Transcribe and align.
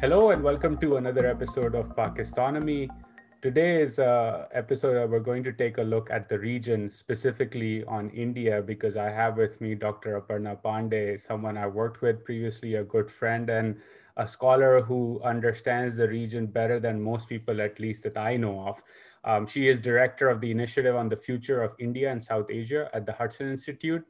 Hello 0.00 0.30
and 0.30 0.44
welcome 0.44 0.76
to 0.78 0.94
another 0.94 1.26
episode 1.26 1.74
of 1.74 1.96
Pakistonomy. 1.96 2.88
Today's 3.42 3.98
uh, 3.98 4.46
episode, 4.52 5.10
we're 5.10 5.18
going 5.18 5.42
to 5.42 5.52
take 5.52 5.78
a 5.78 5.82
look 5.82 6.08
at 6.08 6.28
the 6.28 6.38
region, 6.38 6.88
specifically 6.88 7.82
on 7.86 8.08
India, 8.10 8.62
because 8.62 8.96
I 8.96 9.10
have 9.10 9.36
with 9.36 9.60
me 9.60 9.74
Dr. 9.74 10.20
Aparna 10.20 10.56
Pandey, 10.62 11.20
someone 11.20 11.58
I 11.58 11.66
worked 11.66 12.00
with 12.00 12.24
previously, 12.24 12.76
a 12.76 12.84
good 12.84 13.10
friend, 13.10 13.50
and 13.50 13.74
a 14.16 14.28
scholar 14.28 14.80
who 14.80 15.20
understands 15.24 15.96
the 15.96 16.06
region 16.06 16.46
better 16.46 16.78
than 16.78 17.02
most 17.02 17.28
people, 17.28 17.60
at 17.60 17.80
least 17.80 18.04
that 18.04 18.16
I 18.16 18.36
know 18.36 18.68
of. 18.68 18.80
Um, 19.24 19.48
she 19.48 19.66
is 19.66 19.80
director 19.80 20.28
of 20.28 20.40
the 20.40 20.52
Initiative 20.52 20.94
on 20.94 21.08
the 21.08 21.16
Future 21.16 21.60
of 21.60 21.72
India 21.80 22.12
and 22.12 22.22
South 22.22 22.46
Asia 22.50 22.88
at 22.94 23.04
the 23.04 23.14
Hudson 23.14 23.50
Institute 23.50 24.06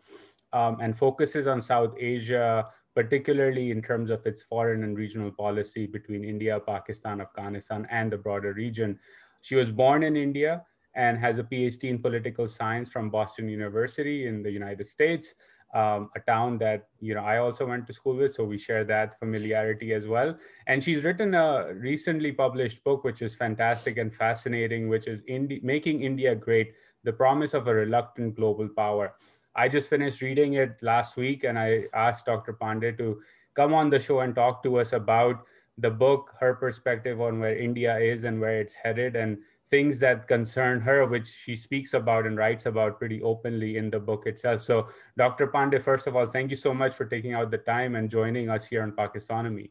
um, 0.53 0.81
and 0.83 0.99
focuses 0.99 1.47
on 1.47 1.63
South 1.63 1.95
Asia 1.99 2.67
particularly 2.99 3.71
in 3.71 3.81
terms 3.81 4.11
of 4.11 4.27
its 4.27 4.43
foreign 4.43 4.83
and 4.83 4.99
regional 4.99 5.31
policy 5.31 5.87
between 5.87 6.25
India, 6.25 6.59
Pakistan, 6.59 7.21
Afghanistan, 7.21 7.87
and 7.93 8.11
the 8.13 8.19
broader 8.19 8.53
region. 8.55 8.99
She 9.41 9.55
was 9.55 9.71
born 9.71 10.03
in 10.03 10.17
India 10.17 10.65
and 10.97 11.17
has 11.17 11.39
a 11.39 11.45
PhD 11.45 11.85
in 11.85 12.01
political 12.01 12.49
science 12.49 12.91
from 12.91 13.09
Boston 13.09 13.49
University 13.49 14.27
in 14.27 14.43
the 14.43 14.51
United 14.51 14.89
States, 14.89 15.37
um, 15.75 16.11
a 16.17 16.21
town 16.33 16.59
that 16.59 16.89
you 16.99 17.15
know 17.15 17.23
I 17.23 17.39
also 17.39 17.65
went 17.69 17.87
to 17.87 17.93
school 17.93 18.17
with, 18.17 18.35
so 18.35 18.43
we 18.45 18.59
share 18.59 18.85
that 18.87 19.17
familiarity 19.21 19.95
as 19.95 20.09
well. 20.09 20.37
And 20.67 20.83
she's 20.83 21.05
written 21.05 21.35
a 21.35 21.73
recently 21.75 22.33
published 22.33 22.83
book, 22.83 23.05
which 23.05 23.23
is 23.23 23.37
fantastic 23.37 23.97
and 23.99 24.13
fascinating, 24.13 24.89
which 24.89 25.07
is 25.07 25.23
Indi- 25.29 25.61
"Making 25.63 26.03
India 26.03 26.35
Great: 26.35 26.75
The 27.05 27.13
Promise 27.13 27.55
of 27.55 27.69
a 27.69 27.75
Reluctant 27.75 28.35
Global 28.35 28.69
Power." 28.85 29.15
I 29.55 29.69
just 29.69 29.89
finished 29.89 30.23
reading 30.23 30.55
it 30.55 30.77
last 30.83 31.17
week 31.17 31.45
and 31.45 31.59
I 31.59 31.85
asked 31.95 32.27
Dr. 32.27 32.53
Pandey 32.53 32.97
to 32.99 33.21
come 33.55 33.75
on 33.75 33.91
the 33.91 33.99
show 33.99 34.21
and 34.21 34.35
talk 34.35 34.63
to 34.63 34.79
us 34.79 34.93
about 34.93 35.45
the 35.79 35.91
book, 35.91 36.35
her 36.41 36.55
perspective 36.55 37.21
on 37.21 37.41
where 37.41 37.57
India 37.57 37.99
is 37.99 38.25
and 38.25 38.41
where 38.41 38.61
it's 38.61 38.75
headed, 38.75 39.17
and 39.17 39.39
things 39.71 39.99
that 39.99 40.27
concern 40.27 40.81
her, 40.81 41.07
which 41.07 41.29
she 41.29 41.55
speaks 41.55 41.95
about 41.95 42.27
and 42.27 42.37
writes 42.37 42.67
about 42.67 42.99
pretty 42.99 43.23
openly 43.23 43.77
in 43.77 43.91
the 43.91 44.01
book 44.01 44.27
itself. 44.27 44.63
So, 44.63 44.89
Dr. 45.17 45.47
Pandey, 45.49 45.83
first 45.83 46.07
of 46.07 46.17
all, 46.17 46.27
thank 46.27 46.51
you 46.51 46.57
so 46.57 46.75
much 46.75 46.95
for 46.95 47.05
taking 47.05 47.35
out 47.35 47.51
the 47.51 47.59
time 47.59 47.95
and 47.95 48.11
joining 48.11 48.51
us 48.51 48.67
here 48.67 48.83
on 48.83 48.93
Pakistonomy. 48.93 49.71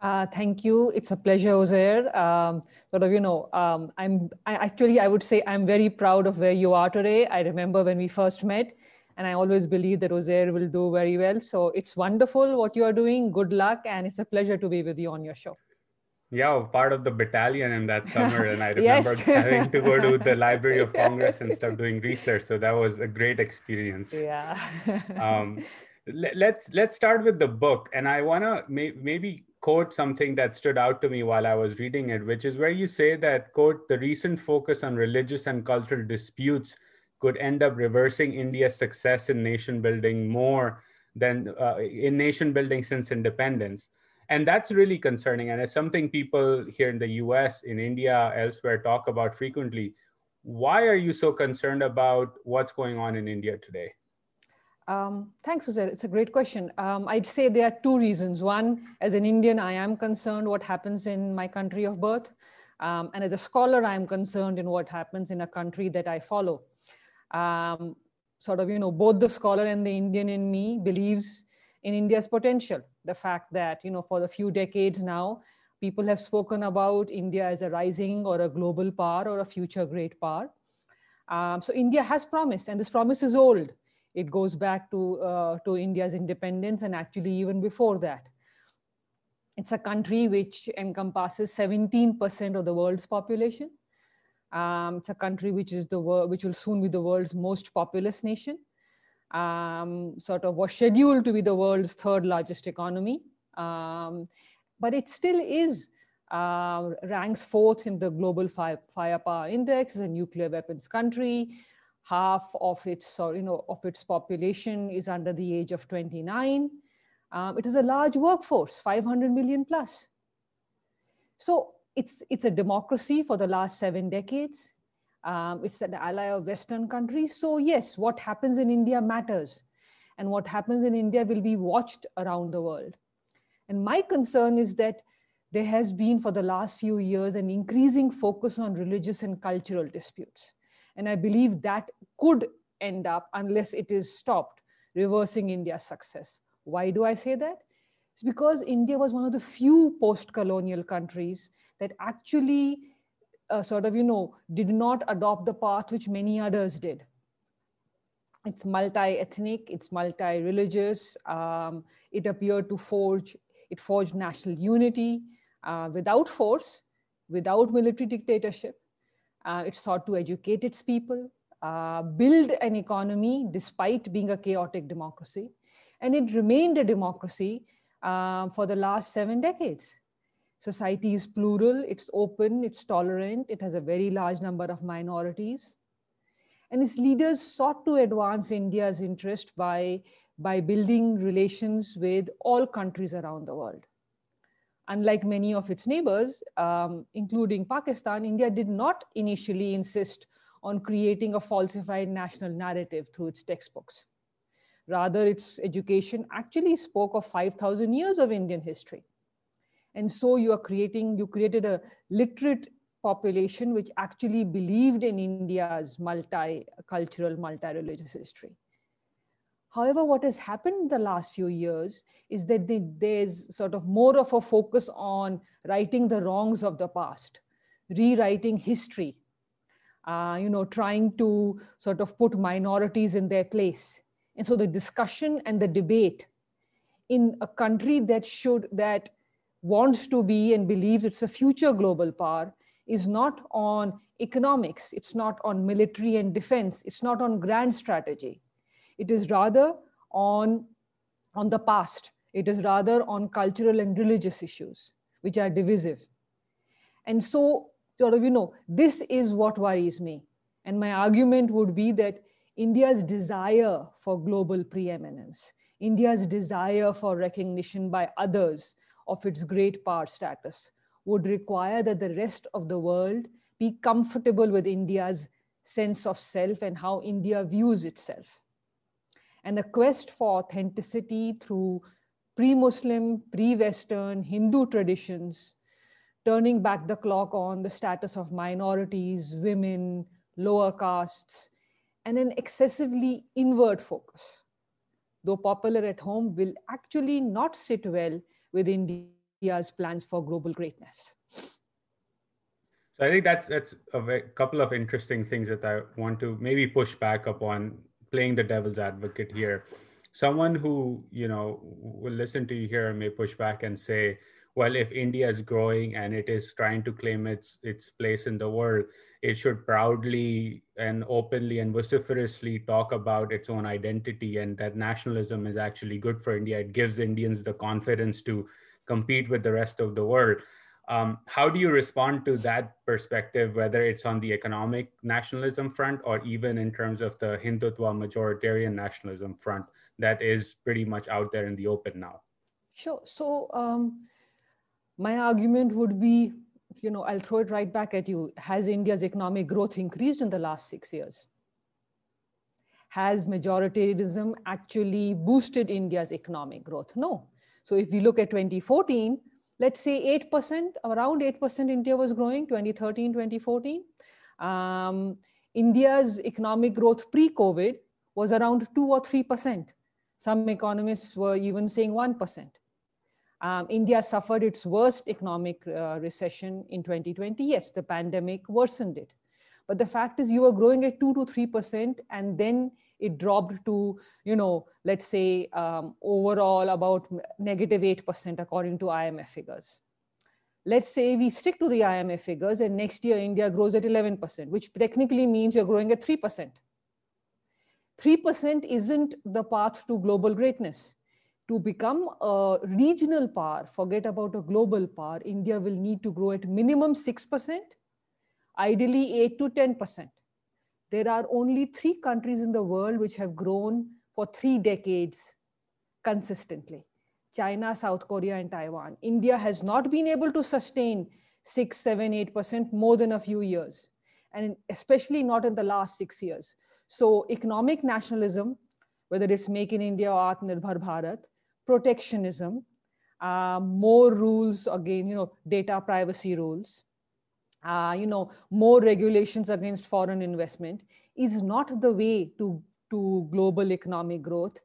Uh, 0.00 0.26
thank 0.26 0.64
you. 0.64 0.90
It's 0.94 1.10
a 1.10 1.16
pleasure, 1.16 1.50
Uzair. 1.50 2.14
Um, 2.16 2.62
sort 2.90 3.02
of, 3.02 3.12
you 3.12 3.20
know, 3.20 3.50
um, 3.52 3.92
I'm 3.98 4.30
I, 4.46 4.54
actually, 4.54 4.98
I 4.98 5.08
would 5.08 5.22
say 5.22 5.42
I'm 5.46 5.66
very 5.66 5.90
proud 5.90 6.26
of 6.26 6.38
where 6.38 6.52
you 6.52 6.72
are 6.72 6.88
today. 6.88 7.26
I 7.26 7.40
remember 7.40 7.84
when 7.84 7.98
we 7.98 8.08
first 8.08 8.42
met, 8.42 8.72
and 9.18 9.26
I 9.26 9.34
always 9.34 9.66
believe 9.66 10.00
that 10.00 10.10
Uzair 10.10 10.52
will 10.52 10.68
do 10.68 10.90
very 10.90 11.18
well. 11.18 11.38
So 11.38 11.68
it's 11.70 11.96
wonderful 11.96 12.56
what 12.56 12.76
you 12.76 12.84
are 12.84 12.94
doing. 12.94 13.30
Good 13.30 13.52
luck, 13.52 13.82
and 13.84 14.06
it's 14.06 14.18
a 14.18 14.24
pleasure 14.24 14.56
to 14.56 14.68
be 14.70 14.82
with 14.82 14.98
you 14.98 15.10
on 15.10 15.22
your 15.22 15.34
show. 15.34 15.56
Yeah, 16.32 16.64
part 16.72 16.92
of 16.92 17.04
the 17.04 17.10
battalion 17.10 17.72
in 17.72 17.86
that 17.88 18.06
summer, 18.06 18.44
and 18.46 18.62
I 18.62 18.68
remember 18.80 19.12
yes. 19.12 19.20
having 19.20 19.70
to 19.70 19.80
go 19.82 19.98
to 19.98 20.16
the 20.24 20.34
Library 20.34 20.78
of 20.78 20.94
Congress 20.94 21.42
and 21.42 21.54
stuff 21.54 21.76
doing 21.76 22.00
research. 22.00 22.44
So 22.44 22.56
that 22.56 22.70
was 22.70 23.00
a 23.00 23.06
great 23.06 23.38
experience. 23.38 24.14
Yeah. 24.14 24.56
um, 25.20 25.62
let's 26.14 26.70
let's 26.72 26.96
start 26.96 27.24
with 27.24 27.38
the 27.38 27.48
book, 27.48 27.88
and 27.92 28.08
I 28.08 28.22
want 28.22 28.44
to 28.44 28.64
may, 28.68 28.92
maybe 28.92 29.44
quote 29.60 29.92
something 29.92 30.34
that 30.36 30.56
stood 30.56 30.78
out 30.78 31.02
to 31.02 31.08
me 31.08 31.22
while 31.22 31.46
I 31.46 31.54
was 31.54 31.78
reading 31.78 32.10
it, 32.10 32.24
which 32.24 32.44
is 32.44 32.56
where 32.56 32.70
you 32.70 32.86
say 32.86 33.16
that 33.16 33.52
quote 33.52 33.88
the 33.88 33.98
recent 33.98 34.40
focus 34.40 34.82
on 34.82 34.96
religious 34.96 35.46
and 35.46 35.64
cultural 35.64 36.06
disputes 36.06 36.74
could 37.20 37.36
end 37.36 37.62
up 37.62 37.76
reversing 37.76 38.32
India's 38.32 38.76
success 38.76 39.28
in 39.28 39.42
nation 39.42 39.80
building 39.82 40.28
more 40.28 40.82
than 41.14 41.54
uh, 41.60 41.76
in 41.78 42.16
nation 42.16 42.52
building 42.52 42.82
since 42.82 43.10
independence. 43.12 43.88
And 44.30 44.46
that's 44.46 44.70
really 44.70 44.98
concerning. 44.98 45.50
And 45.50 45.60
it's 45.60 45.72
something 45.72 46.08
people 46.08 46.64
here 46.70 46.88
in 46.88 46.98
the 46.98 47.18
US, 47.24 47.62
in 47.64 47.78
India, 47.78 48.32
elsewhere 48.36 48.80
talk 48.80 49.08
about 49.08 49.34
frequently. 49.34 49.92
Why 50.42 50.86
are 50.86 50.94
you 50.94 51.12
so 51.12 51.32
concerned 51.32 51.82
about 51.82 52.34
what's 52.44 52.72
going 52.72 52.96
on 52.96 53.16
in 53.16 53.28
India 53.28 53.58
today? 53.58 53.92
Um, 54.90 55.30
thanks, 55.44 55.66
Uzair. 55.68 55.86
It's 55.86 56.02
a 56.02 56.08
great 56.08 56.32
question. 56.32 56.72
Um, 56.76 57.06
I'd 57.06 57.24
say 57.24 57.48
there 57.48 57.66
are 57.66 57.76
two 57.80 57.96
reasons. 57.96 58.42
One, 58.42 58.68
as 59.00 59.14
an 59.14 59.24
Indian, 59.24 59.60
I 59.60 59.72
am 59.72 59.96
concerned 59.96 60.48
what 60.48 60.64
happens 60.64 61.06
in 61.06 61.32
my 61.32 61.46
country 61.46 61.84
of 61.84 62.00
birth. 62.00 62.32
Um, 62.80 63.10
and 63.14 63.22
as 63.22 63.32
a 63.32 63.38
scholar, 63.38 63.84
I'm 63.84 64.04
concerned 64.04 64.58
in 64.58 64.68
what 64.68 64.88
happens 64.88 65.30
in 65.30 65.42
a 65.42 65.46
country 65.46 65.88
that 65.90 66.08
I 66.08 66.18
follow 66.18 66.62
um, 67.30 67.94
sort 68.40 68.58
of, 68.58 68.68
you 68.68 68.80
know, 68.80 68.90
both 68.90 69.20
the 69.20 69.28
scholar 69.28 69.64
and 69.66 69.86
the 69.86 69.96
Indian 69.96 70.28
in 70.28 70.50
me 70.50 70.80
believes 70.82 71.44
in 71.84 71.94
India's 71.94 72.26
potential. 72.26 72.80
The 73.04 73.14
fact 73.14 73.52
that, 73.52 73.84
you 73.84 73.92
know, 73.92 74.02
for 74.02 74.24
a 74.24 74.28
few 74.28 74.50
decades 74.50 74.98
now, 74.98 75.42
people 75.80 76.04
have 76.06 76.18
spoken 76.18 76.64
about 76.64 77.10
India 77.10 77.44
as 77.44 77.62
a 77.62 77.70
rising 77.70 78.26
or 78.26 78.40
a 78.40 78.48
global 78.48 78.90
power 78.90 79.28
or 79.28 79.38
a 79.38 79.44
future 79.44 79.86
great 79.86 80.20
power. 80.20 80.50
Um, 81.28 81.62
so 81.62 81.72
India 81.72 82.02
has 82.02 82.24
promised, 82.24 82.68
and 82.68 82.80
this 82.80 82.88
promise 82.88 83.22
is 83.22 83.36
old. 83.36 83.70
It 84.14 84.30
goes 84.30 84.56
back 84.56 84.90
to, 84.90 85.20
uh, 85.20 85.58
to 85.64 85.76
India's 85.76 86.14
independence 86.14 86.82
and 86.82 86.94
actually 86.94 87.32
even 87.32 87.60
before 87.60 87.98
that. 87.98 88.26
It's 89.56 89.72
a 89.72 89.78
country 89.78 90.26
which 90.26 90.68
encompasses 90.76 91.54
17% 91.54 92.58
of 92.58 92.64
the 92.64 92.74
world's 92.74 93.06
population. 93.06 93.70
Um, 94.52 94.96
it's 94.96 95.10
a 95.10 95.14
country 95.14 95.52
which 95.52 95.72
is 95.72 95.86
the 95.86 96.00
world, 96.00 96.30
which 96.30 96.44
will 96.44 96.54
soon 96.54 96.80
be 96.80 96.88
the 96.88 97.00
world's 97.00 97.34
most 97.34 97.72
populous 97.72 98.24
nation. 98.24 98.58
Um, 99.30 100.14
sort 100.18 100.44
of 100.44 100.56
was 100.56 100.72
scheduled 100.72 101.24
to 101.24 101.32
be 101.32 101.40
the 101.40 101.54
world's 101.54 101.94
third 101.94 102.26
largest 102.26 102.66
economy, 102.66 103.22
um, 103.56 104.28
but 104.80 104.92
it 104.92 105.08
still 105.08 105.38
is 105.38 105.88
uh, 106.32 106.90
ranks 107.04 107.44
fourth 107.44 107.86
in 107.86 107.98
the 107.98 108.10
global 108.10 108.48
fire, 108.48 108.80
firepower 108.92 109.48
index. 109.48 109.96
A 109.96 110.08
nuclear 110.08 110.48
weapons 110.48 110.88
country. 110.88 111.50
Half 112.04 112.50
of 112.60 112.84
its, 112.86 113.20
or 113.20 113.36
you 113.36 113.42
know, 113.42 113.64
of 113.68 113.84
its 113.84 114.02
population 114.02 114.90
is 114.90 115.08
under 115.08 115.32
the 115.32 115.54
age 115.54 115.72
of 115.72 115.86
29. 115.86 116.70
Um, 117.32 117.58
it 117.58 117.66
is 117.66 117.74
a 117.74 117.82
large 117.82 118.16
workforce, 118.16 118.80
500 118.80 119.30
million 119.30 119.64
plus. 119.64 120.08
So 121.38 121.72
it's, 121.94 122.22
it's 122.30 122.44
a 122.44 122.50
democracy 122.50 123.22
for 123.22 123.36
the 123.36 123.46
last 123.46 123.78
seven 123.78 124.10
decades. 124.10 124.74
Um, 125.22 125.60
it's 125.64 125.80
an 125.82 125.94
ally 125.94 126.26
of 126.26 126.46
Western 126.46 126.88
countries. 126.88 127.36
So 127.36 127.58
yes, 127.58 127.96
what 127.96 128.18
happens 128.18 128.58
in 128.58 128.70
India 128.70 129.00
matters. 129.00 129.62
And 130.18 130.30
what 130.30 130.46
happens 130.46 130.84
in 130.84 130.94
India 130.94 131.24
will 131.24 131.40
be 131.40 131.56
watched 131.56 132.06
around 132.18 132.50
the 132.50 132.60
world. 132.60 132.94
And 133.68 133.82
my 133.84 134.02
concern 134.02 134.58
is 134.58 134.74
that 134.76 135.00
there 135.52 135.64
has 135.64 135.92
been 135.92 136.20
for 136.20 136.30
the 136.30 136.42
last 136.42 136.78
few 136.78 136.98
years 136.98 137.34
an 137.34 137.50
increasing 137.50 138.10
focus 138.10 138.58
on 138.58 138.74
religious 138.74 139.22
and 139.22 139.40
cultural 139.40 139.88
disputes. 139.88 140.54
And 141.00 141.08
I 141.08 141.16
believe 141.16 141.62
that 141.62 141.90
could 142.18 142.46
end 142.82 143.06
up, 143.06 143.30
unless 143.32 143.72
it 143.72 143.90
is 143.90 144.18
stopped, 144.18 144.60
reversing 144.94 145.48
India's 145.48 145.82
success. 145.82 146.40
Why 146.64 146.90
do 146.90 147.04
I 147.06 147.14
say 147.14 147.36
that? 147.36 147.62
It's 148.12 148.22
because 148.22 148.60
India 148.60 148.98
was 148.98 149.14
one 149.14 149.24
of 149.24 149.32
the 149.32 149.40
few 149.40 149.96
post-colonial 149.98 150.82
countries 150.82 151.52
that 151.78 151.92
actually 152.00 152.80
uh, 153.48 153.62
sort 153.62 153.86
of, 153.86 153.96
you 153.96 154.02
know, 154.02 154.34
did 154.52 154.68
not 154.68 155.02
adopt 155.08 155.46
the 155.46 155.54
path 155.54 155.90
which 155.90 156.06
many 156.06 156.38
others 156.38 156.78
did. 156.78 157.02
It's 158.44 158.66
multi-ethnic, 158.66 159.70
it's 159.70 159.90
multi-religious. 159.90 161.16
Um, 161.24 161.84
it 162.12 162.26
appeared 162.26 162.68
to 162.68 162.76
forge, 162.76 163.38
it 163.70 163.80
forged 163.80 164.14
national 164.14 164.54
unity 164.54 165.22
uh, 165.64 165.88
without 165.90 166.28
force, 166.28 166.82
without 167.30 167.72
military 167.72 168.06
dictatorship. 168.06 168.79
Uh, 169.44 169.64
it 169.66 169.74
sought 169.74 170.06
to 170.06 170.16
educate 170.16 170.64
its 170.64 170.82
people, 170.82 171.30
uh, 171.62 172.02
build 172.02 172.50
an 172.60 172.76
economy 172.76 173.46
despite 173.50 174.12
being 174.12 174.30
a 174.30 174.36
chaotic 174.36 174.88
democracy. 174.88 175.48
And 176.00 176.14
it 176.14 176.34
remained 176.34 176.78
a 176.78 176.84
democracy 176.84 177.64
um, 178.02 178.50
for 178.50 178.66
the 178.66 178.76
last 178.76 179.12
seven 179.12 179.40
decades. 179.40 179.94
Society 180.58 181.14
is 181.14 181.26
plural, 181.26 181.84
it's 181.88 182.10
open, 182.12 182.64
it's 182.64 182.84
tolerant, 182.84 183.46
it 183.48 183.62
has 183.62 183.74
a 183.74 183.80
very 183.80 184.10
large 184.10 184.40
number 184.40 184.64
of 184.64 184.82
minorities. 184.82 185.76
And 186.70 186.82
its 186.82 186.98
leaders 186.98 187.40
sought 187.40 187.84
to 187.86 187.96
advance 187.96 188.50
India's 188.50 189.00
interest 189.00 189.52
by, 189.56 190.02
by 190.38 190.60
building 190.60 191.18
relations 191.18 191.96
with 191.96 192.28
all 192.40 192.66
countries 192.66 193.14
around 193.14 193.48
the 193.48 193.54
world. 193.54 193.86
Unlike 194.90 195.24
many 195.24 195.54
of 195.54 195.70
its 195.70 195.86
neighbors, 195.86 196.42
um, 196.56 197.06
including 197.14 197.64
Pakistan, 197.64 198.24
India 198.24 198.50
did 198.50 198.68
not 198.68 199.04
initially 199.14 199.72
insist 199.74 200.26
on 200.64 200.80
creating 200.80 201.36
a 201.36 201.40
falsified 201.40 202.08
national 202.08 202.50
narrative 202.50 203.06
through 203.14 203.28
its 203.28 203.44
textbooks. 203.44 204.08
Rather, 204.88 205.24
its 205.26 205.60
education 205.60 206.26
actually 206.32 206.74
spoke 206.76 207.14
of 207.14 207.24
5,000 207.24 207.92
years 207.92 208.18
of 208.18 208.32
Indian 208.32 208.60
history. 208.60 209.04
And 209.94 210.10
so 210.10 210.34
you 210.36 210.52
are 210.52 210.58
creating, 210.58 211.16
you 211.16 211.28
created 211.28 211.64
a 211.64 211.80
literate 212.10 212.68
population 213.00 213.72
which 213.72 213.90
actually 213.96 214.42
believed 214.42 215.04
in 215.04 215.20
India's 215.20 215.98
multicultural, 215.98 217.38
multi-religious 217.38 218.12
history. 218.12 218.56
However, 219.70 220.04
what 220.04 220.24
has 220.24 220.38
happened 220.38 220.82
in 220.82 220.88
the 220.88 220.98
last 220.98 221.34
few 221.34 221.46
years 221.46 222.02
is 222.28 222.46
that 222.46 222.66
there's 222.98 223.54
sort 223.54 223.74
of 223.74 223.86
more 223.86 224.18
of 224.18 224.32
a 224.32 224.40
focus 224.40 224.88
on 224.94 225.40
righting 225.66 226.08
the 226.08 226.22
wrongs 226.22 226.64
of 226.64 226.76
the 226.78 226.88
past, 226.88 227.40
rewriting 227.88 228.56
history, 228.56 229.16
uh, 230.06 230.38
you 230.40 230.50
know, 230.50 230.64
trying 230.64 231.16
to 231.18 231.60
sort 231.78 232.00
of 232.00 232.16
put 232.18 232.38
minorities 232.38 233.14
in 233.14 233.28
their 233.28 233.44
place. 233.44 234.00
And 234.36 234.46
so 234.46 234.56
the 234.56 234.66
discussion 234.66 235.40
and 235.46 235.60
the 235.60 235.68
debate 235.68 236.26
in 237.08 237.36
a 237.40 237.46
country 237.46 238.00
that 238.00 238.24
should, 238.26 238.68
that 238.72 239.10
wants 239.62 240.08
to 240.08 240.22
be 240.22 240.54
and 240.54 240.66
believes 240.66 241.04
it's 241.04 241.22
a 241.22 241.28
future 241.28 241.72
global 241.72 242.10
power 242.10 242.52
is 242.86 243.06
not 243.06 243.46
on 243.52 244.00
economics, 244.20 244.92
it's 244.92 245.14
not 245.14 245.38
on 245.44 245.64
military 245.64 246.16
and 246.16 246.34
defense, 246.34 246.82
it's 246.86 247.02
not 247.02 247.22
on 247.22 247.38
grand 247.38 247.74
strategy. 247.74 248.40
It 249.00 249.10
is 249.10 249.30
rather 249.30 249.72
on, 250.12 250.66
on 251.34 251.48
the 251.48 251.58
past. 251.58 252.10
It 252.34 252.48
is 252.48 252.62
rather 252.62 253.02
on 253.04 253.30
cultural 253.30 253.80
and 253.80 253.98
religious 253.98 254.42
issues, 254.42 254.92
which 255.22 255.38
are 255.38 255.48
divisive. 255.48 256.06
And 257.06 257.24
so, 257.24 257.70
sort 257.98 258.12
of, 258.12 258.22
you 258.22 258.28
know, 258.28 258.52
this 258.68 259.02
is 259.08 259.32
what 259.32 259.56
worries 259.56 260.00
me. 260.00 260.22
And 260.66 260.78
my 260.78 260.92
argument 260.92 261.50
would 261.50 261.74
be 261.74 261.92
that 261.92 262.20
India's 262.58 263.02
desire 263.02 263.86
for 263.98 264.22
global 264.22 264.62
preeminence, 264.62 265.54
India's 265.80 266.26
desire 266.26 266.92
for 266.92 267.16
recognition 267.16 267.88
by 267.88 268.10
others 268.18 268.74
of 269.08 269.24
its 269.24 269.44
great 269.44 269.82
power 269.82 270.06
status 270.06 270.70
would 271.06 271.26
require 271.26 271.82
that 271.82 272.00
the 272.00 272.14
rest 272.16 272.46
of 272.52 272.68
the 272.68 272.78
world 272.78 273.24
be 273.58 273.78
comfortable 273.82 274.48
with 274.48 274.66
India's 274.66 275.30
sense 275.62 276.04
of 276.04 276.18
self 276.18 276.60
and 276.60 276.76
how 276.76 277.00
India 277.02 277.42
views 277.42 277.86
itself. 277.86 278.39
And 279.44 279.58
a 279.58 279.62
quest 279.62 280.10
for 280.10 280.42
authenticity 280.42 281.34
through 281.40 281.82
pre 282.36 282.54
Muslim, 282.54 283.22
pre 283.32 283.56
Western, 283.56 284.22
Hindu 284.22 284.66
traditions, 284.66 285.54
turning 286.24 286.62
back 286.62 286.86
the 286.86 286.96
clock 286.96 287.34
on 287.34 287.62
the 287.62 287.70
status 287.70 288.16
of 288.16 288.32
minorities, 288.32 289.32
women, 289.34 290.06
lower 290.36 290.72
castes, 290.72 291.50
and 292.04 292.18
an 292.18 292.32
excessively 292.36 293.24
inward 293.34 293.80
focus, 293.80 294.42
though 295.24 295.36
popular 295.36 295.84
at 295.84 296.00
home, 296.00 296.34
will 296.34 296.52
actually 296.70 297.20
not 297.20 297.56
sit 297.56 297.86
well 297.86 298.20
with 298.52 298.68
India's 298.68 299.70
plans 299.70 300.04
for 300.04 300.24
global 300.24 300.52
greatness. 300.52 301.14
So 301.32 303.06
I 303.06 303.10
think 303.10 303.24
that's 303.24 303.48
that's 303.48 303.74
a 303.94 304.20
couple 304.34 304.60
of 304.60 304.72
interesting 304.74 305.24
things 305.24 305.48
that 305.48 305.64
I 305.64 305.80
want 305.96 306.20
to 306.20 306.36
maybe 306.40 306.66
push 306.66 306.94
back 306.94 307.26
upon 307.26 307.78
playing 308.10 308.34
the 308.34 308.42
devil's 308.42 308.78
advocate 308.78 309.32
here. 309.32 309.64
Someone 310.12 310.54
who 310.54 311.04
you 311.10 311.28
know 311.28 311.60
will 311.62 312.12
listen 312.12 312.46
to 312.48 312.54
you 312.54 312.68
here 312.68 312.92
may 312.92 313.10
push 313.10 313.34
back 313.34 313.62
and 313.62 313.78
say, 313.78 314.18
well, 314.56 314.74
if 314.74 314.90
India 314.90 315.30
is 315.30 315.42
growing 315.42 315.94
and 315.94 316.14
it 316.14 316.28
is 316.28 316.52
trying 316.54 316.82
to 316.84 316.92
claim 316.92 317.26
its 317.26 317.58
its 317.62 317.90
place 317.90 318.26
in 318.26 318.36
the 318.36 318.48
world, 318.48 318.86
it 319.22 319.34
should 319.34 319.64
proudly 319.64 320.62
and 320.76 321.04
openly 321.08 321.60
and 321.60 321.72
vociferously 321.72 322.58
talk 322.60 322.92
about 322.92 323.32
its 323.32 323.48
own 323.50 323.66
identity 323.66 324.38
and 324.38 324.56
that 324.58 324.76
nationalism 324.76 325.46
is 325.46 325.56
actually 325.56 325.98
good 325.98 326.20
for 326.22 326.36
India. 326.36 326.58
It 326.60 326.72
gives 326.72 326.98
Indians 326.98 327.42
the 327.42 327.52
confidence 327.52 328.22
to 328.22 328.48
compete 328.86 329.28
with 329.28 329.42
the 329.42 329.52
rest 329.52 329.78
of 329.78 329.94
the 329.94 330.04
world. 330.04 330.42
Um, 330.90 331.18
how 331.26 331.48
do 331.48 331.60
you 331.60 331.70
respond 331.70 332.24
to 332.24 332.36
that 332.38 332.84
perspective, 332.84 333.54
whether 333.54 333.82
it's 333.84 334.04
on 334.04 334.18
the 334.18 334.32
economic 334.32 334.90
nationalism 335.04 335.72
front 335.72 336.00
or 336.04 336.20
even 336.24 336.58
in 336.58 336.72
terms 336.72 337.00
of 337.00 337.16
the 337.20 337.38
Hindutva 337.44 337.94
majoritarian 337.94 338.74
nationalism 338.74 339.36
front 339.40 339.64
that 340.00 340.20
is 340.20 340.56
pretty 340.64 340.84
much 340.84 341.06
out 341.06 341.30
there 341.32 341.46
in 341.46 341.54
the 341.54 341.68
open 341.68 342.00
now? 342.00 342.22
Sure. 342.74 343.00
So, 343.04 343.48
um, 343.54 344.02
my 344.98 345.16
argument 345.16 345.72
would 345.72 346.00
be 346.00 346.32
you 346.82 346.90
know, 346.90 347.02
I'll 347.02 347.20
throw 347.20 347.38
it 347.38 347.50
right 347.50 347.70
back 347.70 347.94
at 347.94 348.08
you. 348.08 348.32
Has 348.36 348.68
India's 348.68 349.02
economic 349.02 349.46
growth 349.46 349.78
increased 349.78 350.20
in 350.20 350.30
the 350.30 350.38
last 350.38 350.68
six 350.68 350.92
years? 350.92 351.26
Has 352.88 353.26
majoritarianism 353.26 354.34
actually 354.46 355.14
boosted 355.14 355.70
India's 355.70 356.12
economic 356.12 356.64
growth? 356.64 356.92
No. 356.96 357.28
So 357.62 357.76
if 357.76 357.90
we 357.90 358.00
look 358.00 358.18
at 358.18 358.30
2014, 358.30 359.18
let's 359.60 359.80
say 359.80 360.18
8%, 360.32 360.72
around 360.84 361.20
8% 361.20 361.70
India 361.70 361.96
was 361.96 362.12
growing, 362.14 362.46
2013, 362.46 363.12
2014. 363.12 363.84
Um, 364.38 365.18
India's 365.54 366.18
economic 366.20 366.74
growth 366.74 367.10
pre-COVID 367.12 367.76
was 368.14 368.32
around 368.32 368.66
2 368.74 368.92
or 368.92 369.02
3%. 369.02 369.66
Some 370.16 370.48
economists 370.48 371.14
were 371.14 371.36
even 371.36 371.68
saying 371.68 371.92
1%. 371.92 372.50
Um, 373.42 373.66
India 373.68 374.02
suffered 374.02 374.42
its 374.42 374.64
worst 374.64 375.04
economic 375.08 375.62
uh, 375.66 375.98
recession 376.00 376.64
in 376.70 376.82
2020. 376.82 377.44
Yes, 377.44 377.70
the 377.70 377.82
pandemic 377.82 378.48
worsened 378.48 378.98
it. 378.98 379.10
But 379.68 379.78
the 379.78 379.86
fact 379.86 380.20
is 380.20 380.30
you 380.30 380.42
were 380.42 380.52
growing 380.52 380.84
at 380.84 380.98
2 381.00 381.14
to 381.14 381.20
3% 381.20 381.94
and 382.10 382.36
then 382.36 382.72
it 383.00 383.18
dropped 383.18 383.64
to, 383.64 383.98
you 384.24 384.36
know, 384.36 384.66
let's 384.84 385.06
say 385.06 385.48
um, 385.52 385.94
overall 386.02 386.68
about 386.68 387.06
negative 387.38 387.82
8% 387.82 388.38
according 388.38 388.78
to 388.78 388.86
IMF 388.86 389.28
figures. 389.28 389.80
Let's 390.66 390.88
say 390.88 391.16
we 391.16 391.30
stick 391.30 391.58
to 391.58 391.68
the 391.68 391.80
IMF 391.80 392.20
figures 392.20 392.60
and 392.60 392.76
next 392.76 393.04
year 393.04 393.16
India 393.16 393.48
grows 393.50 393.74
at 393.74 393.82
11%, 393.82 394.48
which 394.48 394.72
technically 394.74 395.26
means 395.26 395.54
you're 395.54 395.64
growing 395.64 395.90
at 395.90 396.02
3%. 396.02 396.50
3% 398.00 398.64
isn't 398.64 399.14
the 399.24 399.44
path 399.44 399.86
to 399.86 399.98
global 399.98 400.34
greatness. 400.34 400.94
To 401.48 401.58
become 401.58 402.08
a 402.20 402.58
regional 402.62 403.26
power, 403.26 403.66
forget 403.66 404.06
about 404.06 404.36
a 404.36 404.42
global 404.42 404.86
power, 404.86 405.20
India 405.24 405.58
will 405.58 405.74
need 405.74 406.02
to 406.04 406.12
grow 406.12 406.30
at 406.30 406.48
minimum 406.48 406.94
6%, 406.94 407.58
ideally 408.58 409.20
8 409.22 409.38
to 409.38 409.50
10% 409.50 410.08
there 410.90 411.08
are 411.08 411.26
only 411.32 411.66
three 411.66 411.94
countries 411.94 412.40
in 412.40 412.52
the 412.52 412.62
world 412.62 412.98
which 412.98 413.16
have 413.16 413.36
grown 413.36 413.86
for 414.14 414.26
three 414.26 414.58
decades 414.58 415.34
consistently 416.04 416.84
China, 417.34 417.76
South 417.76 418.08
Korea, 418.08 418.36
and 418.36 418.50
Taiwan. 418.50 418.96
India 419.02 419.38
has 419.38 419.62
not 419.62 419.90
been 419.90 420.08
able 420.08 420.32
to 420.32 420.42
sustain 420.42 421.06
six, 421.44 421.76
seven, 421.76 422.12
eight 422.12 422.34
percent 422.34 422.72
more 422.72 422.96
than 422.96 423.12
a 423.12 423.20
few 423.20 423.40
years, 423.40 423.88
and 424.34 424.56
especially 424.68 425.22
not 425.22 425.44
in 425.44 425.54
the 425.54 425.62
last 425.62 425.96
six 425.96 426.20
years. 426.20 426.54
So, 426.88 427.26
economic 427.30 427.84
nationalism, 427.84 428.56
whether 429.10 429.26
it's 429.26 429.48
Make 429.48 429.72
in 429.72 429.80
India 429.80 430.12
or 430.12 430.34
Atmanirbhar 430.34 430.78
Bharat, 430.78 431.24
protectionism, 431.66 432.64
uh, 433.20 433.60
more 433.62 434.12
rules 434.12 434.66
again, 434.66 435.06
you 435.06 435.14
know, 435.14 435.32
data 435.46 435.80
privacy 435.80 436.34
rules, 436.34 436.82
uh, 437.62 437.94
you 437.98 438.06
know, 438.06 438.30
more 438.50 438.80
regulations 438.80 439.48
against 439.48 439.86
foreign 439.86 440.22
investment 440.22 440.82
is 441.16 441.42
not 441.42 441.80
the 441.80 441.92
way 441.92 442.32
to, 442.38 442.62
to 442.90 443.28
global 443.30 443.72
economic 443.72 444.22
growth. 444.22 444.58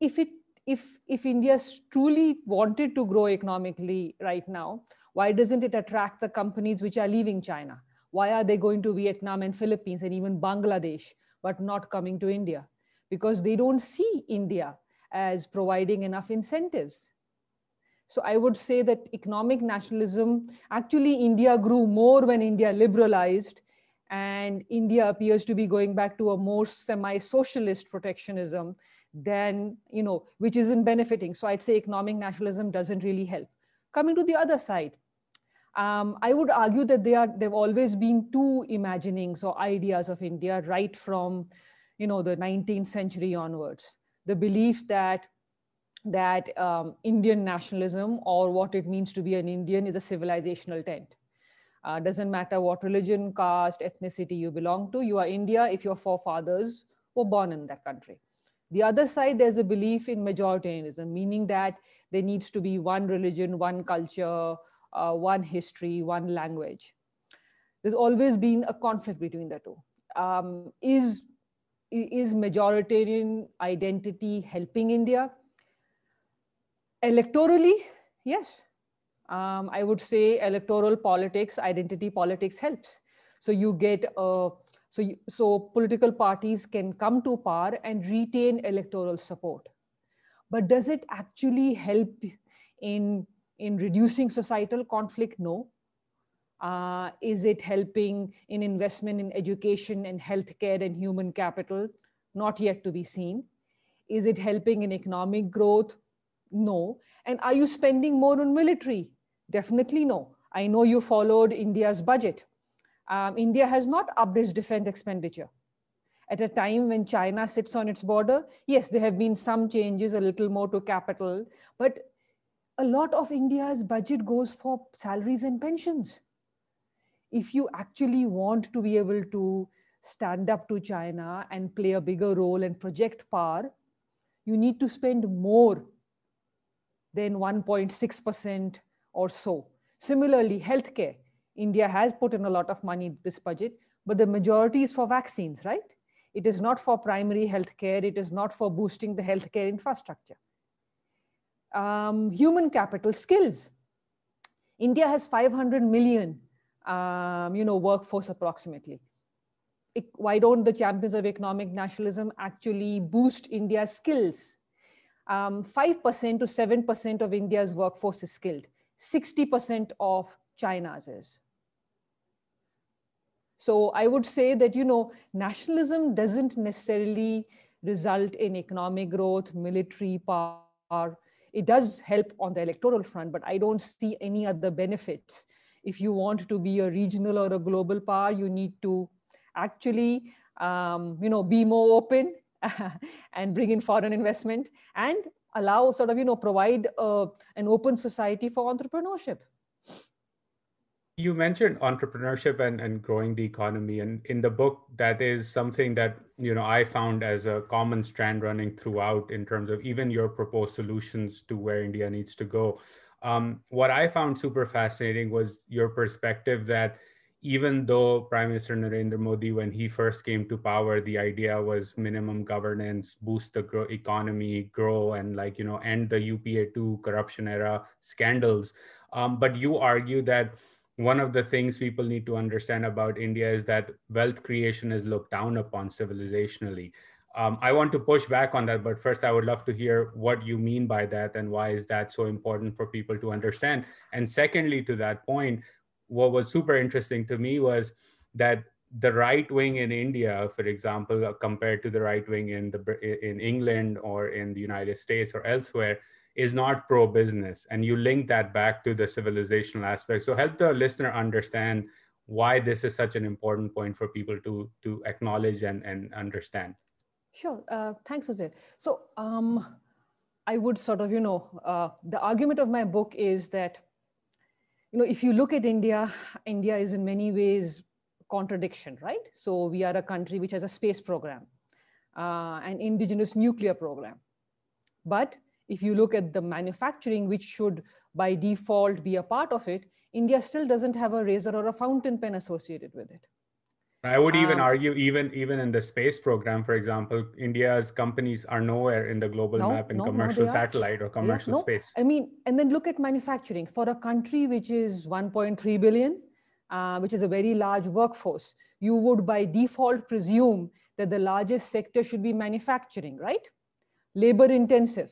If 0.00 0.18
it 0.18 0.28
if 0.66 0.98
if 1.06 1.26
India 1.26 1.58
truly 1.90 2.38
wanted 2.46 2.94
to 2.94 3.06
grow 3.06 3.28
economically 3.28 4.16
right 4.20 4.46
now, 4.48 4.82
why 5.12 5.32
doesn't 5.32 5.62
it 5.62 5.74
attract 5.74 6.20
the 6.20 6.28
companies 6.28 6.82
which 6.82 6.96
are 6.98 7.08
leaving 7.08 7.42
China? 7.42 7.80
Why 8.10 8.32
are 8.32 8.44
they 8.44 8.56
going 8.56 8.82
to 8.82 8.94
Vietnam 8.94 9.42
and 9.42 9.56
Philippines 9.56 10.02
and 10.02 10.14
even 10.14 10.40
Bangladesh, 10.40 11.04
but 11.42 11.60
not 11.60 11.90
coming 11.90 12.18
to 12.20 12.28
India? 12.28 12.66
Because 13.10 13.42
they 13.42 13.56
don't 13.56 13.80
see 13.80 14.24
India 14.28 14.76
as 15.12 15.46
providing 15.46 16.02
enough 16.02 16.30
incentives 16.30 17.12
so 18.08 18.22
I 18.24 18.36
would 18.36 18.56
say 18.56 18.82
that 18.82 19.08
economic 19.12 19.62
nationalism, 19.62 20.48
actually 20.70 21.14
India 21.14 21.56
grew 21.58 21.86
more 21.86 22.24
when 22.26 22.42
India 22.42 22.72
liberalized 22.72 23.60
and 24.10 24.62
India 24.68 25.08
appears 25.08 25.44
to 25.46 25.54
be 25.54 25.66
going 25.66 25.94
back 25.94 26.18
to 26.18 26.30
a 26.30 26.36
more 26.36 26.66
semi-socialist 26.66 27.90
protectionism 27.90 28.76
than, 29.14 29.76
you 29.90 30.02
know, 30.02 30.26
which 30.38 30.56
isn't 30.56 30.84
benefiting. 30.84 31.34
So 31.34 31.46
I'd 31.46 31.62
say 31.62 31.76
economic 31.76 32.16
nationalism 32.16 32.70
doesn't 32.70 33.02
really 33.02 33.24
help. 33.24 33.48
Coming 33.92 34.14
to 34.16 34.24
the 34.24 34.34
other 34.34 34.58
side, 34.58 34.92
um, 35.76 36.18
I 36.22 36.34
would 36.34 36.50
argue 36.50 36.84
that 36.84 37.02
they 37.02 37.14
are, 37.14 37.26
there 37.26 37.48
have 37.48 37.54
always 37.54 37.96
been 37.96 38.28
two 38.32 38.64
imaginings 38.68 39.42
or 39.42 39.58
ideas 39.58 40.08
of 40.08 40.22
India 40.22 40.62
right 40.66 40.96
from, 40.96 41.46
you 41.98 42.06
know, 42.06 42.22
the 42.22 42.36
19th 42.36 42.86
century 42.86 43.34
onwards. 43.34 43.96
The 44.26 44.36
belief 44.36 44.86
that 44.88 45.26
that 46.04 46.56
um, 46.58 46.94
Indian 47.02 47.44
nationalism 47.44 48.20
or 48.26 48.50
what 48.50 48.74
it 48.74 48.86
means 48.86 49.12
to 49.14 49.22
be 49.22 49.34
an 49.34 49.48
Indian 49.48 49.86
is 49.86 49.96
a 49.96 49.98
civilizational 49.98 50.84
tent. 50.84 51.16
Uh, 51.82 52.00
doesn't 52.00 52.30
matter 52.30 52.60
what 52.60 52.82
religion, 52.82 53.32
caste, 53.34 53.80
ethnicity 53.80 54.38
you 54.38 54.50
belong 54.50 54.90
to, 54.92 55.02
you 55.02 55.18
are 55.18 55.26
India 55.26 55.68
if 55.70 55.84
your 55.84 55.96
forefathers 55.96 56.84
were 57.14 57.24
born 57.24 57.52
in 57.52 57.66
that 57.66 57.84
country. 57.84 58.18
The 58.70 58.82
other 58.82 59.06
side, 59.06 59.38
there's 59.38 59.56
a 59.56 59.64
belief 59.64 60.08
in 60.08 60.24
majoritarianism, 60.24 61.06
meaning 61.06 61.46
that 61.48 61.76
there 62.10 62.22
needs 62.22 62.50
to 62.50 62.60
be 62.60 62.78
one 62.78 63.06
religion, 63.06 63.58
one 63.58 63.84
culture, 63.84 64.56
uh, 64.92 65.12
one 65.12 65.42
history, 65.42 66.02
one 66.02 66.34
language. 66.34 66.94
There's 67.82 67.94
always 67.94 68.36
been 68.36 68.64
a 68.66 68.74
conflict 68.74 69.20
between 69.20 69.48
the 69.48 69.58
two. 69.58 69.76
Um, 70.16 70.72
is 70.80 71.22
is 71.90 72.34
majoritarian 72.34 73.46
identity 73.60 74.40
helping 74.40 74.90
India? 74.90 75.30
Electorally, 77.04 77.74
yes. 78.24 78.62
Um, 79.28 79.68
I 79.72 79.82
would 79.82 80.00
say 80.00 80.40
electoral 80.40 80.96
politics, 80.96 81.58
identity 81.58 82.08
politics 82.08 82.58
helps. 82.58 83.00
So 83.40 83.52
you 83.52 83.74
get 83.74 84.04
a 84.16 84.48
so, 84.88 85.02
you, 85.02 85.16
so 85.28 85.58
political 85.58 86.12
parties 86.12 86.66
can 86.66 86.92
come 86.92 87.20
to 87.22 87.36
power 87.38 87.76
and 87.82 88.06
retain 88.06 88.64
electoral 88.64 89.18
support. 89.18 89.68
But 90.50 90.68
does 90.68 90.88
it 90.88 91.04
actually 91.10 91.74
help 91.74 92.14
in, 92.80 93.26
in 93.58 93.76
reducing 93.76 94.30
societal 94.30 94.84
conflict? 94.84 95.40
No. 95.40 95.66
Uh, 96.60 97.10
is 97.20 97.44
it 97.44 97.60
helping 97.60 98.32
in 98.48 98.62
investment 98.62 99.20
in 99.20 99.32
education 99.32 100.06
and 100.06 100.20
healthcare 100.20 100.80
and 100.80 100.94
human 100.96 101.32
capital? 101.32 101.88
Not 102.36 102.60
yet 102.60 102.84
to 102.84 102.92
be 102.92 103.02
seen. 103.02 103.42
Is 104.08 104.26
it 104.26 104.38
helping 104.38 104.84
in 104.84 104.92
economic 104.92 105.50
growth? 105.50 105.96
No. 106.54 107.00
And 107.26 107.38
are 107.42 107.52
you 107.52 107.66
spending 107.66 108.18
more 108.18 108.40
on 108.40 108.54
military? 108.54 109.10
Definitely 109.50 110.04
no. 110.04 110.36
I 110.52 110.66
know 110.68 110.84
you 110.84 111.00
followed 111.00 111.52
India's 111.52 112.00
budget 112.00 112.44
um, 113.08 113.36
India 113.36 113.66
has 113.66 113.86
not 113.86 114.10
upped 114.16 114.36
its 114.36 114.52
defense 114.52 114.88
expenditure. 114.88 115.48
At 116.30 116.40
a 116.40 116.48
time 116.48 116.88
when 116.88 117.04
China 117.04 117.46
sits 117.46 117.76
on 117.76 117.88
its 117.88 118.02
border, 118.02 118.44
yes, 118.66 118.88
there 118.88 119.00
have 119.00 119.18
been 119.18 119.34
some 119.34 119.68
changes, 119.68 120.14
a 120.14 120.20
little 120.20 120.48
more 120.48 120.68
to 120.68 120.80
capital, 120.80 121.44
but 121.78 121.98
a 122.78 122.84
lot 122.84 123.12
of 123.12 123.30
India's 123.30 123.82
budget 123.82 124.24
goes 124.24 124.52
for 124.52 124.80
salaries 124.94 125.42
and 125.42 125.60
pensions. 125.60 126.20
If 127.30 127.54
you 127.54 127.68
actually 127.74 128.24
want 128.24 128.72
to 128.72 128.80
be 128.80 128.96
able 128.96 129.22
to 129.24 129.68
stand 130.00 130.48
up 130.48 130.68
to 130.68 130.80
China 130.80 131.46
and 131.50 131.74
play 131.74 131.92
a 131.92 132.00
bigger 132.00 132.34
role 132.34 132.62
and 132.62 132.78
project 132.78 133.24
power, 133.30 133.70
you 134.46 134.56
need 134.56 134.80
to 134.80 134.88
spend 134.88 135.24
more 135.28 135.84
than 137.14 137.34
1.6% 137.34 138.76
or 139.12 139.28
so. 139.28 139.66
Similarly, 139.98 140.60
healthcare. 140.60 141.16
India 141.56 141.88
has 141.88 142.12
put 142.12 142.34
in 142.34 142.44
a 142.44 142.50
lot 142.50 142.68
of 142.68 142.82
money 142.82 143.16
this 143.22 143.38
budget, 143.38 143.78
but 144.04 144.18
the 144.18 144.26
majority 144.26 144.82
is 144.82 144.92
for 144.92 145.06
vaccines, 145.06 145.64
right? 145.64 145.80
It 146.34 146.46
is 146.46 146.60
not 146.60 146.80
for 146.80 146.98
primary 146.98 147.48
healthcare. 147.48 148.02
It 148.02 148.18
is 148.18 148.32
not 148.32 148.52
for 148.52 148.70
boosting 148.70 149.14
the 149.14 149.22
healthcare 149.22 149.68
infrastructure. 149.68 150.36
Um, 151.72 152.30
human 152.30 152.70
capital 152.70 153.12
skills. 153.12 153.70
India 154.78 155.06
has 155.06 155.28
500 155.28 155.82
million, 155.82 156.40
um, 156.86 157.54
you 157.54 157.64
know, 157.64 157.76
workforce 157.76 158.28
approximately. 158.28 159.00
It, 159.94 160.06
why 160.16 160.40
don't 160.40 160.64
the 160.64 160.72
champions 160.72 161.14
of 161.14 161.24
economic 161.24 161.70
nationalism 161.70 162.32
actually 162.36 162.98
boost 162.98 163.46
India's 163.50 163.92
skills? 163.92 164.54
Um, 165.26 165.64
5% 165.64 166.38
to 166.40 166.44
7% 166.44 167.20
of 167.22 167.32
India's 167.32 167.72
workforce 167.72 168.22
is 168.22 168.32
skilled. 168.32 168.66
60% 168.98 169.90
of 169.98 170.36
China's 170.56 171.08
is. 171.08 171.40
So 173.56 173.90
I 173.90 174.06
would 174.06 174.26
say 174.26 174.54
that, 174.54 174.74
you 174.74 174.84
know, 174.84 175.12
nationalism 175.32 176.14
doesn't 176.14 176.56
necessarily 176.56 177.46
result 177.82 178.34
in 178.34 178.56
economic 178.56 179.10
growth, 179.10 179.54
military 179.54 180.20
power. 180.26 181.16
It 181.52 181.66
does 181.66 182.00
help 182.00 182.32
on 182.38 182.52
the 182.52 182.62
electoral 182.62 183.02
front, 183.02 183.32
but 183.32 183.42
I 183.46 183.58
don't 183.58 183.80
see 183.80 184.16
any 184.20 184.46
other 184.46 184.70
benefits. 184.70 185.46
If 185.82 186.00
you 186.00 186.12
want 186.12 186.48
to 186.48 186.58
be 186.58 186.80
a 186.80 186.90
regional 186.90 187.38
or 187.38 187.52
a 187.54 187.58
global 187.58 188.00
power, 188.00 188.32
you 188.32 188.48
need 188.48 188.72
to 188.82 189.08
actually, 189.56 190.34
um, 190.60 191.18
you 191.22 191.30
know, 191.30 191.42
be 191.42 191.64
more 191.64 191.96
open 191.96 192.34
and 193.32 193.54
bring 193.54 193.70
in 193.70 193.80
foreign 193.80 194.12
investment 194.12 194.68
and 194.96 195.16
allow 195.54 195.92
sort 195.92 196.10
of, 196.10 196.18
you 196.18 196.24
know, 196.24 196.36
provide 196.36 196.88
uh, 196.98 197.26
an 197.56 197.68
open 197.68 197.96
society 197.96 198.48
for 198.48 198.72
entrepreneurship. 198.74 199.38
You 201.16 201.32
mentioned 201.32 201.78
entrepreneurship 201.78 202.58
and, 202.58 202.80
and 202.80 203.00
growing 203.00 203.36
the 203.36 203.44
economy 203.44 204.00
and 204.00 204.20
in 204.26 204.40
the 204.40 204.50
book 204.50 204.82
that 204.96 205.22
is 205.22 205.52
something 205.52 205.94
that 205.94 206.18
you 206.36 206.54
know 206.54 206.64
i 206.64 206.84
found 206.84 207.22
as 207.22 207.46
a 207.46 207.62
common 207.70 208.02
strand 208.02 208.42
running 208.42 208.76
throughout 208.76 209.30
in 209.30 209.46
terms 209.46 209.70
of 209.70 209.80
even 209.82 210.10
your 210.10 210.28
proposed 210.28 210.74
solutions 210.74 211.44
to 211.46 211.56
where 211.56 211.84
india 211.84 212.10
needs 212.10 212.34
to 212.34 212.44
go. 212.44 212.80
Um, 213.22 213.60
what 213.68 213.92
i 213.92 214.08
found 214.08 214.36
super 214.36 214.66
fascinating 214.66 215.30
was 215.30 215.58
your 215.68 215.88
perspective 215.88 216.66
that 216.66 216.98
even 217.44 217.84
though 217.86 218.22
prime 218.22 218.48
minister 218.48 218.74
narendra 218.74 219.18
modi 219.18 219.52
when 219.52 219.70
he 219.70 219.86
first 219.86 220.24
came 220.24 220.48
to 220.48 220.56
power 220.56 221.00
the 221.00 221.16
idea 221.16 221.60
was 221.60 221.94
minimum 221.96 222.42
governance 222.42 223.16
boost 223.20 223.52
the 223.52 223.62
grow 223.62 223.84
economy 223.84 224.70
grow 224.72 225.12
and 225.12 225.36
like 225.36 225.58
you 225.58 225.64
know 225.64 225.76
end 225.78 226.08
the 226.10 226.18
upa 226.18 226.66
2 226.72 227.00
corruption 227.04 227.46
era 227.46 227.82
scandals 228.00 228.72
um, 229.12 229.38
but 229.38 229.56
you 229.56 229.76
argue 229.78 230.22
that 230.22 230.54
one 230.96 231.18
of 231.18 231.32
the 231.32 231.42
things 231.42 231.78
people 231.78 232.04
need 232.04 232.26
to 232.26 232.36
understand 232.36 232.86
about 232.86 233.18
India 233.18 233.50
is 233.52 233.64
that 233.64 233.90
wealth 234.10 234.42
creation 234.42 234.92
is 234.92 235.04
looked 235.04 235.30
down 235.30 235.56
upon 235.56 235.88
civilizationally. 235.88 236.92
Um, 237.36 237.58
I 237.60 237.72
want 237.72 237.90
to 237.92 237.98
push 237.98 238.26
back 238.26 238.54
on 238.54 238.66
that, 238.66 238.84
but 238.84 239.02
first, 239.02 239.24
I 239.24 239.32
would 239.32 239.44
love 239.44 239.64
to 239.64 239.72
hear 239.72 240.12
what 240.14 240.46
you 240.46 240.56
mean 240.56 240.86
by 240.86 241.06
that 241.06 241.34
and 241.34 241.50
why 241.50 241.70
is 241.70 241.84
that 241.86 242.12
so 242.12 242.26
important 242.26 242.76
for 242.76 242.86
people 242.86 243.18
to 243.18 243.32
understand. 243.32 243.84
And 244.12 244.28
secondly, 244.28 244.82
to 244.84 244.94
that 244.96 245.26
point, 245.26 245.62
what 246.08 246.32
was 246.32 246.50
super 246.50 246.76
interesting 246.76 247.26
to 247.26 247.38
me 247.38 247.60
was 247.60 247.92
that 248.34 248.64
the 249.00 249.12
right 249.12 249.50
wing 249.50 249.76
in 249.76 249.90
India, 249.90 250.48
for 250.54 250.62
example, 250.62 251.32
compared 251.40 251.82
to 251.82 251.90
the 251.90 252.00
right 252.00 252.28
wing 252.28 252.50
in 252.50 252.70
the 252.70 252.80
in 253.28 253.40
England 253.40 253.98
or 254.02 254.28
in 254.28 254.54
the 254.54 254.60
United 254.60 254.98
States 254.98 255.34
or 255.34 255.44
elsewhere, 255.46 255.98
is 256.36 256.52
not 256.52 256.88
pro 256.88 257.06
business 257.06 257.66
and 257.70 257.84
you 257.84 257.96
link 257.96 258.28
that 258.28 258.52
back 258.52 258.84
to 258.84 258.94
the 258.94 259.04
civilizational 259.04 259.84
aspect. 259.84 260.24
So 260.24 260.34
help 260.34 260.58
the 260.58 260.72
listener 260.72 261.12
understand 261.12 261.84
why 262.26 262.58
this 262.58 262.84
is 262.84 262.94
such 262.94 263.16
an 263.16 263.24
important 263.24 263.74
point 263.74 263.96
for 263.96 264.08
people 264.08 264.38
to 264.40 264.70
to 264.82 265.02
acknowledge 265.06 265.62
and 265.62 265.82
and 265.84 266.14
understand. 266.14 266.74
Sure. 267.32 267.62
Uh, 267.70 267.94
thanks 268.06 268.28
Uzair. 268.28 268.52
so 268.78 269.00
um, 269.16 269.76
i 270.46 270.56
would 270.56 270.78
sort 270.78 271.00
of 271.00 271.10
you 271.10 271.20
know 271.20 271.38
uh, 271.64 271.88
the 272.04 272.20
argument 272.20 272.60
of 272.60 272.68
my 272.68 272.84
book 272.84 273.14
is 273.16 273.48
that 273.48 273.78
you 274.94 275.00
know 275.00 275.04
if 275.04 275.24
you 275.24 275.32
look 275.32 275.52
at 275.52 275.64
india 275.64 276.00
india 276.46 276.76
is 276.76 276.92
in 276.92 277.04
many 277.04 277.32
ways 277.32 277.82
contradiction 278.30 278.98
right 279.02 279.32
so 279.34 279.66
we 279.66 279.82
are 279.84 279.96
a 279.96 280.02
country 280.02 280.38
which 280.38 280.52
has 280.52 280.62
a 280.62 280.68
space 280.68 281.00
program 281.00 281.42
uh, 282.16 282.60
an 282.72 282.80
indigenous 282.80 283.34
nuclear 283.34 283.74
program 283.74 284.20
but 285.04 285.36
if 285.68 285.82
you 285.82 285.94
look 285.94 286.14
at 286.14 286.32
the 286.32 286.40
manufacturing, 286.40 287.28
which 287.28 287.42
should 287.42 287.82
by 288.14 288.34
default 288.34 289.02
be 289.02 289.16
a 289.16 289.22
part 289.22 289.52
of 289.52 289.66
it, 289.68 289.84
India 290.12 290.40
still 290.40 290.66
doesn't 290.66 290.94
have 290.94 291.14
a 291.14 291.24
razor 291.24 291.50
or 291.50 291.68
a 291.68 291.72
fountain 291.72 292.18
pen 292.18 292.36
associated 292.36 292.92
with 292.94 293.10
it. 293.10 293.20
I 294.04 294.18
would 294.18 294.36
even 294.36 294.58
um, 294.58 294.60
argue, 294.60 294.92
even 294.92 295.32
even 295.32 295.58
in 295.60 295.72
the 295.72 295.80
space 295.80 296.18
program, 296.20 296.62
for 296.62 296.74
example, 296.74 297.24
India's 297.38 297.90
companies 297.90 298.44
are 298.44 298.60
nowhere 298.60 299.08
in 299.08 299.18
the 299.18 299.30
global 299.30 299.58
no, 299.58 299.70
map 299.70 299.90
in 299.90 299.96
no, 299.96 300.04
commercial 300.04 300.44
no, 300.44 300.52
satellite 300.52 301.00
or 301.00 301.08
commercial 301.08 301.54
yeah, 301.54 301.62
space. 301.62 301.92
I 301.96 302.02
mean, 302.02 302.32
and 302.44 302.58
then 302.58 302.68
look 302.68 302.86
at 302.86 302.98
manufacturing 302.98 303.66
for 303.66 303.88
a 303.88 303.94
country 303.94 304.46
which 304.46 304.70
is 304.70 305.06
1.3 305.06 305.80
billion, 305.80 306.20
uh, 306.68 306.98
which 306.98 307.14
is 307.14 307.22
a 307.22 307.28
very 307.28 307.54
large 307.54 307.86
workforce. 307.86 308.54
You 308.78 308.94
would 308.96 309.24
by 309.24 309.46
default 309.46 310.06
presume 310.06 310.70
that 310.98 311.08
the 311.08 311.18
largest 311.18 311.70
sector 311.70 312.04
should 312.04 312.22
be 312.22 312.34
manufacturing, 312.34 313.16
right? 313.16 313.48
Labor 314.14 314.46
intensive. 314.46 315.08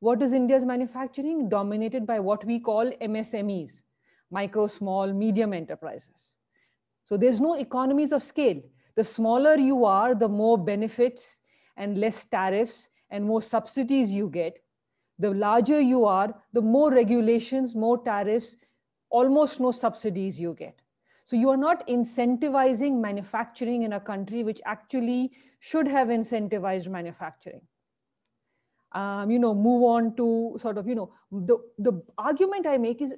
What 0.00 0.22
is 0.22 0.34
India's 0.34 0.66
manufacturing? 0.66 1.48
Dominated 1.48 2.06
by 2.06 2.20
what 2.20 2.44
we 2.44 2.60
call 2.60 2.90
MSMEs, 3.00 3.82
micro, 4.30 4.66
small, 4.66 5.10
medium 5.14 5.54
enterprises. 5.54 6.34
So 7.10 7.16
there's 7.16 7.40
no 7.40 7.54
economies 7.58 8.12
of 8.12 8.22
scale. 8.22 8.62
The 8.96 9.04
smaller 9.04 9.56
you 9.58 9.84
are, 9.84 10.14
the 10.14 10.28
more 10.28 10.56
benefits 10.56 11.38
and 11.76 11.98
less 11.98 12.24
tariffs 12.24 12.88
and 13.10 13.24
more 13.24 13.42
subsidies 13.42 14.10
you 14.12 14.28
get. 14.28 14.58
The 15.18 15.30
larger 15.30 15.80
you 15.80 16.06
are, 16.06 16.34
the 16.52 16.62
more 16.62 16.90
regulations, 16.90 17.74
more 17.74 18.02
tariffs, 18.02 18.56
almost 19.10 19.60
no 19.60 19.72
subsidies 19.72 20.40
you 20.40 20.54
get. 20.54 20.80
So 21.24 21.36
you 21.36 21.50
are 21.50 21.56
not 21.56 21.86
incentivizing 21.88 23.00
manufacturing 23.00 23.82
in 23.82 23.92
a 23.92 24.00
country 24.00 24.42
which 24.44 24.60
actually 24.64 25.32
should 25.58 25.86
have 25.86 26.08
incentivized 26.08 26.88
manufacturing 26.88 27.60
um, 28.92 29.30
you 29.30 29.38
know, 29.38 29.54
move 29.54 29.84
on 29.84 30.16
to 30.16 30.56
sort 30.58 30.78
of, 30.78 30.88
you 30.88 30.94
know, 30.94 31.12
the, 31.30 31.58
the 31.78 32.02
argument 32.18 32.66
I 32.66 32.76
make 32.78 33.00
is 33.00 33.14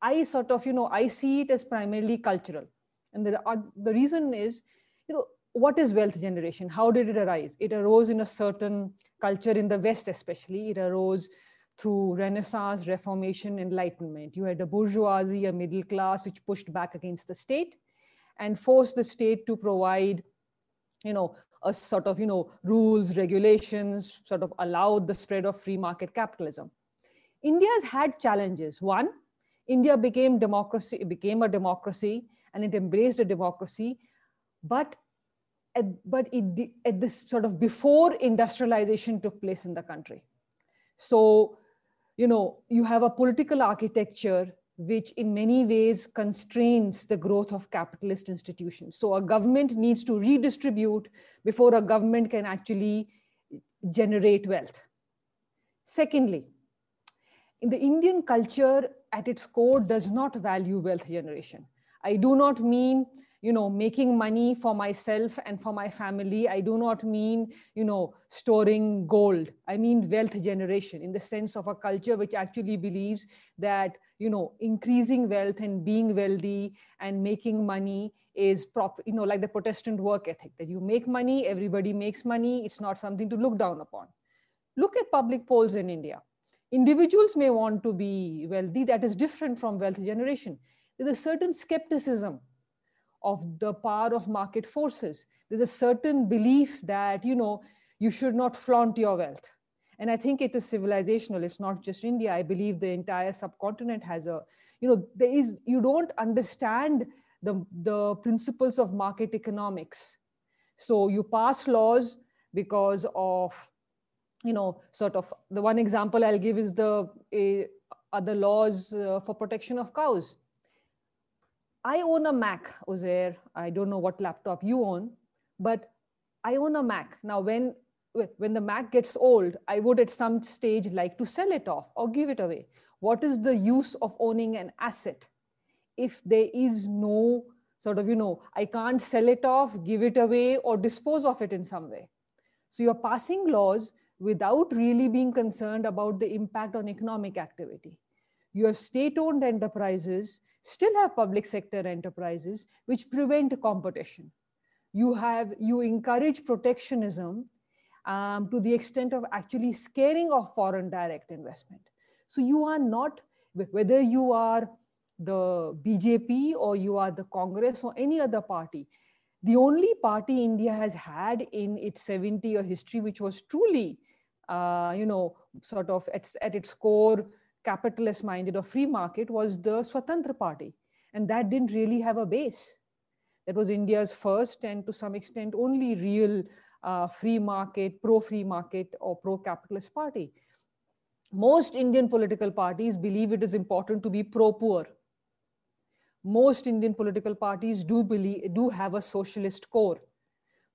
I 0.00 0.24
sort 0.24 0.50
of, 0.50 0.66
you 0.66 0.72
know, 0.72 0.86
I 0.86 1.06
see 1.06 1.42
it 1.42 1.50
as 1.50 1.64
primarily 1.64 2.18
cultural. 2.18 2.64
And 3.14 3.26
the, 3.26 3.40
uh, 3.46 3.56
the 3.76 3.92
reason 3.92 4.34
is, 4.34 4.62
you 5.08 5.14
know, 5.14 5.26
what 5.52 5.78
is 5.78 5.92
wealth 5.92 6.18
generation? 6.20 6.68
How 6.68 6.90
did 6.90 7.08
it 7.08 7.16
arise? 7.16 7.56
It 7.60 7.72
arose 7.72 8.08
in 8.08 8.22
a 8.22 8.26
certain 8.26 8.94
culture 9.20 9.50
in 9.50 9.68
the 9.68 9.78
West, 9.78 10.08
especially. 10.08 10.70
It 10.70 10.78
arose 10.78 11.28
through 11.78 12.14
Renaissance, 12.14 12.86
Reformation, 12.86 13.58
Enlightenment. 13.58 14.36
You 14.36 14.44
had 14.44 14.60
a 14.60 14.66
bourgeoisie, 14.66 15.46
a 15.46 15.52
middle 15.52 15.82
class, 15.82 16.24
which 16.24 16.44
pushed 16.46 16.72
back 16.72 16.94
against 16.94 17.28
the 17.28 17.34
state 17.34 17.74
and 18.38 18.58
forced 18.58 18.96
the 18.96 19.04
state 19.04 19.46
to 19.46 19.56
provide, 19.56 20.22
you 21.04 21.12
know, 21.12 21.36
a 21.64 21.72
sort 21.72 22.06
of, 22.06 22.18
you 22.18 22.26
know, 22.26 22.50
rules, 22.62 23.16
regulations, 23.16 24.20
sort 24.24 24.42
of 24.42 24.52
allowed 24.58 25.06
the 25.06 25.14
spread 25.14 25.44
of 25.44 25.60
free 25.60 25.76
market 25.76 26.14
capitalism. 26.14 26.70
India's 27.42 27.84
had 27.84 28.18
challenges. 28.18 28.80
One, 28.80 29.10
India 29.68 29.96
became 29.96 30.38
democracy, 30.38 31.04
became 31.04 31.42
a 31.42 31.48
democracy 31.48 32.24
and 32.54 32.64
it 32.64 32.74
embraced 32.74 33.20
a 33.20 33.24
democracy, 33.24 33.98
but 34.62 34.96
at, 35.74 35.86
but 36.08 36.28
it 36.32 36.70
at 36.84 37.00
this 37.00 37.24
sort 37.28 37.44
of 37.44 37.58
before 37.58 38.14
industrialization 38.14 39.20
took 39.20 39.40
place 39.40 39.64
in 39.64 39.74
the 39.74 39.82
country. 39.82 40.22
So, 40.96 41.58
you 42.16 42.28
know, 42.28 42.58
you 42.68 42.84
have 42.84 43.02
a 43.02 43.10
political 43.10 43.62
architecture 43.62 44.54
which 44.76 45.12
in 45.12 45.34
many 45.34 45.64
ways 45.64 46.06
constrains 46.06 47.06
the 47.06 47.16
growth 47.16 47.52
of 47.52 47.70
capitalist 47.70 48.28
institutions. 48.28 48.96
So 48.96 49.14
a 49.14 49.20
government 49.20 49.76
needs 49.76 50.02
to 50.04 50.18
redistribute 50.18 51.08
before 51.44 51.74
a 51.74 51.82
government 51.82 52.30
can 52.30 52.46
actually 52.46 53.08
generate 53.90 54.46
wealth. 54.46 54.82
Secondly, 55.84 56.46
in 57.60 57.70
the 57.70 57.78
Indian 57.78 58.22
culture 58.22 58.88
at 59.12 59.28
its 59.28 59.46
core 59.46 59.80
does 59.80 60.08
not 60.08 60.34
value 60.36 60.78
wealth 60.78 61.06
generation. 61.06 61.66
I 62.04 62.16
do 62.16 62.36
not 62.36 62.60
mean 62.60 63.06
you 63.42 63.52
know 63.52 63.68
making 63.68 64.16
money 64.16 64.54
for 64.54 64.74
myself 64.74 65.38
and 65.46 65.60
for 65.60 65.72
my 65.72 65.88
family. 65.88 66.48
I 66.48 66.60
do 66.60 66.78
not 66.78 67.02
mean 67.04 67.52
you 67.74 67.84
know 67.84 68.14
storing 68.30 69.06
gold. 69.06 69.50
I 69.68 69.76
mean 69.76 70.08
wealth 70.08 70.40
generation 70.42 71.02
in 71.02 71.12
the 71.12 71.20
sense 71.20 71.56
of 71.56 71.66
a 71.66 71.74
culture 71.74 72.16
which 72.16 72.34
actually 72.34 72.76
believes 72.76 73.26
that 73.58 73.98
you 74.18 74.30
know 74.30 74.52
increasing 74.60 75.28
wealth 75.28 75.60
and 75.60 75.84
being 75.84 76.14
wealthy 76.14 76.74
and 77.00 77.22
making 77.22 77.66
money 77.66 78.12
is 78.34 78.64
prop 78.64 78.98
you 79.04 79.12
know 79.12 79.24
like 79.24 79.40
the 79.40 79.48
protestant 79.48 80.00
work 80.00 80.26
ethic 80.28 80.52
that 80.58 80.68
you 80.68 80.80
make 80.80 81.06
money 81.06 81.46
everybody 81.46 81.92
makes 81.92 82.24
money. 82.24 82.64
It's 82.64 82.80
not 82.80 82.98
something 82.98 83.28
to 83.28 83.36
look 83.36 83.58
down 83.58 83.80
upon. 83.80 84.06
Look 84.76 84.96
at 84.96 85.10
public 85.10 85.46
polls 85.46 85.74
in 85.74 85.90
india. 85.90 86.22
Individuals 86.70 87.36
may 87.36 87.50
want 87.50 87.82
to 87.82 87.92
be 87.92 88.46
wealthy. 88.48 88.84
That 88.84 89.04
is 89.04 89.14
different 89.14 89.58
from 89.58 89.78
wealth 89.78 90.02
generation 90.02 90.58
there's 90.98 91.18
a 91.18 91.20
certain 91.20 91.52
skepticism 91.52 92.40
of 93.22 93.58
the 93.58 93.74
power 93.74 94.14
of 94.14 94.28
market 94.28 94.66
forces. 94.66 95.26
There's 95.48 95.62
a 95.62 95.66
certain 95.66 96.28
belief 96.28 96.80
that, 96.82 97.24
you 97.24 97.34
know, 97.34 97.62
you 97.98 98.10
should 98.10 98.34
not 98.34 98.56
flaunt 98.56 98.98
your 98.98 99.16
wealth. 99.16 99.44
And 99.98 100.10
I 100.10 100.16
think 100.16 100.40
it 100.40 100.56
is 100.56 100.64
civilizational. 100.64 101.42
It's 101.42 101.60
not 101.60 101.82
just 101.82 102.04
India. 102.04 102.32
I 102.32 102.42
believe 102.42 102.80
the 102.80 102.90
entire 102.90 103.32
subcontinent 103.32 104.02
has 104.02 104.26
a, 104.26 104.40
you 104.80 104.88
know, 104.88 105.06
there 105.14 105.30
is, 105.30 105.56
you 105.64 105.80
don't 105.80 106.10
understand 106.18 107.06
the, 107.42 107.64
the 107.82 108.16
principles 108.16 108.78
of 108.78 108.92
market 108.92 109.34
economics. 109.34 110.16
So 110.76 111.08
you 111.08 111.22
pass 111.22 111.68
laws 111.68 112.18
because 112.52 113.06
of, 113.14 113.54
you 114.44 114.52
know, 114.52 114.80
sort 114.90 115.14
of 115.14 115.32
the 115.50 115.62
one 115.62 115.78
example 115.78 116.24
I'll 116.24 116.38
give 116.38 116.58
is 116.58 116.74
the 116.74 117.08
uh, 117.32 118.16
other 118.16 118.34
laws 118.34 118.92
uh, 118.92 119.20
for 119.20 119.34
protection 119.34 119.78
of 119.78 119.94
cows 119.94 120.36
I 121.84 122.02
own 122.02 122.26
a 122.26 122.32
Mac, 122.32 122.74
Uzair. 122.86 123.36
I 123.54 123.70
don't 123.70 123.90
know 123.90 123.98
what 123.98 124.20
laptop 124.20 124.62
you 124.62 124.84
own, 124.84 125.10
but 125.58 125.90
I 126.44 126.56
own 126.56 126.76
a 126.76 126.82
Mac. 126.82 127.18
Now, 127.22 127.40
when 127.40 127.74
when 128.36 128.52
the 128.52 128.60
Mac 128.60 128.92
gets 128.92 129.16
old, 129.16 129.56
I 129.66 129.80
would 129.80 129.98
at 129.98 130.10
some 130.10 130.42
stage 130.42 130.88
like 130.92 131.16
to 131.18 131.24
sell 131.24 131.50
it 131.50 131.66
off 131.66 131.90
or 131.96 132.10
give 132.10 132.28
it 132.28 132.40
away. 132.40 132.66
What 133.00 133.24
is 133.24 133.40
the 133.40 133.56
use 133.56 133.94
of 134.02 134.14
owning 134.20 134.56
an 134.56 134.70
asset 134.78 135.26
if 135.96 136.20
there 136.24 136.48
is 136.52 136.86
no 136.86 137.44
sort 137.78 137.98
of, 137.98 138.06
you 138.06 138.14
know, 138.14 138.42
I 138.54 138.66
can't 138.66 139.00
sell 139.00 139.28
it 139.28 139.44
off, 139.44 139.82
give 139.82 140.02
it 140.02 140.18
away, 140.18 140.58
or 140.58 140.76
dispose 140.76 141.24
of 141.24 141.40
it 141.40 141.52
in 141.52 141.64
some 141.64 141.90
way? 141.90 142.08
So 142.70 142.82
you're 142.82 142.94
passing 142.94 143.50
laws 143.50 143.92
without 144.20 144.72
really 144.72 145.08
being 145.08 145.32
concerned 145.32 145.86
about 145.86 146.20
the 146.20 146.34
impact 146.34 146.76
on 146.76 146.88
economic 146.88 147.38
activity. 147.38 147.96
You 148.52 148.66
have 148.66 148.76
state 148.76 149.18
owned 149.18 149.42
enterprises 149.42 150.40
still 150.62 150.94
have 151.00 151.16
public 151.16 151.44
sector 151.44 151.86
enterprises 151.86 152.66
which 152.86 153.10
prevent 153.10 153.60
competition. 153.60 154.30
You 154.92 155.14
have, 155.14 155.52
you 155.58 155.80
encourage 155.80 156.44
protectionism 156.44 157.46
um, 158.04 158.48
to 158.50 158.60
the 158.60 158.72
extent 158.72 159.12
of 159.12 159.24
actually 159.32 159.72
scaring 159.72 160.28
off 160.28 160.54
foreign 160.54 160.90
direct 160.90 161.30
investment. 161.30 161.82
So 162.28 162.40
you 162.40 162.64
are 162.64 162.78
not, 162.78 163.20
whether 163.54 164.00
you 164.00 164.32
are 164.32 164.68
the 165.18 165.76
BJP 165.84 166.54
or 166.54 166.76
you 166.76 166.96
are 166.98 167.10
the 167.10 167.24
Congress 167.24 167.84
or 167.84 167.94
any 167.96 168.20
other 168.20 168.40
party, 168.40 168.86
the 169.42 169.56
only 169.56 169.94
party 170.02 170.44
India 170.44 170.72
has 170.72 170.94
had 170.94 171.46
in 171.52 171.76
its 171.78 172.02
70 172.02 172.48
year 172.48 172.62
history, 172.62 173.00
which 173.00 173.20
was 173.20 173.42
truly, 173.42 173.98
uh, 174.48 174.94
you 174.96 175.06
know, 175.06 175.36
sort 175.60 175.90
of 175.90 176.08
at, 176.14 176.30
at 176.40 176.54
its 176.54 176.74
core, 176.74 177.26
capitalist 177.64 178.24
minded 178.24 178.56
or 178.56 178.62
free 178.62 178.86
market 178.86 179.30
was 179.30 179.60
the 179.60 179.82
Swatantra 179.82 180.38
Party. 180.38 180.74
And 181.14 181.28
that 181.28 181.50
didn't 181.50 181.72
really 181.72 182.00
have 182.00 182.16
a 182.16 182.26
base. 182.26 182.76
That 183.46 183.56
was 183.56 183.70
India's 183.70 184.12
first 184.12 184.64
and 184.64 184.86
to 184.86 184.92
some 184.92 185.14
extent 185.14 185.54
only 185.54 185.94
real 185.96 186.42
uh, 186.82 187.06
free 187.08 187.38
market, 187.38 188.00
pro 188.02 188.20
free 188.20 188.44
market, 188.44 188.94
or 189.00 189.16
pro 189.16 189.38
capitalist 189.38 189.92
party. 189.94 190.32
Most 191.32 191.74
Indian 191.74 192.08
political 192.08 192.50
parties 192.50 192.96
believe 192.96 193.32
it 193.32 193.42
is 193.42 193.54
important 193.54 194.02
to 194.02 194.10
be 194.10 194.22
pro 194.22 194.52
poor. 194.52 194.86
Most 196.24 196.66
Indian 196.66 196.94
political 196.94 197.34
parties 197.34 197.82
do 197.82 198.04
believe 198.04 198.54
do 198.54 198.68
have 198.68 198.94
a 198.94 199.02
socialist 199.02 199.68
core. 199.70 200.00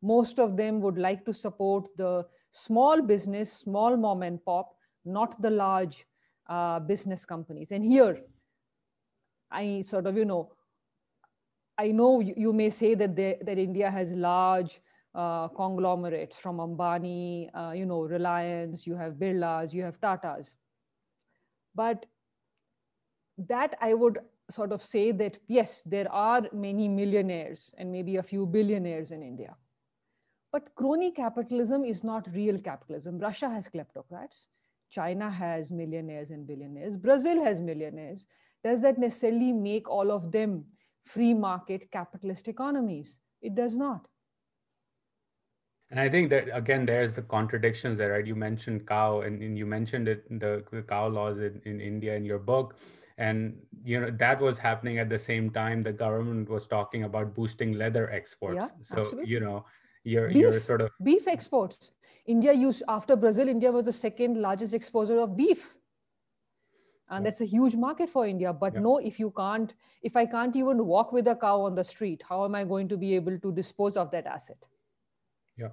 Most 0.01 0.39
of 0.39 0.57
them 0.57 0.81
would 0.81 0.97
like 0.97 1.25
to 1.25 1.33
support 1.33 1.87
the 1.95 2.25
small 2.51 3.01
business, 3.01 3.51
small 3.51 3.95
mom 3.95 4.23
and 4.23 4.43
pop, 4.43 4.75
not 5.05 5.41
the 5.41 5.49
large 5.49 6.05
uh, 6.47 6.79
business 6.79 7.25
companies. 7.25 7.71
And 7.71 7.85
here, 7.85 8.21
I 9.51 9.81
sort 9.81 10.07
of, 10.07 10.17
you 10.17 10.25
know, 10.25 10.53
I 11.77 11.91
know 11.91 12.19
you, 12.19 12.33
you 12.35 12.53
may 12.53 12.69
say 12.69 12.95
that, 12.95 13.15
they, 13.15 13.37
that 13.41 13.57
India 13.57 13.91
has 13.91 14.11
large 14.11 14.79
uh, 15.13 15.47
conglomerates 15.49 16.37
from 16.37 16.57
Ambani, 16.57 17.49
uh, 17.53 17.71
you 17.71 17.85
know, 17.85 18.01
Reliance, 18.01 18.85
you 18.85 18.95
have 18.95 19.13
Birlas, 19.13 19.73
you 19.73 19.83
have 19.83 19.99
Tatas. 19.99 20.55
But 21.75 22.05
that 23.37 23.75
I 23.81 23.93
would 23.93 24.19
sort 24.49 24.71
of 24.71 24.83
say 24.83 25.11
that, 25.11 25.37
yes, 25.47 25.83
there 25.85 26.11
are 26.11 26.47
many 26.53 26.87
millionaires 26.87 27.73
and 27.77 27.91
maybe 27.91 28.17
a 28.17 28.23
few 28.23 28.45
billionaires 28.45 29.11
in 29.11 29.21
India. 29.21 29.55
But 30.51 30.73
crony 30.75 31.11
capitalism 31.11 31.83
is 31.83 32.03
not 32.03 32.27
real 32.33 32.57
capitalism. 32.59 33.19
Russia 33.19 33.49
has 33.49 33.67
kleptocrats. 33.67 34.47
China 34.89 35.29
has 35.29 35.71
millionaires 35.71 36.31
and 36.31 36.47
billionaires, 36.47 36.95
Brazil 36.95 37.43
has 37.43 37.61
millionaires. 37.61 38.25
Does 38.63 38.81
that 38.81 38.97
necessarily 38.97 39.53
make 39.53 39.89
all 39.89 40.11
of 40.11 40.31
them 40.31 40.65
free 41.05 41.33
market 41.33 41.91
capitalist 41.91 42.47
economies? 42.47 43.19
It 43.41 43.55
does 43.55 43.77
not. 43.77 44.07
And 45.89 45.99
I 45.99 46.09
think 46.09 46.29
that 46.31 46.49
again, 46.51 46.85
there's 46.85 47.13
the 47.13 47.21
contradictions 47.21 47.97
there, 47.97 48.11
right? 48.11 48.25
You 48.25 48.35
mentioned 48.35 48.85
cow, 48.85 49.21
and, 49.21 49.41
and 49.41 49.57
you 49.57 49.65
mentioned 49.65 50.07
it, 50.09 50.27
the, 50.39 50.63
the 50.71 50.81
cow 50.81 51.07
laws 51.07 51.37
in, 51.37 51.61
in 51.63 51.79
India 51.79 52.15
in 52.15 52.25
your 52.25 52.39
book, 52.39 52.75
and 53.17 53.57
you 53.85 54.01
know 54.01 54.11
that 54.11 54.41
was 54.41 54.57
happening 54.57 54.99
at 54.99 55.09
the 55.09 55.17
same 55.17 55.49
time 55.49 55.83
the 55.83 55.93
government 55.93 56.49
was 56.49 56.67
talking 56.67 57.03
about 57.03 57.33
boosting 57.33 57.73
leather 57.73 58.11
exports. 58.11 58.55
Yeah, 58.55 58.67
so 58.81 59.01
absolutely. 59.03 59.31
you 59.31 59.39
know, 59.39 59.65
you're 60.03 60.27
beef, 60.27 60.37
you're 60.37 60.59
sort 60.59 60.81
of 60.81 60.91
beef 61.01 61.25
exports. 61.25 61.93
India 62.27 62.53
used 62.53 62.83
after 62.87 63.15
Brazil, 63.15 63.47
India 63.47 63.71
was 63.71 63.85
the 63.85 63.93
second 63.93 64.41
largest 64.41 64.73
exporter 64.73 65.19
of 65.19 65.35
beef. 65.35 65.73
And 67.09 67.23
yeah. 67.23 67.29
that's 67.29 67.41
a 67.41 67.45
huge 67.45 67.75
market 67.75 68.09
for 68.09 68.27
India. 68.27 68.51
But 68.51 68.73
yeah. 68.73 68.81
no, 68.81 68.97
if 68.97 69.17
you 69.17 69.31
can't, 69.31 69.73
if 70.03 70.17
I 70.17 70.25
can't 70.25 70.55
even 70.55 70.85
walk 70.85 71.13
with 71.13 71.27
a 71.27 71.35
cow 71.35 71.61
on 71.61 71.73
the 71.73 71.83
street, 71.83 72.21
how 72.27 72.43
am 72.43 72.53
I 72.53 72.65
going 72.65 72.89
to 72.89 72.97
be 72.97 73.15
able 73.15 73.39
to 73.39 73.51
dispose 73.53 73.95
of 73.95 74.11
that 74.11 74.27
asset? 74.27 74.65
Yeah. 75.57 75.69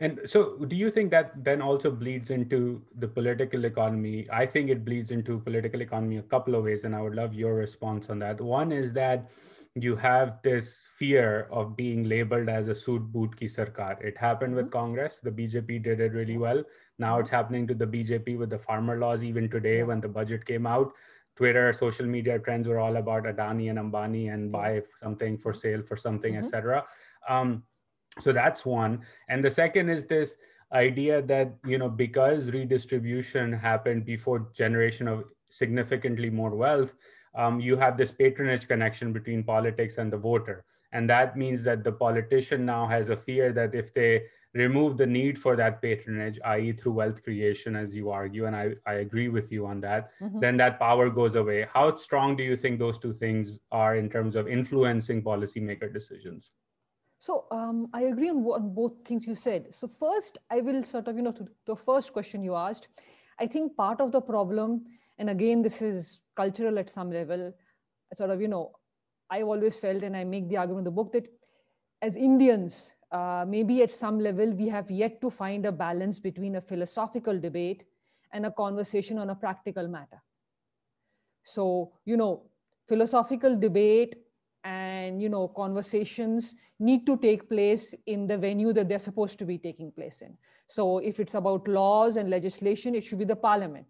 And 0.00 0.20
so 0.24 0.56
do 0.56 0.76
you 0.76 0.90
think 0.90 1.10
that 1.10 1.44
then 1.44 1.60
also 1.60 1.90
bleeds 1.90 2.30
into 2.30 2.82
the 2.98 3.06
political 3.06 3.64
economy? 3.64 4.26
I 4.32 4.46
think 4.46 4.70
it 4.70 4.84
bleeds 4.84 5.10
into 5.10 5.38
political 5.40 5.82
economy 5.82 6.18
a 6.18 6.22
couple 6.22 6.54
of 6.54 6.64
ways, 6.64 6.84
and 6.84 6.94
I 6.94 7.02
would 7.02 7.14
love 7.14 7.34
your 7.34 7.54
response 7.54 8.08
on 8.08 8.18
that. 8.20 8.40
One 8.40 8.72
is 8.72 8.92
that 8.94 9.30
you 9.74 9.96
have 9.96 10.38
this 10.42 10.78
fear 10.96 11.48
of 11.50 11.76
being 11.76 12.04
labeled 12.04 12.48
as 12.48 12.68
a 12.68 12.74
suit 12.74 13.02
boot 13.12 13.36
ki 13.36 13.46
sarkar. 13.46 14.00
It 14.02 14.16
happened 14.16 14.54
with 14.54 14.66
mm-hmm. 14.66 14.78
Congress. 14.78 15.20
The 15.22 15.30
BJP 15.30 15.82
did 15.82 16.00
it 16.00 16.12
really 16.12 16.38
well. 16.38 16.62
Now 16.98 17.18
it's 17.18 17.30
happening 17.30 17.66
to 17.68 17.74
the 17.74 17.86
BJP 17.86 18.38
with 18.38 18.50
the 18.50 18.58
farmer 18.58 18.98
laws. 18.98 19.22
Even 19.22 19.48
today, 19.48 19.82
when 19.82 20.00
the 20.00 20.08
budget 20.08 20.44
came 20.44 20.66
out, 20.66 20.92
Twitter, 21.36 21.72
social 21.72 22.06
media 22.06 22.38
trends 22.38 22.66
were 22.66 22.78
all 22.78 22.96
about 22.96 23.24
Adani 23.24 23.70
and 23.70 23.78
Ambani 23.78 24.32
and 24.32 24.50
buy 24.50 24.82
something 24.96 25.38
for 25.38 25.52
sale 25.52 25.82
for 25.82 25.96
something, 25.96 26.34
mm-hmm. 26.34 26.44
etc. 26.44 26.84
Um, 27.28 27.62
so 28.20 28.32
that's 28.32 28.66
one. 28.66 29.02
And 29.28 29.44
the 29.44 29.50
second 29.50 29.90
is 29.90 30.06
this 30.06 30.36
idea 30.72 31.22
that 31.22 31.54
you 31.64 31.78
know 31.78 31.88
because 31.88 32.46
redistribution 32.46 33.52
happened 33.52 34.04
before 34.04 34.50
generation 34.54 35.08
of 35.08 35.24
significantly 35.48 36.28
more 36.28 36.54
wealth 36.54 36.92
um, 37.34 37.60
you 37.60 37.76
have 37.76 37.96
this 37.96 38.12
patronage 38.12 38.68
connection 38.68 39.12
between 39.12 39.42
politics 39.42 39.98
and 39.98 40.12
the 40.12 40.16
voter. 40.16 40.64
And 40.92 41.08
that 41.10 41.36
means 41.36 41.62
that 41.64 41.84
the 41.84 41.92
politician 41.92 42.64
now 42.64 42.86
has 42.86 43.10
a 43.10 43.16
fear 43.16 43.52
that 43.52 43.74
if 43.74 43.92
they 43.92 44.24
remove 44.54 44.96
the 44.96 45.06
need 45.06 45.38
for 45.38 45.54
that 45.56 45.82
patronage, 45.82 46.38
i.e., 46.44 46.72
through 46.72 46.92
wealth 46.92 47.22
creation, 47.22 47.76
as 47.76 47.94
you 47.94 48.10
argue, 48.10 48.46
and 48.46 48.56
I, 48.56 48.72
I 48.86 48.94
agree 48.94 49.28
with 49.28 49.52
you 49.52 49.66
on 49.66 49.80
that, 49.80 50.10
mm-hmm. 50.20 50.40
then 50.40 50.56
that 50.56 50.78
power 50.78 51.10
goes 51.10 51.34
away. 51.34 51.66
How 51.72 51.94
strong 51.96 52.36
do 52.36 52.42
you 52.42 52.56
think 52.56 52.78
those 52.78 52.98
two 52.98 53.12
things 53.12 53.60
are 53.70 53.96
in 53.96 54.08
terms 54.08 54.36
of 54.36 54.48
influencing 54.48 55.22
policymaker 55.22 55.92
decisions? 55.92 56.52
So 57.18 57.46
um, 57.50 57.88
I 57.92 58.02
agree 58.02 58.30
on, 58.30 58.38
on, 58.44 58.74
both 58.74 58.92
things 59.04 59.26
you 59.26 59.34
said. 59.34 59.74
So 59.74 59.88
first, 59.88 60.38
I 60.50 60.60
will 60.60 60.84
sort 60.84 61.08
of, 61.08 61.16
you 61.16 61.22
know, 61.22 61.32
to 61.32 61.48
the 61.66 61.76
first 61.76 62.12
question 62.12 62.42
you 62.42 62.54
asked, 62.54 62.88
I 63.40 63.46
think 63.46 63.76
part 63.76 64.00
of 64.00 64.12
the 64.12 64.20
problem, 64.20 64.84
and 65.18 65.30
again, 65.30 65.62
this 65.62 65.82
is 65.82 66.20
cultural 66.36 66.78
at 66.78 66.90
some 66.90 67.10
level, 67.10 67.52
sort 68.16 68.30
of, 68.30 68.40
you 68.40 68.48
know, 68.48 68.72
I've 69.30 69.46
always 69.46 69.76
felt, 69.76 70.02
and 70.02 70.16
I 70.16 70.24
make 70.24 70.48
the 70.48 70.56
argument 70.56 70.80
in 70.80 70.84
the 70.84 70.90
book 71.02 71.12
that 71.12 71.26
as 72.00 72.16
Indians, 72.16 72.92
uh, 73.10 73.44
maybe 73.46 73.82
at 73.82 73.92
some 73.92 74.20
level, 74.20 74.50
we 74.52 74.68
have 74.68 74.90
yet 74.90 75.20
to 75.20 75.30
find 75.30 75.66
a 75.66 75.72
balance 75.72 76.18
between 76.18 76.56
a 76.56 76.60
philosophical 76.60 77.38
debate 77.38 77.82
and 78.32 78.46
a 78.46 78.50
conversation 78.50 79.18
on 79.18 79.30
a 79.30 79.34
practical 79.34 79.88
matter. 79.88 80.22
So, 81.44 81.92
you 82.04 82.16
know, 82.16 82.44
philosophical 82.88 83.58
debate 83.58 84.16
and 84.64 85.22
you 85.22 85.28
know 85.28 85.48
conversations 85.48 86.56
need 86.80 87.06
to 87.06 87.16
take 87.18 87.48
place 87.48 87.94
in 88.06 88.26
the 88.26 88.36
venue 88.36 88.72
that 88.72 88.88
they're 88.88 88.98
supposed 88.98 89.38
to 89.38 89.44
be 89.44 89.58
taking 89.58 89.92
place 89.92 90.20
in. 90.20 90.36
So 90.68 90.98
if 90.98 91.20
it's 91.20 91.34
about 91.34 91.68
laws 91.68 92.16
and 92.16 92.28
legislation 92.28 92.94
it 92.94 93.04
should 93.04 93.18
be 93.18 93.24
the 93.24 93.36
parliament 93.36 93.86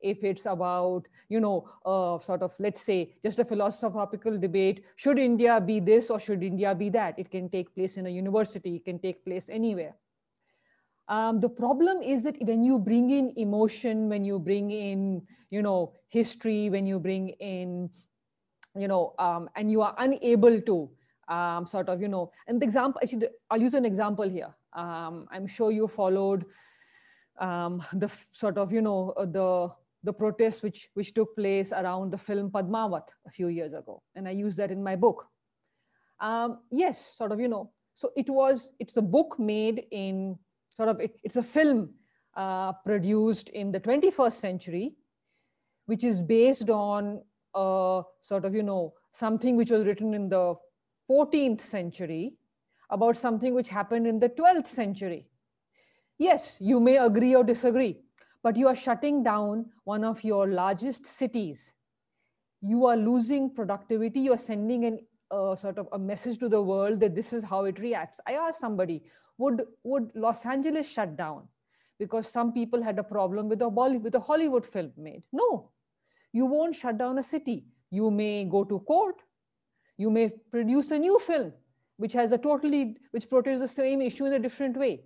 if 0.00 0.24
it's 0.24 0.46
about 0.46 1.06
you 1.28 1.40
know 1.40 1.68
uh, 1.84 2.18
sort 2.20 2.42
of 2.42 2.54
let's 2.58 2.80
say 2.80 3.14
just 3.22 3.38
a 3.38 3.44
philosophical 3.44 4.38
debate 4.38 4.84
should 4.96 5.18
india 5.18 5.60
be 5.60 5.80
this 5.80 6.10
or 6.10 6.20
should 6.20 6.42
india 6.42 6.74
be 6.74 6.88
that? 6.90 7.18
It 7.18 7.30
can 7.30 7.48
take 7.48 7.74
place 7.74 7.96
in 7.96 8.06
a 8.06 8.10
university 8.10 8.76
it 8.76 8.84
can 8.84 8.98
take 8.98 9.24
place 9.24 9.48
anywhere. 9.48 9.94
Um, 11.08 11.40
the 11.40 11.48
problem 11.48 12.02
is 12.02 12.22
that 12.24 12.36
when 12.42 12.62
you 12.64 12.78
bring 12.78 13.10
in 13.10 13.32
emotion 13.36 14.08
when 14.08 14.24
you 14.24 14.38
bring 14.38 14.70
in 14.70 15.22
you 15.50 15.62
know 15.62 15.94
history 16.08 16.68
when 16.68 16.86
you 16.86 16.98
bring 16.98 17.30
in 17.40 17.90
you 18.76 18.88
know 18.88 19.14
um, 19.18 19.48
and 19.56 19.70
you 19.70 19.82
are 19.82 19.94
unable 19.98 20.60
to 20.60 20.90
um, 21.28 21.66
sort 21.66 21.88
of 21.88 22.00
you 22.00 22.08
know 22.08 22.30
and 22.46 22.60
the 22.60 22.66
example 22.66 23.00
actually 23.02 23.28
i'll 23.50 23.60
use 23.60 23.74
an 23.74 23.84
example 23.84 24.28
here. 24.28 24.54
Um, 24.74 25.26
i'm 25.32 25.46
sure 25.46 25.72
you 25.72 25.88
followed 25.88 26.44
um, 27.40 27.82
the 27.92 28.10
sort 28.32 28.58
of 28.58 28.72
you 28.72 28.82
know 28.82 29.14
uh, 29.16 29.24
the 29.24 29.70
the 30.04 30.12
protests 30.12 30.62
which 30.62 30.88
which 30.94 31.14
took 31.14 31.34
place 31.36 31.72
around 31.72 32.12
the 32.12 32.18
film 32.18 32.50
Padmavat 32.50 33.08
a 33.26 33.30
few 33.30 33.48
years 33.48 33.72
ago, 33.72 34.02
and 34.14 34.28
I 34.28 34.32
use 34.32 34.56
that 34.56 34.70
in 34.70 34.82
my 34.82 34.96
book. 34.96 35.26
Um, 36.20 36.60
yes, 36.70 37.14
sort 37.16 37.32
of, 37.32 37.40
you 37.40 37.48
know. 37.48 37.72
So 37.94 38.12
it 38.16 38.28
was 38.28 38.70
it's 38.78 38.96
a 38.96 39.02
book 39.02 39.38
made 39.38 39.84
in 39.90 40.38
sort 40.76 40.88
of 40.88 41.00
it, 41.00 41.16
it's 41.24 41.36
a 41.36 41.42
film 41.42 41.90
uh, 42.36 42.72
produced 42.72 43.48
in 43.48 43.72
the 43.72 43.80
21st 43.80 44.32
century, 44.32 44.94
which 45.86 46.04
is 46.04 46.20
based 46.20 46.70
on 46.70 47.22
a 47.54 48.02
sort 48.20 48.44
of 48.44 48.54
you 48.54 48.62
know 48.62 48.94
something 49.12 49.56
which 49.56 49.70
was 49.70 49.84
written 49.84 50.14
in 50.14 50.28
the 50.28 50.54
14th 51.10 51.62
century 51.62 52.34
about 52.90 53.16
something 53.16 53.54
which 53.54 53.68
happened 53.68 54.06
in 54.06 54.20
the 54.20 54.28
12th 54.28 54.66
century. 54.66 55.26
Yes, 56.18 56.56
you 56.60 56.80
may 56.80 56.96
agree 56.96 57.34
or 57.34 57.44
disagree 57.44 57.98
but 58.42 58.56
you 58.56 58.68
are 58.68 58.74
shutting 58.74 59.22
down 59.22 59.66
one 59.84 60.04
of 60.04 60.22
your 60.24 60.48
largest 60.48 61.06
cities. 61.06 61.72
You 62.60 62.86
are 62.86 62.96
losing 62.96 63.54
productivity. 63.54 64.20
You 64.20 64.32
are 64.34 64.38
sending 64.38 64.84
an 64.84 65.00
sort 65.30 65.78
of 65.78 65.88
a 65.92 65.98
message 65.98 66.38
to 66.38 66.48
the 66.48 66.60
world 66.60 67.00
that 67.00 67.14
this 67.14 67.32
is 67.32 67.44
how 67.44 67.64
it 67.64 67.78
reacts. 67.78 68.20
I 68.26 68.32
asked 68.32 68.60
somebody, 68.60 69.02
would 69.36 69.62
would 69.84 70.10
Los 70.14 70.44
Angeles 70.46 70.88
shut 70.88 71.16
down 71.16 71.48
because 71.98 72.28
some 72.28 72.52
people 72.52 72.82
had 72.82 72.98
a 72.98 73.02
problem 73.02 73.48
with 73.48 73.62
a 73.62 73.68
with 73.68 74.14
a 74.14 74.20
Hollywood 74.20 74.66
film 74.66 74.92
made? 74.96 75.22
No, 75.32 75.70
you 76.32 76.46
won't 76.46 76.74
shut 76.74 76.98
down 76.98 77.18
a 77.18 77.22
city. 77.22 77.66
You 77.90 78.10
may 78.10 78.44
go 78.44 78.64
to 78.64 78.80
court. 78.80 79.16
You 79.96 80.10
may 80.10 80.30
produce 80.50 80.90
a 80.92 80.98
new 80.98 81.18
film 81.18 81.52
which 81.96 82.12
has 82.12 82.32
a 82.32 82.38
totally 82.38 82.96
which 83.10 83.28
portrays 83.28 83.60
the 83.60 83.68
same 83.68 84.00
issue 84.00 84.26
in 84.26 84.32
a 84.32 84.38
different 84.38 84.76
way 84.76 85.02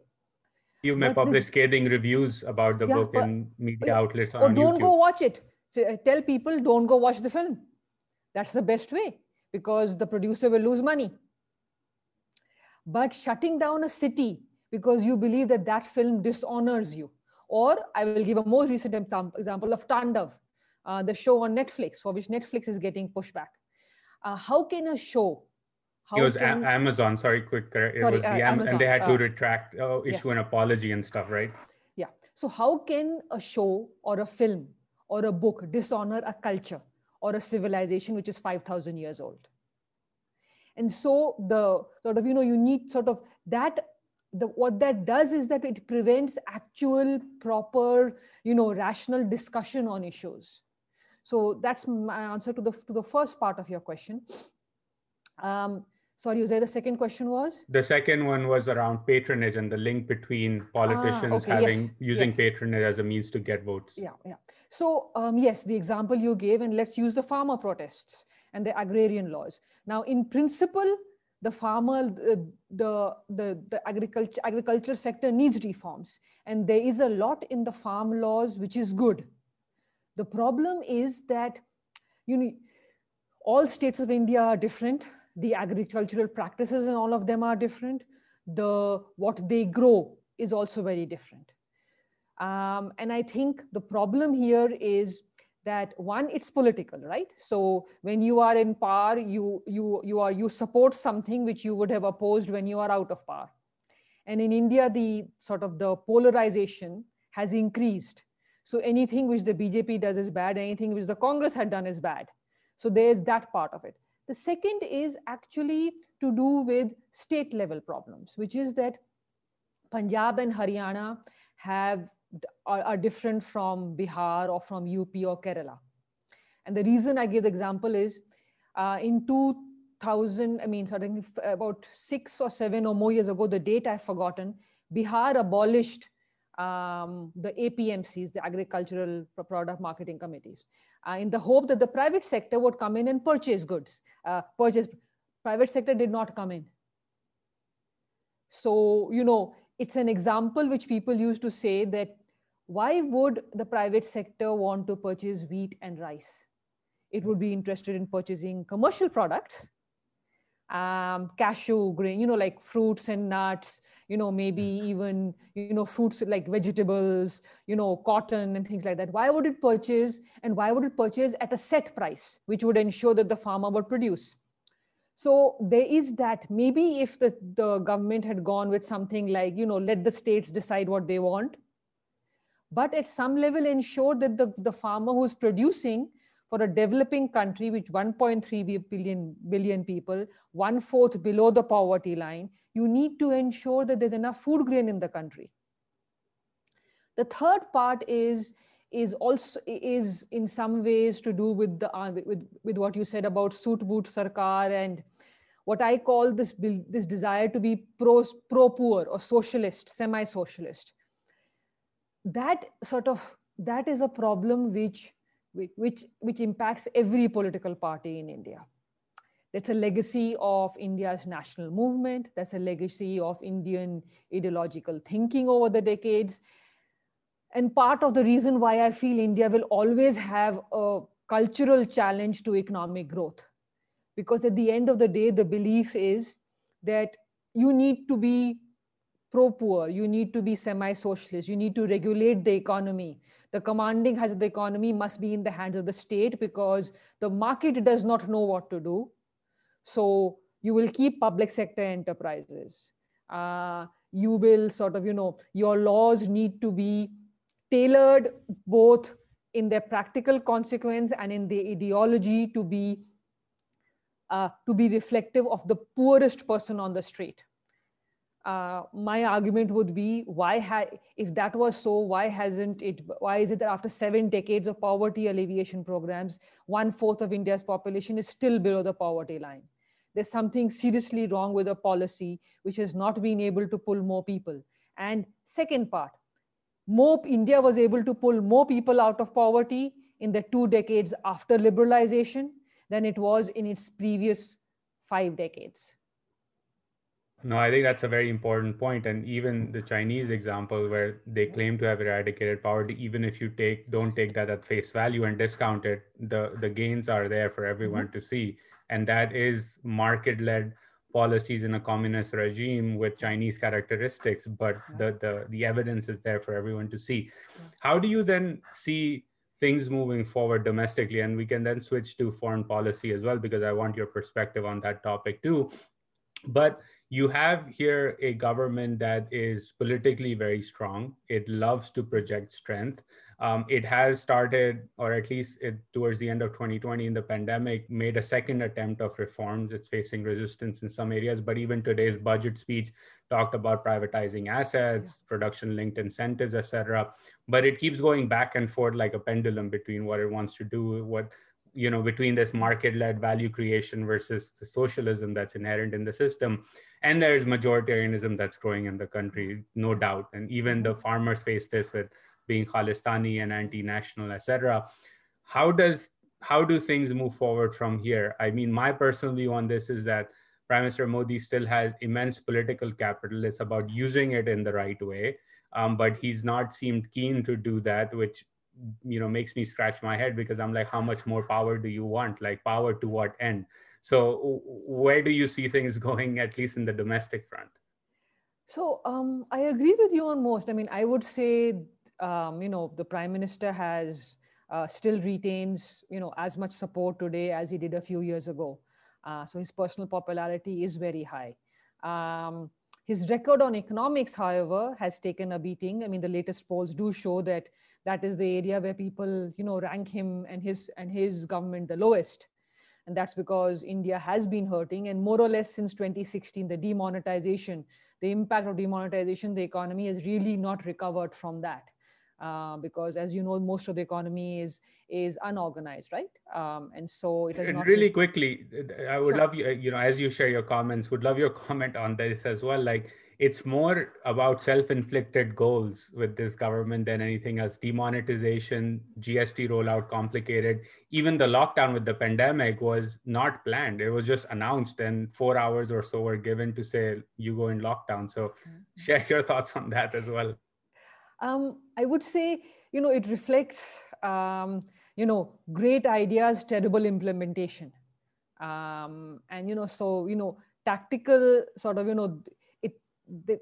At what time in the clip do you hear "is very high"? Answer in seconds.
400.84-401.54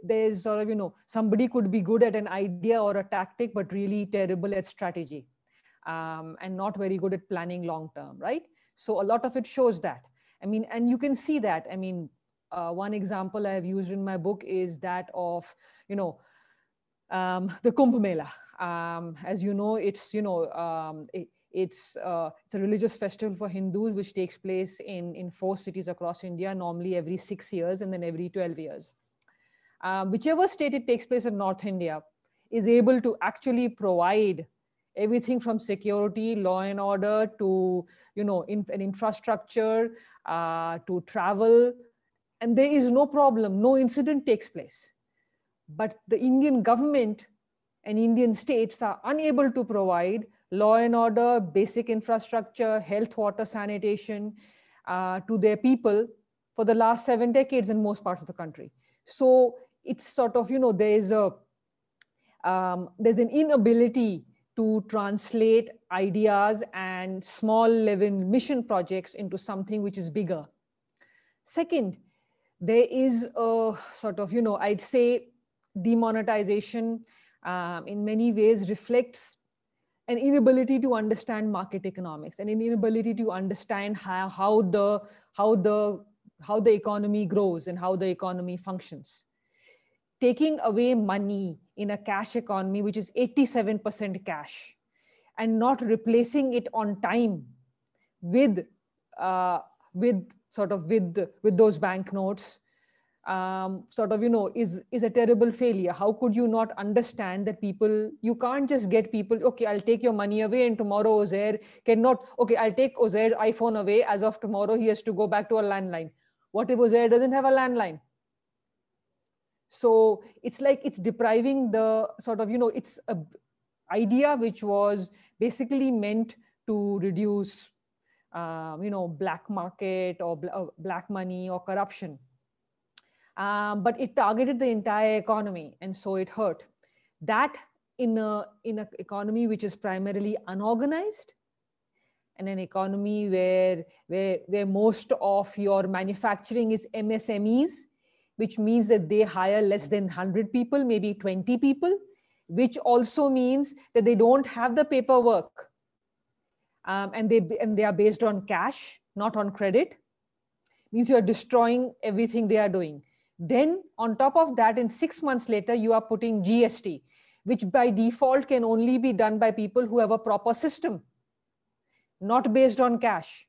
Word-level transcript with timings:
there's 0.03 0.43
sort 0.43 0.61
of 0.61 0.69
you 0.69 0.75
know 0.75 0.95
somebody 1.07 1.49
could 1.49 1.71
be 1.71 1.81
good 1.81 2.03
at 2.03 2.17
an 2.17 2.29
idea 2.29 2.83
or 2.83 2.97
a 2.97 3.05
tactic 3.05 3.53
but 3.55 3.73
really 3.73 4.07
terrible 4.07 4.55
at 4.55 4.67
strategy 4.67 5.27
um, 5.87 6.37
and 6.41 6.57
not 6.57 6.77
very 6.77 6.99
good 6.99 7.15
at 7.15 7.29
planning 7.29 7.63
long 7.63 7.89
term 7.95 8.19
right? 8.19 8.43
So 8.77 9.03
a 9.03 9.05
lot 9.05 9.25
of 9.27 9.37
it 9.37 9.47
shows 9.47 9.81
that. 9.83 10.03
I 10.43 10.47
mean 10.47 10.67
and 10.71 10.89
you 10.89 10.99
can 10.99 11.15
see 11.15 11.39
that. 11.41 11.67
I 11.71 11.77
mean 11.77 12.09
uh, 12.53 12.71
one 12.71 12.95
example 12.95 13.47
i 13.47 13.51
have 13.51 13.65
used 13.65 13.91
in 13.91 14.05
my 14.05 14.17
book 14.17 14.43
is 14.45 14.79
that 14.81 15.09
of 15.15 15.55
you 15.89 15.95
know 15.95 16.19
um, 17.11 17.53
the 17.63 17.73
kumbh 17.73 18.01
mela. 18.01 18.33
Um, 18.59 19.17
as 19.25 19.43
you 19.43 19.55
know 19.55 19.77
it's 19.77 20.13
you 20.13 20.23
know 20.23 20.51
um, 20.53 21.07
it, 21.15 21.29
it's 21.53 21.97
uh, 21.97 22.31
it's 22.45 22.55
a 22.55 22.59
religious 22.59 22.97
festival 22.97 23.37
for 23.37 23.49
Hindus 23.49 23.93
which 23.93 24.15
takes 24.15 24.39
place 24.39 24.81
in 24.81 25.15
in 25.15 25.31
four 25.31 25.57
cities 25.57 25.89
across 25.89 26.25
India, 26.25 26.55
normally 26.55 26.97
every 26.97 27.17
six 27.17 27.53
years 27.53 27.81
and 27.81 27.93
then 27.93 28.05
every 28.05 28.29
twelve 28.29 28.59
years. 28.59 28.93
Um, 29.83 30.11
whichever 30.11 30.47
state 30.47 30.75
it 30.75 30.87
takes 30.87 31.07
place 31.07 31.25
in 31.25 31.37
North 31.37 31.65
India 31.65 32.03
is 32.51 32.69
able 32.69 33.01
to 33.01 33.17
actually 33.23 33.69
provide 33.69 34.47
everything 34.97 35.41
from 35.41 35.59
security, 35.59 36.35
law 36.35 36.61
and 36.61 36.81
order 36.81 37.31
to 37.39 37.87
you 38.15 38.25
know 38.25 38.43
in, 38.43 38.67
an 38.71 38.81
infrastructure 38.81 39.97
uh, 40.27 40.79
to 40.87 41.03
travel, 41.07 41.73
and 42.41 42.57
there 42.57 42.71
is 42.71 42.91
no 42.91 43.07
problem, 43.07 43.61
no 43.61 43.77
incident 43.77 44.27
takes 44.27 44.49
place. 44.49 44.91
But 45.69 45.99
the 46.09 46.19
Indian 46.19 46.63
government 46.63 47.27
and 47.85 47.99
Indian 47.99 48.35
states 48.35 48.83
are 48.83 49.01
unable 49.05 49.51
to 49.51 49.65
provide 49.65 50.27
law 50.51 50.75
and 50.75 50.95
order, 50.95 51.41
basic 51.41 51.89
infrastructure, 51.89 52.81
health, 52.81 53.17
water, 53.17 53.45
sanitation 53.45 54.35
uh, 54.87 55.21
to 55.21 55.39
their 55.39 55.57
people 55.57 56.07
for 56.57 56.65
the 56.65 56.75
last 56.75 57.07
seven 57.07 57.33
decades 57.33 57.71
in 57.71 57.83
most 57.83 58.03
parts 58.03 58.21
of 58.21 58.27
the 58.27 58.33
country. 58.33 58.73
So 59.07 59.57
it's 59.85 60.07
sort 60.07 60.37
of, 60.37 60.51
you 60.51 60.59
know, 60.59 60.73
there's 60.73 61.11
a 61.11 61.33
um, 62.45 62.89
there's 62.99 63.19
an 63.19 63.29
inability 63.29 64.25
to 64.57 64.85
translate 64.89 65.71
ideas 65.93 66.63
and 66.73 67.23
small 67.23 67.69
level 67.69 68.11
mission 68.11 68.65
projects 68.65 69.15
into 69.15 69.39
something 69.39 69.83
which 69.83 69.99
is 69.99 70.11
bigger. 70.11 70.45
Second, 71.45 71.97
there 72.61 72.87
is 72.91 73.25
a 73.37 73.73
sort 73.95 74.19
of, 74.19 74.33
you 74.33 74.43
know, 74.43 74.57
I'd 74.57 74.81
say 74.81 75.29
demonetization 75.81 77.01
um, 77.45 77.87
in 77.87 78.05
many 78.05 78.33
ways 78.33 78.69
reflects 78.69 79.37
an 80.09 80.19
inability 80.19 80.79
to 80.81 80.95
understand 80.95 81.51
market 81.53 81.87
economics, 81.87 82.39
and 82.41 82.51
an 82.51 82.61
inability 82.61 83.15
to 83.15 83.31
understand 83.31 83.97
how, 83.97 84.29
how 84.29 84.63
the 84.63 85.01
how 85.33 85.55
the 85.55 86.05
how 86.43 86.59
the 86.59 86.73
economy 86.73 87.27
grows 87.27 87.69
and 87.69 87.79
how 87.79 87.97
the 87.97 88.09
economy 88.09 88.57
functions. 88.57 89.25
Taking 90.21 90.61
away 90.61 90.95
money 90.95 91.59
in 91.77 91.91
a 91.91 91.99
cash 91.99 92.37
economy, 92.37 92.83
which 92.83 92.97
is 92.97 93.11
87% 93.17 94.25
cash, 94.25 94.77
and 95.39 95.59
not 95.59 95.81
replacing 95.81 96.53
it 96.53 96.69
on 96.75 97.01
time 97.01 97.47
with 98.21 98.67
uh, 99.19 99.61
with 99.95 100.29
sort 100.51 100.73
of 100.73 100.85
with 100.85 101.27
with 101.43 101.57
those 101.57 101.79
banknotes 101.79 102.61
um, 103.27 103.85
sort 103.89 104.13
of 104.13 104.23
you 104.23 104.29
know 104.29 104.51
is 104.55 104.81
is 104.91 105.03
a 105.03 105.11
terrible 105.11 105.53
failure. 105.53 105.93
How 105.93 106.13
could 106.13 106.35
you 106.35 106.49
not 106.49 106.73
understand 106.79 107.47
that 107.47 107.61
people 107.61 108.11
you 108.21 108.35
can't 108.35 108.69
just 108.69 108.89
get 108.89 109.13
people 109.13 109.43
okay 109.45 109.67
i'll 109.67 109.81
take 109.81 110.03
your 110.03 110.13
money 110.13 110.41
away 110.43 110.67
and 110.67 110.79
tomorrow 110.79 111.23
Uzair 111.23 111.59
cannot 111.85 112.25
okay 112.39 112.57
i'll 112.57 112.73
take 112.73 112.97
Uzair's 112.97 113.35
iphone 113.49 113.79
away. 113.81 114.03
As 114.05 114.23
of 114.23 114.41
tomorrow 114.41 114.77
he 114.77 114.87
has 114.89 115.03
to 115.03 115.13
go 115.13 115.27
back 115.27 115.49
to 115.51 115.59
a 115.59 115.63
landline. 115.63 116.11
What 116.53 116.71
if 116.71 116.79
ozair 116.79 117.09
doesn't 117.09 117.33
have 117.33 117.45
a 117.45 117.51
landline 117.51 118.01
so 119.71 120.23
it's 120.43 120.61
like 120.61 120.81
it's 120.85 120.99
depriving 120.99 121.71
the 121.71 122.07
sort 122.21 122.41
of 122.41 122.51
you 122.51 122.59
know 122.59 122.69
it's 122.69 122.99
a 123.09 123.17
idea 123.91 124.37
which 124.37 124.63
was 124.63 125.11
basically 125.39 125.91
meant 125.91 126.37
to 126.67 126.99
reduce 126.99 127.69
um, 128.33 128.83
you 128.83 128.91
know 128.91 129.09
black 129.09 129.49
market 129.49 130.21
or 130.21 130.37
bl- 130.37 130.53
uh, 130.53 130.67
black 130.79 131.09
money 131.09 131.49
or 131.49 131.59
corruption 131.59 132.19
um, 133.41 133.83
but 133.83 133.99
it 133.99 134.15
targeted 134.15 134.59
the 134.59 134.69
entire 134.69 135.17
economy, 135.17 135.75
and 135.81 135.97
so 135.97 136.17
it 136.17 136.29
hurt. 136.29 136.65
That 137.23 137.57
in 137.99 138.19
a 138.19 138.45
in 138.65 138.79
an 138.79 138.89
economy 138.99 139.47
which 139.47 139.65
is 139.65 139.75
primarily 139.75 140.37
unorganized, 140.47 141.33
and 142.37 142.49
an 142.49 142.59
economy 142.59 143.31
where 143.31 143.85
where 144.09 144.39
where 144.47 144.67
most 144.67 145.13
of 145.21 145.57
your 145.57 145.85
manufacturing 145.85 146.73
is 146.73 146.87
MSMEs, 146.95 147.87
which 148.41 148.59
means 148.59 148.89
that 148.89 149.09
they 149.09 149.23
hire 149.23 149.61
less 149.61 149.89
than 149.89 150.05
100 150.05 150.51
people, 150.53 150.83
maybe 150.83 151.13
20 151.13 151.59
people, 151.59 151.99
which 152.49 152.79
also 152.79 153.29
means 153.29 153.75
that 153.95 154.07
they 154.07 154.15
don't 154.15 154.47
have 154.47 154.75
the 154.75 154.85
paperwork. 154.85 155.67
Um, 156.87 157.11
and 157.15 157.29
they 157.31 157.43
and 157.61 157.77
they 157.79 157.85
are 157.85 157.93
based 157.93 158.23
on 158.23 158.47
cash, 158.47 158.99
not 159.15 159.37
on 159.37 159.51
credit. 159.51 159.93
Means 160.91 161.11
you 161.11 161.17
are 161.17 161.27
destroying 161.33 161.93
everything 162.03 162.49
they 162.49 162.57
are 162.57 162.71
doing. 162.71 163.03
Then 163.39 163.83
on 163.99 164.17
top 164.17 164.37
of 164.37 164.57
that, 164.57 164.79
in 164.79 164.89
six 164.89 165.23
months 165.23 165.49
later, 165.49 165.75
you 165.75 165.93
are 165.93 166.01
putting 166.01 166.43
GST, 166.43 167.03
which 167.45 167.65
by 167.71 167.91
default 167.91 168.49
can 168.49 168.65
only 168.65 168.97
be 168.97 169.13
done 169.13 169.39
by 169.39 169.51
people 169.51 169.87
who 169.87 169.99
have 169.99 170.11
a 170.11 170.19
proper 170.19 170.55
system, 170.55 171.03
not 172.21 172.53
based 172.55 172.81
on 172.81 172.99
cash, 172.99 173.47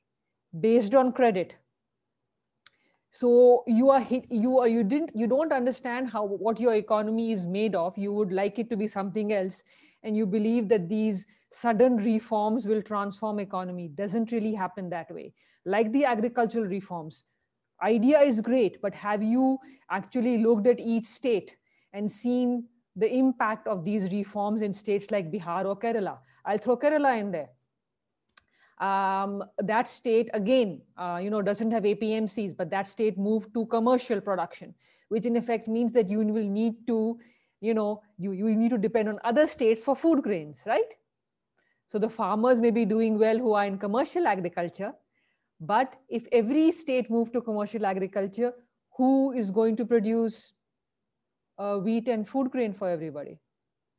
based 0.68 0.94
on 0.94 1.14
credit. 1.14 1.56
So 3.12 3.64
you 3.68 3.90
are 3.90 4.00
hit, 4.00 4.26
you 4.30 4.60
are 4.60 4.68
you 4.68 4.84
didn't 4.86 5.12
you 5.14 5.28
don't 5.28 5.52
understand 5.52 6.10
how 6.10 6.24
what 6.24 6.60
your 6.60 6.76
economy 6.76 7.34
is 7.34 7.46
made 7.46 7.76
of. 7.76 7.98
You 7.98 8.14
would 8.14 8.32
like 8.32 8.58
it 8.58 8.70
to 8.70 8.78
be 8.78 8.88
something 8.88 9.34
else, 9.34 9.64
and 10.04 10.16
you 10.16 10.26
believe 10.26 10.70
that 10.70 10.88
these 10.88 11.28
sudden 11.50 11.98
reforms 11.98 12.66
will 12.66 12.82
transform 12.82 13.40
economy. 13.40 13.90
Doesn't 13.90 14.32
really 14.32 14.54
happen 14.54 14.90
that 14.92 15.14
way. 15.14 15.34
Like 15.66 15.92
the 15.92 16.06
agricultural 16.06 16.66
reforms, 16.66 17.26
idea 17.84 18.22
is 18.22 18.40
great, 18.40 18.82
but 18.82 18.96
have 18.96 19.22
you 19.22 19.60
actually 19.90 20.38
looked 20.38 20.68
at 20.68 20.80
each 20.80 21.06
state 21.06 21.58
and 21.92 22.10
seen 22.10 22.66
the 22.96 23.14
impact 23.14 23.68
of 23.68 23.84
these 23.84 24.12
reforms 24.12 24.62
in 24.62 24.74
states 24.74 25.12
like 25.12 25.32
Bihar 25.32 25.66
or 25.66 25.78
Kerala? 25.78 26.20
I'll 26.46 26.58
throw 26.58 26.78
Kerala 26.78 27.20
in 27.20 27.32
there. 27.32 27.50
Um, 28.82 29.44
that 29.60 29.88
state 29.88 30.30
again, 30.34 30.82
uh, 30.98 31.20
you 31.22 31.30
know, 31.30 31.42
doesn't 31.44 31.70
have 31.72 31.84
APMCs, 31.84 32.58
but 32.58 32.72
that 32.72 32.88
state 32.88 33.18
moved 33.18 33.54
to 33.54 33.68
commercial 33.68 34.20
production, 34.20 34.74
which 35.10 35.26
in 35.26 35.36
effect 35.36 35.68
means 35.68 35.94
that 35.94 36.10
you 36.10 36.18
will 36.20 36.50
need 36.50 36.88
to, 36.88 37.20
you 37.60 37.76
know, 37.76 38.02
you, 38.18 38.32
you 38.32 38.56
need 38.56 38.70
to 38.70 38.80
depend 38.80 39.08
on 39.08 39.20
other 39.24 39.46
states 39.46 39.84
for 39.84 39.96
food 39.96 40.24
grains, 40.24 40.64
right? 40.66 40.96
So 41.86 42.00
the 42.00 42.10
farmers 42.10 42.60
may 42.60 42.72
be 42.72 42.86
doing 42.86 43.20
well 43.20 43.38
who 43.38 43.54
are 43.54 43.66
in 43.66 43.78
commercial 43.78 44.26
agriculture, 44.26 44.94
but 45.60 45.96
if 46.10 46.26
every 46.32 46.72
state 46.72 47.12
moved 47.12 47.34
to 47.34 47.42
commercial 47.42 47.86
agriculture, 47.86 48.52
who 48.98 49.32
is 49.34 49.52
going 49.52 49.76
to 49.76 49.86
produce 49.86 50.54
uh, 51.60 51.78
wheat 51.78 52.08
and 52.08 52.28
food 52.28 52.50
grain 52.50 52.74
for 52.74 52.90
everybody? 52.90 53.38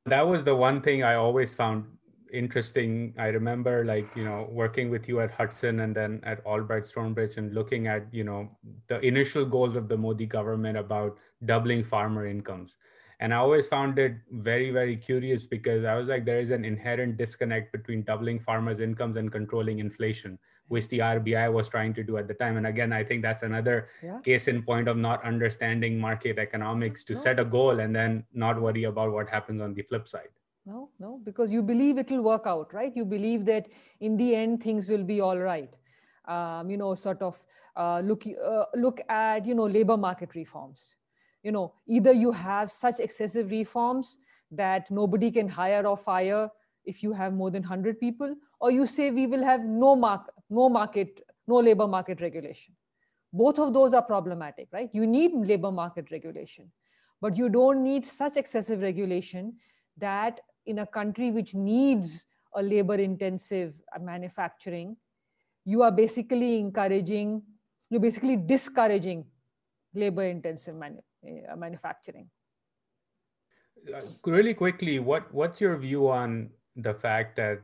That 0.06 0.26
was 0.26 0.42
the 0.42 0.56
one 0.56 0.80
thing 0.80 1.04
I 1.04 1.14
always 1.14 1.54
found 1.54 1.84
interesting. 2.32 3.14
I 3.18 3.26
remember, 3.26 3.84
like, 3.84 4.06
you 4.16 4.24
know, 4.24 4.48
working 4.50 4.90
with 4.90 5.08
you 5.08 5.20
at 5.20 5.30
Hudson 5.30 5.80
and 5.80 5.94
then 5.94 6.20
at 6.24 6.44
Albright 6.44 6.86
Stonebridge 6.86 7.36
and 7.36 7.54
looking 7.54 7.86
at, 7.86 8.06
you 8.12 8.24
know, 8.24 8.50
the 8.88 9.00
initial 9.00 9.44
goals 9.44 9.76
of 9.76 9.88
the 9.88 9.96
Modi 9.96 10.26
government 10.26 10.76
about 10.78 11.18
doubling 11.44 11.84
farmer 11.84 12.26
incomes. 12.26 12.76
And 13.20 13.32
I 13.32 13.36
always 13.36 13.68
found 13.68 13.98
it 13.98 14.16
very, 14.30 14.70
very 14.70 14.96
curious 14.96 15.46
because 15.46 15.84
I 15.84 15.94
was 15.94 16.08
like, 16.08 16.24
there 16.24 16.40
is 16.40 16.50
an 16.50 16.64
inherent 16.64 17.16
disconnect 17.16 17.70
between 17.70 18.02
doubling 18.02 18.40
farmers' 18.40 18.80
incomes 18.80 19.16
and 19.16 19.30
controlling 19.30 19.78
inflation 19.78 20.38
which 20.72 20.88
the 20.88 21.00
RBI 21.00 21.52
was 21.52 21.68
trying 21.68 21.92
to 21.92 22.02
do 22.02 22.16
at 22.16 22.26
the 22.26 22.32
time. 22.32 22.56
And 22.56 22.66
again, 22.66 22.94
I 22.94 23.04
think 23.04 23.20
that's 23.20 23.42
another 23.42 23.88
yeah. 24.02 24.20
case 24.20 24.48
in 24.48 24.62
point 24.62 24.88
of 24.88 24.96
not 24.96 25.22
understanding 25.22 25.98
market 25.98 26.38
economics 26.38 27.04
to 27.04 27.14
set 27.14 27.38
a 27.38 27.44
goal 27.44 27.80
and 27.80 27.94
then 27.94 28.24
not 28.32 28.58
worry 28.58 28.84
about 28.84 29.12
what 29.12 29.28
happens 29.28 29.60
on 29.60 29.74
the 29.74 29.82
flip 29.82 30.08
side. 30.08 30.32
No, 30.64 30.90
no, 31.00 31.20
because 31.24 31.50
you 31.50 31.62
believe 31.62 31.98
it 31.98 32.10
will 32.10 32.22
work 32.22 32.44
out, 32.46 32.72
right? 32.72 32.92
You 32.94 33.04
believe 33.04 33.44
that 33.46 33.66
in 34.00 34.16
the 34.16 34.34
end 34.36 34.62
things 34.62 34.88
will 34.88 35.02
be 35.02 35.20
all 35.20 35.38
right. 35.38 35.74
Um, 36.28 36.70
you 36.70 36.76
know, 36.76 36.94
sort 36.94 37.20
of 37.20 37.42
uh, 37.76 38.00
look 38.00 38.24
uh, 38.26 38.64
look 38.76 39.00
at 39.08 39.44
you 39.44 39.54
know 39.54 39.66
labor 39.66 39.96
market 39.96 40.36
reforms. 40.36 40.94
You 41.42 41.50
know, 41.50 41.74
either 41.88 42.12
you 42.12 42.30
have 42.30 42.70
such 42.70 43.00
excessive 43.00 43.50
reforms 43.50 44.18
that 44.52 44.88
nobody 44.90 45.30
can 45.32 45.48
hire 45.48 45.84
or 45.84 45.96
fire 45.96 46.48
if 46.84 47.02
you 47.02 47.12
have 47.12 47.32
more 47.32 47.50
than 47.50 47.62
100 47.62 47.98
people 47.98 48.34
or 48.60 48.70
you 48.70 48.86
say 48.86 49.10
we 49.10 49.26
will 49.26 49.42
have 49.42 49.64
no 49.64 49.96
mark 49.96 50.30
no 50.50 50.68
market 50.68 51.24
no 51.46 51.56
labor 51.56 51.86
market 51.86 52.20
regulation 52.20 52.74
both 53.32 53.58
of 53.58 53.72
those 53.72 53.94
are 53.94 54.02
problematic 54.02 54.68
right 54.72 54.90
you 54.92 55.06
need 55.06 55.32
labor 55.34 55.70
market 55.70 56.10
regulation 56.10 56.70
but 57.20 57.36
you 57.36 57.48
don't 57.48 57.82
need 57.82 58.06
such 58.06 58.36
excessive 58.36 58.80
regulation 58.80 59.54
that 59.96 60.40
in 60.66 60.80
a 60.80 60.86
country 60.86 61.30
which 61.30 61.54
needs 61.54 62.24
a 62.54 62.62
labor 62.62 62.94
intensive 62.94 63.74
manufacturing 64.00 64.96
you 65.64 65.82
are 65.82 65.92
basically 65.92 66.58
encouraging, 66.58 67.42
you're 67.90 68.00
basically 68.00 68.36
discouraging 68.36 69.24
labor 69.94 70.24
intensive 70.24 70.74
manu- 70.74 71.02
uh, 71.50 71.56
manufacturing. 71.56 72.28
Uh, 73.94 74.00
really 74.26 74.54
quickly, 74.54 74.98
what, 74.98 75.32
what's 75.32 75.60
your 75.60 75.76
view 75.76 76.08
on 76.08 76.50
the 76.76 76.94
fact 76.94 77.36
that 77.36 77.60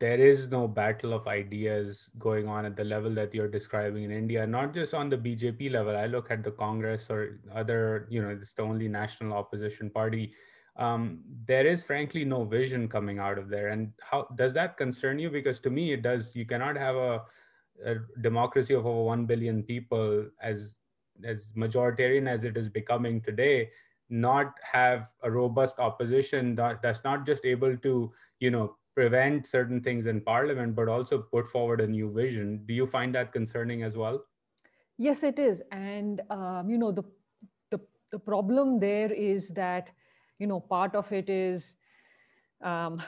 there 0.00 0.18
is 0.18 0.48
no 0.48 0.66
battle 0.66 1.12
of 1.12 1.26
ideas 1.26 2.08
going 2.18 2.48
on 2.48 2.64
at 2.64 2.74
the 2.74 2.84
level 2.84 3.14
that 3.14 3.34
you're 3.34 3.48
describing 3.48 4.04
in 4.04 4.10
India, 4.10 4.46
not 4.46 4.72
just 4.72 4.94
on 4.94 5.10
the 5.10 5.16
BJP 5.16 5.70
level. 5.70 5.94
I 5.94 6.06
look 6.06 6.30
at 6.30 6.42
the 6.42 6.50
Congress 6.50 7.10
or 7.10 7.40
other, 7.54 8.06
you 8.08 8.22
know, 8.22 8.30
it's 8.30 8.54
the 8.54 8.62
only 8.62 8.88
national 8.88 9.34
opposition 9.34 9.90
party. 9.90 10.32
Um, 10.78 11.20
there 11.46 11.66
is 11.66 11.84
frankly 11.84 12.24
no 12.24 12.44
vision 12.44 12.88
coming 12.88 13.18
out 13.18 13.38
of 13.38 13.48
there. 13.48 13.68
And 13.68 13.92
how 14.00 14.28
does 14.36 14.52
that 14.54 14.76
concern 14.76 15.18
you? 15.18 15.28
Because 15.28 15.58
to 15.60 15.70
me, 15.70 15.92
it 15.92 16.02
does. 16.02 16.34
You 16.36 16.46
cannot 16.46 16.76
have 16.76 16.94
a, 16.94 17.22
a 17.84 17.96
democracy 18.20 18.74
of 18.74 18.86
over 18.86 19.02
1 19.02 19.26
billion 19.26 19.62
people 19.62 20.26
as 20.42 20.74
as 21.24 21.48
majoritarian 21.56 22.28
as 22.28 22.44
it 22.44 22.56
is 22.56 22.68
becoming 22.68 23.20
today 23.20 23.68
not 24.08 24.54
have 24.62 25.08
a 25.24 25.30
robust 25.30 25.80
opposition 25.80 26.54
that, 26.54 26.80
that's 26.80 27.02
not 27.02 27.26
just 27.26 27.44
able 27.44 27.76
to 27.76 28.12
you 28.38 28.52
know 28.52 28.76
prevent 28.98 29.46
certain 29.46 29.80
things 29.80 30.06
in 30.06 30.20
parliament, 30.20 30.74
but 30.74 30.88
also 30.88 31.18
put 31.18 31.46
forward 31.46 31.80
a 31.80 31.86
new 31.86 32.10
vision. 32.12 32.60
Do 32.66 32.74
you 32.74 32.84
find 32.84 33.14
that 33.14 33.32
concerning 33.32 33.84
as 33.84 33.96
well? 33.96 34.24
Yes, 34.96 35.22
it 35.22 35.38
is. 35.38 35.62
And, 35.70 36.20
um, 36.30 36.68
you 36.68 36.78
know, 36.78 36.90
the, 36.90 37.04
the, 37.70 37.78
the 38.10 38.18
problem 38.18 38.80
there 38.80 39.12
is 39.12 39.50
that, 39.50 39.92
you 40.38 40.46
know, 40.46 40.60
part 40.60 40.94
of 40.94 41.10
it 41.12 41.28
is 41.28 41.74
um, 42.62 43.02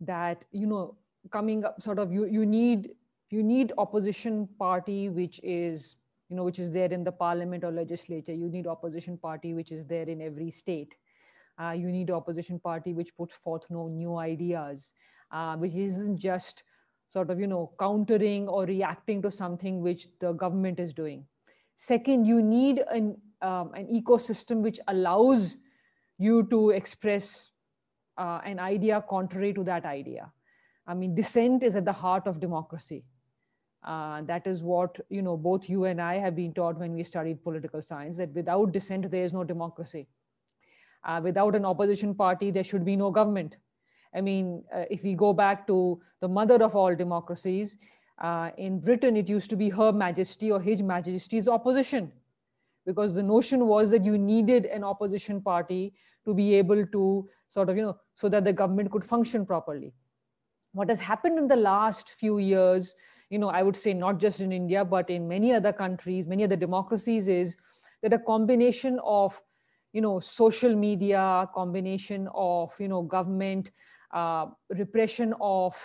that, 0.00 0.44
you 0.52 0.66
know, 0.66 0.96
coming 1.30 1.64
up 1.64 1.80
sort 1.80 1.98
of, 1.98 2.12
you, 2.12 2.26
you 2.26 2.44
need, 2.44 2.90
you 3.30 3.42
need 3.42 3.72
opposition 3.78 4.48
party, 4.58 5.08
which 5.08 5.40
is, 5.42 5.96
you 6.28 6.36
know, 6.36 6.44
which 6.44 6.58
is 6.58 6.70
there 6.70 6.92
in 6.92 7.04
the 7.04 7.12
parliament 7.12 7.64
or 7.64 7.70
legislature. 7.70 8.32
You 8.32 8.48
need 8.48 8.66
opposition 8.66 9.16
party, 9.16 9.54
which 9.54 9.70
is 9.70 9.86
there 9.86 10.08
in 10.08 10.20
every 10.20 10.50
state. 10.50 10.96
Uh, 11.60 11.70
you 11.70 11.88
need 11.88 12.10
opposition 12.10 12.58
party 12.58 12.94
which 12.94 13.14
puts 13.16 13.34
forth 13.34 13.64
no 13.68 13.86
new 13.86 14.16
ideas 14.16 14.94
uh, 15.32 15.56
which 15.56 15.74
isn't 15.74 16.16
just 16.16 16.62
sort 17.08 17.30
of 17.30 17.38
you 17.38 17.46
know 17.46 17.70
countering 17.78 18.48
or 18.48 18.64
reacting 18.64 19.20
to 19.20 19.30
something 19.30 19.80
which 19.80 20.08
the 20.20 20.32
government 20.32 20.80
is 20.80 20.92
doing 20.92 21.24
second 21.76 22.24
you 22.24 22.42
need 22.42 22.82
an, 22.90 23.16
um, 23.42 23.72
an 23.74 23.86
ecosystem 23.86 24.62
which 24.62 24.80
allows 24.88 25.58
you 26.22 26.42
to 26.50 26.70
express 26.70 27.50
uh, 28.18 28.40
an 28.44 28.58
idea 28.58 29.04
contrary 29.08 29.52
to 29.54 29.64
that 29.64 29.84
idea. 29.84 30.30
I 30.86 30.94
mean 30.94 31.14
dissent 31.14 31.62
is 31.62 31.76
at 31.76 31.84
the 31.84 31.92
heart 31.92 32.26
of 32.26 32.40
democracy. 32.40 33.04
Uh, 33.84 34.22
that 34.22 34.46
is 34.46 34.62
what 34.62 34.98
you 35.08 35.22
know 35.22 35.36
both 35.36 35.68
you 35.68 35.86
and 35.86 36.00
i 36.00 36.16
have 36.16 36.36
been 36.36 36.52
taught 36.54 36.78
when 36.78 36.92
we 36.94 37.02
studied 37.02 37.42
political 37.42 37.82
science 37.82 38.16
that 38.16 38.32
without 38.32 38.70
dissent 38.70 39.10
there 39.10 39.24
is 39.24 39.32
no 39.32 39.44
democracy. 39.44 40.06
Uh, 41.04 41.20
without 41.22 41.56
an 41.56 41.64
opposition 41.64 42.14
party 42.14 42.50
there 42.50 42.64
should 42.64 42.84
be 42.84 42.96
no 42.96 43.10
government. 43.10 43.56
I 44.14 44.20
mean, 44.20 44.62
uh, 44.74 44.84
if 44.90 45.02
we 45.02 45.14
go 45.14 45.32
back 45.32 45.66
to 45.66 46.00
the 46.20 46.28
mother 46.28 46.62
of 46.62 46.76
all 46.76 46.94
democracies, 46.94 47.76
uh, 48.18 48.50
in 48.56 48.78
Britain, 48.78 49.16
it 49.16 49.28
used 49.28 49.50
to 49.50 49.56
be 49.56 49.68
Her 49.70 49.92
Majesty 49.92 50.50
or 50.52 50.60
His 50.60 50.82
Majesty's 50.82 51.48
opposition, 51.48 52.12
because 52.86 53.14
the 53.14 53.22
notion 53.22 53.66
was 53.66 53.90
that 53.90 54.04
you 54.04 54.18
needed 54.18 54.66
an 54.66 54.84
opposition 54.84 55.40
party 55.40 55.94
to 56.24 56.34
be 56.34 56.54
able 56.54 56.86
to 56.86 57.28
sort 57.48 57.68
of, 57.68 57.76
you 57.76 57.82
know, 57.82 57.96
so 58.14 58.28
that 58.28 58.44
the 58.44 58.52
government 58.52 58.90
could 58.90 59.04
function 59.04 59.44
properly. 59.46 59.92
What 60.72 60.88
has 60.88 61.00
happened 61.00 61.38
in 61.38 61.48
the 61.48 61.56
last 61.56 62.10
few 62.18 62.38
years, 62.38 62.94
you 63.30 63.38
know, 63.38 63.48
I 63.48 63.62
would 63.62 63.76
say 63.76 63.92
not 63.92 64.18
just 64.18 64.40
in 64.40 64.52
India, 64.52 64.84
but 64.84 65.10
in 65.10 65.28
many 65.28 65.52
other 65.52 65.72
countries, 65.72 66.26
many 66.26 66.44
other 66.44 66.56
democracies, 66.56 67.28
is 67.28 67.56
that 68.02 68.12
a 68.12 68.18
combination 68.18 68.98
of, 69.04 69.40
you 69.92 70.00
know, 70.00 70.20
social 70.20 70.74
media, 70.74 71.48
combination 71.54 72.28
of, 72.34 72.72
you 72.78 72.88
know, 72.88 73.02
government, 73.02 73.70
uh, 74.12 74.46
repression 74.70 75.34
of 75.40 75.76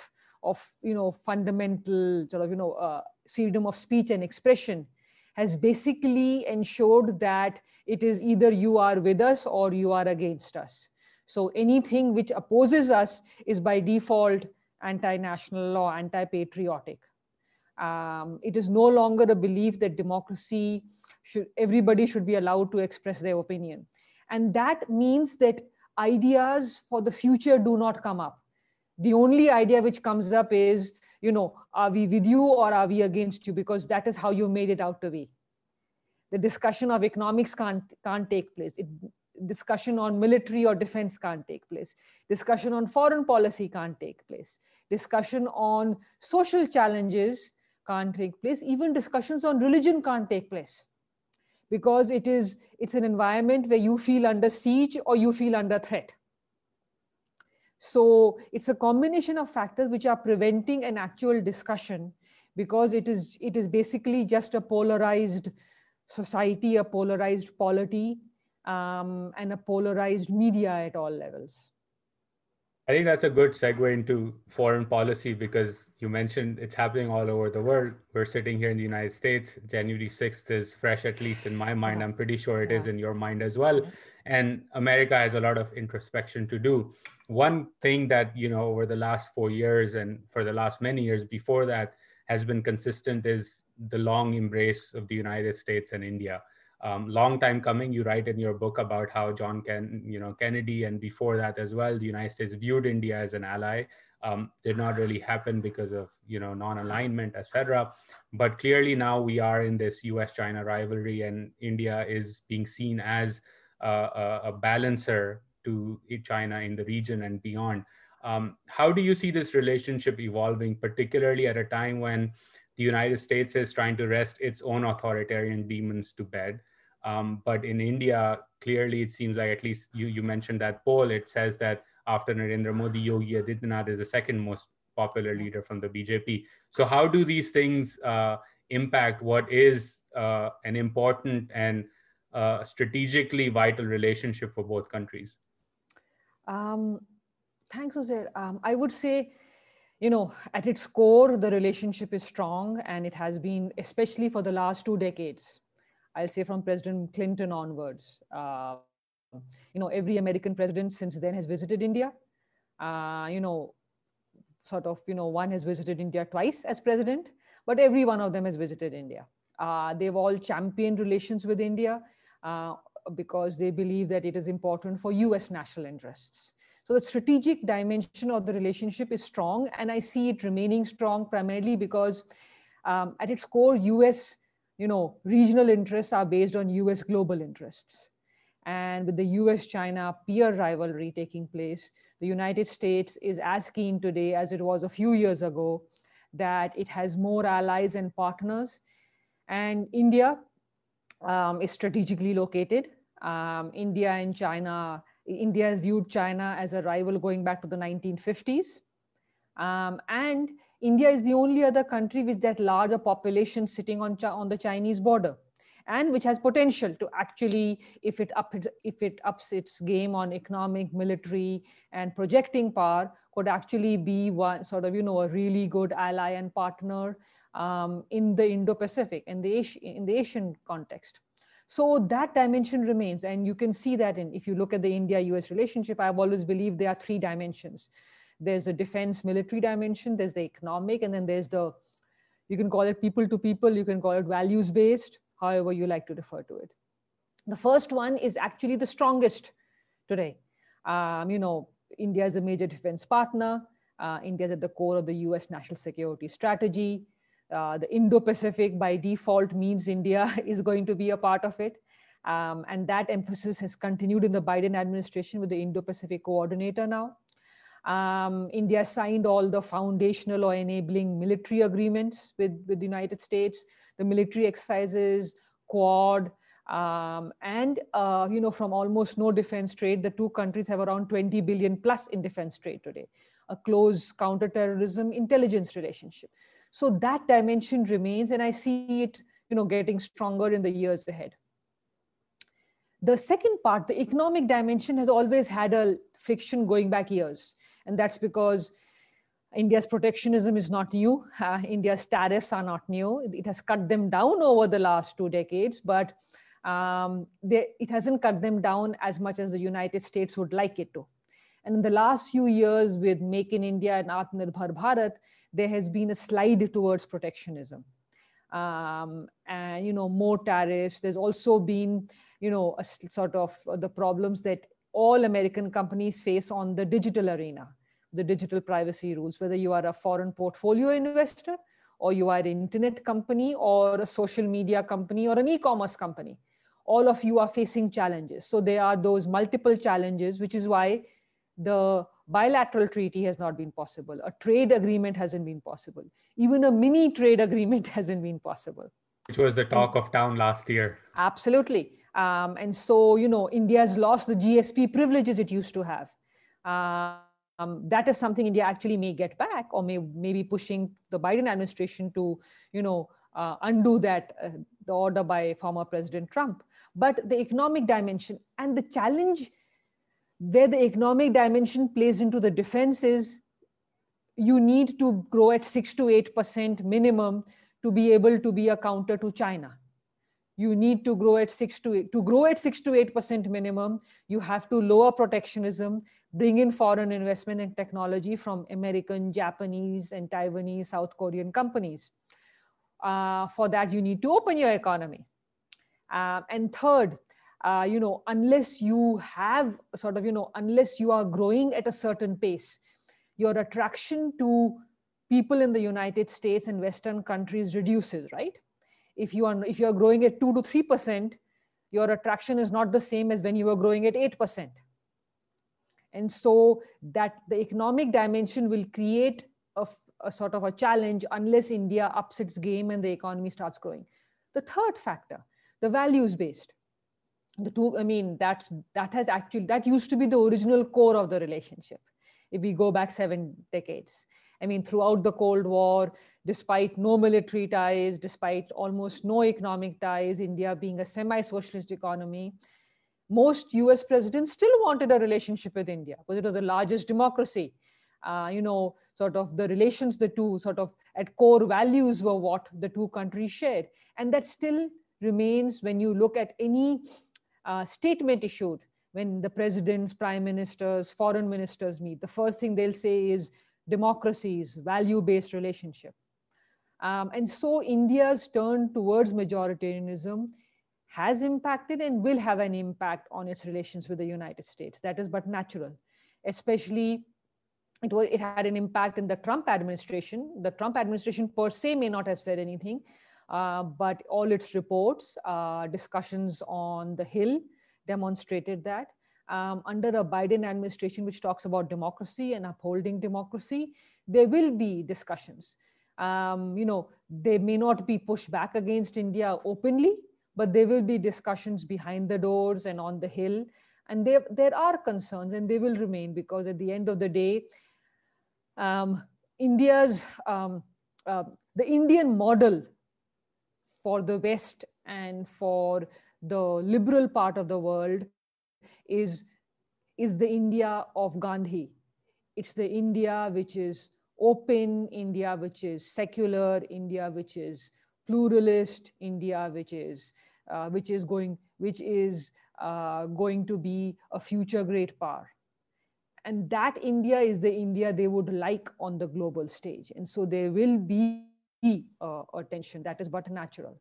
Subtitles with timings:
[0.43, 4.85] of you know fundamental sort of you know uh, freedom of speech and expression
[5.37, 10.57] has basically ensured that it is either you are with us or you are against
[10.57, 10.89] us.
[11.27, 14.45] So anything which opposes us is by default
[14.81, 16.99] anti-national law anti-patriotic.
[17.77, 20.83] Um, it is no longer a belief that democracy
[21.21, 23.85] should everybody should be allowed to express their opinion.
[24.31, 25.61] And that means that
[25.99, 28.41] ideas for the future do not come up.
[28.97, 32.87] The only idea which comes up is, you know, are we with you or are
[32.87, 33.53] we against you?
[33.53, 35.29] Because that is how you made it out to be.
[36.31, 38.77] The discussion of economics can't, can't take place.
[38.77, 38.87] It,
[39.45, 41.95] discussion on military or defense can't take place.
[42.29, 44.59] Discussion on foreign policy can't take place.
[44.89, 47.51] Discussion on social challenges
[47.85, 48.61] can't take place.
[48.63, 50.83] Even discussions on religion can't take place
[51.69, 55.79] because it is it's an environment where you feel under siege or you feel under
[55.79, 56.11] threat
[57.79, 62.11] so it's a combination of factors which are preventing an actual discussion
[62.55, 65.51] because it is it is basically just a polarized
[66.07, 68.17] society a polarized polity
[68.65, 71.69] um, and a polarized media at all levels
[72.89, 77.29] I think that's a good segue into foreign policy because you mentioned it's happening all
[77.29, 77.91] over the world.
[78.13, 79.55] We're sitting here in the United States.
[79.69, 82.01] January 6th is fresh, at least in my mind.
[82.01, 82.77] I'm pretty sure it yeah.
[82.77, 83.83] is in your mind as well.
[83.83, 83.97] Yes.
[84.25, 86.93] And America has a lot of introspection to do.
[87.27, 91.01] One thing that, you know, over the last four years and for the last many
[91.01, 91.95] years before that
[92.27, 96.41] has been consistent is the long embrace of the United States and India
[96.81, 97.91] um, long time coming.
[97.91, 101.57] You write in your book about how John Ken, you know, Kennedy, and before that
[101.57, 103.83] as well, the United States viewed India as an ally.
[104.23, 107.91] Um, did not really happen because of you know non-alignment, etc.
[108.33, 113.41] But clearly now we are in this U.S.-China rivalry, and India is being seen as
[113.81, 117.83] a, a balancer to China in the region and beyond.
[118.23, 122.31] Um, how do you see this relationship evolving, particularly at a time when
[122.77, 126.59] the United States is trying to wrest its own authoritarian demons to bed.
[127.03, 131.09] Um, but in India, clearly it seems like at least you, you mentioned that poll,
[131.09, 135.79] it says that after Narendra Modi, Yogi Adityanath is the second most popular leader from
[135.79, 136.43] the BJP.
[136.71, 138.37] So how do these things uh,
[138.69, 141.85] impact what is uh, an important and
[142.33, 145.37] uh, strategically vital relationship for both countries?
[146.47, 146.99] Um,
[147.71, 148.27] thanks, Uzair.
[148.35, 149.31] Um, I would say
[149.99, 154.41] you know, at its core, the relationship is strong and it has been, especially for
[154.41, 155.61] the last two decades.
[156.15, 158.21] I'll say from President Clinton onwards.
[158.31, 158.75] Uh,
[159.33, 162.11] you know, every American president since then has visited India.
[162.79, 163.73] Uh, you know,
[164.63, 167.31] sort of, you know, one has visited India twice as president,
[167.65, 169.25] but every one of them has visited India.
[169.59, 172.01] Uh, they've all championed relations with India
[172.43, 172.75] uh,
[173.15, 176.53] because they believe that it is important for US national interests.
[176.87, 181.27] So the strategic dimension of the relationship is strong, and I see it remaining strong
[181.29, 182.23] primarily because
[182.85, 184.37] um, at its core, US
[184.77, 188.09] you know, regional interests are based on US global interests.
[188.65, 193.99] And with the US China peer rivalry taking place, the United States is as keen
[193.99, 195.83] today as it was a few years ago
[196.33, 198.79] that it has more allies and partners.
[199.47, 200.37] And India
[201.21, 202.89] um, is strategically located.
[203.21, 207.75] Um, India and China, India has viewed China as a rival going back to the
[207.75, 208.79] 1950s.
[209.57, 210.49] Um, and
[210.81, 214.99] India is the only other country with that larger population sitting on, on the Chinese
[214.99, 215.35] border
[215.87, 218.53] and which has potential to actually, if it, up,
[218.83, 221.63] if it ups its game on economic, military,
[221.93, 226.31] and projecting power, could actually be one sort of, you know, a really good ally
[226.31, 227.17] and partner
[227.53, 231.19] um, in the Indo-Pacific, in the, in the Asian context.
[231.67, 233.23] So that dimension remains.
[233.23, 236.43] And you can see that in, if you look at the India-US relationship, I've always
[236.43, 237.89] believed there are three dimensions.
[238.39, 241.73] There's a defense military dimension there's the economic and then there's the
[242.49, 245.87] you can call it people to people you can call it values based however you
[245.87, 246.71] like to refer to it.
[247.47, 249.51] The first one is actually the strongest
[250.07, 250.37] today.
[250.85, 253.63] Um, you know india is a major defense partner.
[253.97, 257.07] Uh, india is at the core of the us national security strategy
[257.51, 261.77] uh, the indo-pacific by default means india is going to be a part of it.
[262.25, 267.15] Um, and that emphasis has continued in the biden administration with the indo-pacific coordinator now.
[267.85, 273.63] Um, India signed all the foundational or enabling military agreements with, with the United States,
[273.97, 275.35] the military exercises,
[275.67, 276.31] Quad,
[276.67, 281.07] um, and uh, you know from almost no defense trade, the two countries have around
[281.07, 283.07] 20 billion plus in defense trade today,
[283.47, 286.29] a close counterterrorism intelligence relationship.
[286.71, 291.07] So that dimension remains, and I see it you know getting stronger in the years
[291.07, 291.35] ahead.
[293.01, 297.53] The second part, the economic dimension, has always had a friction going back years.
[297.85, 298.71] And that's because
[299.55, 301.23] India's protectionism is not new.
[301.39, 303.21] Uh, India's tariffs are not new.
[303.31, 306.13] It has cut them down over the last two decades, but
[306.63, 310.79] um, they, it hasn't cut them down as much as the United States would like
[310.79, 311.05] it to.
[311.63, 315.11] And in the last few years, with Make in India and Atmanirbhar Bharat,
[315.53, 317.83] there has been a slide towards protectionism.
[318.51, 321.01] Um, and you know more tariffs.
[321.01, 326.49] There's also been you know a sort of the problems that all American companies face
[326.49, 327.67] on the digital arena
[328.13, 331.55] the digital privacy rules, whether you are a foreign portfolio investor
[331.99, 336.37] or you are an internet company or a social media company or an e-commerce company.
[336.85, 338.45] All of you are facing challenges.
[338.45, 341.03] So there are those multiple challenges, which is why
[341.57, 344.17] the bilateral treaty has not been possible.
[344.25, 346.03] A trade agreement hasn't been possible.
[346.35, 348.91] Even a mini trade agreement hasn't been possible.
[349.27, 350.99] Which was the talk of town last year.
[351.17, 351.91] Absolutely.
[352.15, 356.09] Um, and so, you know, India's lost the GSP privileges it used to have.
[356.63, 357.17] Uh,
[357.59, 361.47] um, that is something India actually may get back, or may maybe pushing the Biden
[361.47, 362.39] administration to,
[362.71, 364.49] you know, uh, undo that uh,
[364.85, 366.63] the order by former President Trump.
[366.95, 369.51] But the economic dimension and the challenge
[370.39, 373.39] where the economic dimension plays into the defense is
[374.35, 377.43] you need to grow at six to eight percent minimum
[377.83, 379.77] to be able to be a counter to China.
[380.57, 382.11] You need to grow at six to eight.
[382.11, 386.71] To grow at six to eight percent minimum, you have to lower protectionism bring in
[386.71, 392.11] foreign investment and technology from American, Japanese, and Taiwanese, South Korean companies.
[393.03, 395.25] Uh, for that, you need to open your economy.
[396.11, 397.17] Uh, and third,
[397.67, 401.87] uh, you know, unless you have sort of, you know, unless you are growing at
[401.87, 402.79] a certain pace,
[403.35, 404.75] your attraction to
[405.29, 408.57] people in the United States and Western countries reduces, right?
[409.15, 411.35] If you are if you are growing at two to three percent,
[411.91, 414.71] your attraction is not the same as when you are growing at eight percent
[416.13, 419.43] and so that the economic dimension will create
[419.75, 419.85] a,
[420.21, 424.05] a sort of a challenge unless India ups its game and the economy starts growing.
[424.55, 425.45] The third factor,
[425.81, 426.73] the values based.
[427.57, 431.17] The two, I mean, that's that has actually that used to be the original core
[431.17, 431.99] of the relationship.
[432.51, 434.25] If we go back seven decades,
[434.61, 436.13] I mean, throughout the Cold War,
[436.45, 442.53] despite no military ties, despite almost no economic ties, India being a semi-socialist economy,
[443.29, 447.73] most US presidents still wanted a relationship with India because it was the largest democracy.
[448.23, 452.35] Uh, you know, sort of the relations the two sort of at core values were
[452.35, 453.87] what the two countries shared.
[454.17, 454.89] And that still
[455.21, 457.01] remains when you look at any
[457.67, 458.79] uh, statement issued
[459.11, 462.21] when the presidents, prime ministers, foreign ministers meet.
[462.21, 463.51] The first thing they'll say is
[463.87, 466.13] democracies, value based relationship.
[466.99, 470.49] Um, and so India's turn towards majoritarianism
[471.07, 474.99] has impacted and will have an impact on its relations with the United States.
[475.01, 475.91] That is but natural,
[476.45, 477.23] especially
[478.03, 480.53] it, was, it had an impact in the Trump administration.
[480.61, 483.01] The Trump administration per se may not have said anything,
[483.49, 487.59] but all its reports, uh, discussions on the Hill
[488.07, 489.07] demonstrated that.
[489.49, 493.93] Um, under a Biden administration, which talks about democracy and upholding democracy,
[494.27, 495.77] there will be discussions.
[496.17, 500.15] Um, you know, they may not be pushed back against India openly,
[500.55, 503.65] but there will be discussions behind the doors and on the Hill.
[504.09, 507.29] And there, there are concerns and they will remain because at the end of the
[507.29, 507.65] day,
[508.75, 509.23] um,
[509.59, 510.83] India's, um,
[511.25, 511.43] uh,
[511.75, 512.83] the Indian model
[514.07, 516.07] for the West and for
[516.41, 518.21] the liberal part of the world
[519.09, 519.43] is,
[520.17, 521.89] is the India of Gandhi.
[522.55, 527.91] It's the India which is open, India which is secular, India which is
[528.27, 530.31] pluralist, India which is,
[530.71, 535.49] uh, which is going, which is uh, going to be a future great power
[536.45, 540.13] and that India is the India they would like on the global stage.
[540.15, 541.43] And so there will be
[542.21, 543.99] uh, a tension that is but natural.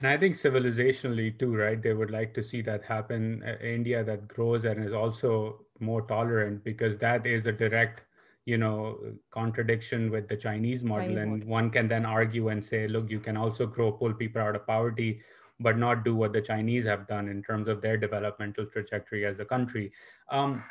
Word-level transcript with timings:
And 0.00 0.08
I 0.08 0.16
think 0.18 0.34
civilizationally 0.36 1.38
too, 1.38 1.54
right? 1.56 1.82
They 1.82 1.94
would 1.94 2.10
like 2.10 2.34
to 2.34 2.42
see 2.42 2.60
that 2.62 2.84
happen. 2.84 3.42
Uh, 3.46 3.56
India 3.64 4.04
that 4.04 4.28
grows 4.28 4.64
and 4.64 4.84
is 4.84 4.92
also 4.92 5.64
more 5.80 6.02
tolerant 6.02 6.64
because 6.64 6.98
that 6.98 7.26
is 7.26 7.46
a 7.46 7.52
direct, 7.52 8.02
you 8.44 8.58
know, 8.58 8.98
contradiction 9.30 10.10
with 10.10 10.28
the 10.28 10.36
Chinese 10.36 10.84
model. 10.84 11.06
Chinese 11.06 11.18
and 11.18 11.30
model. 11.30 11.48
one 11.48 11.70
can 11.70 11.88
then 11.88 12.04
argue 12.04 12.48
and 12.48 12.62
say, 12.64 12.86
look, 12.88 13.10
you 13.10 13.20
can 13.20 13.36
also 13.36 13.66
grow, 13.66 13.90
pull 13.90 14.12
people 14.12 14.42
out 14.42 14.54
of 14.54 14.66
poverty, 14.66 15.22
but 15.60 15.78
not 15.78 16.04
do 16.04 16.14
what 16.14 16.34
the 16.34 16.42
Chinese 16.42 16.84
have 16.84 17.06
done 17.08 17.28
in 17.28 17.42
terms 17.42 17.66
of 17.66 17.80
their 17.80 17.96
developmental 17.96 18.66
trajectory 18.66 19.24
as 19.24 19.38
a 19.38 19.44
country. 19.44 19.92
Um, 20.30 20.62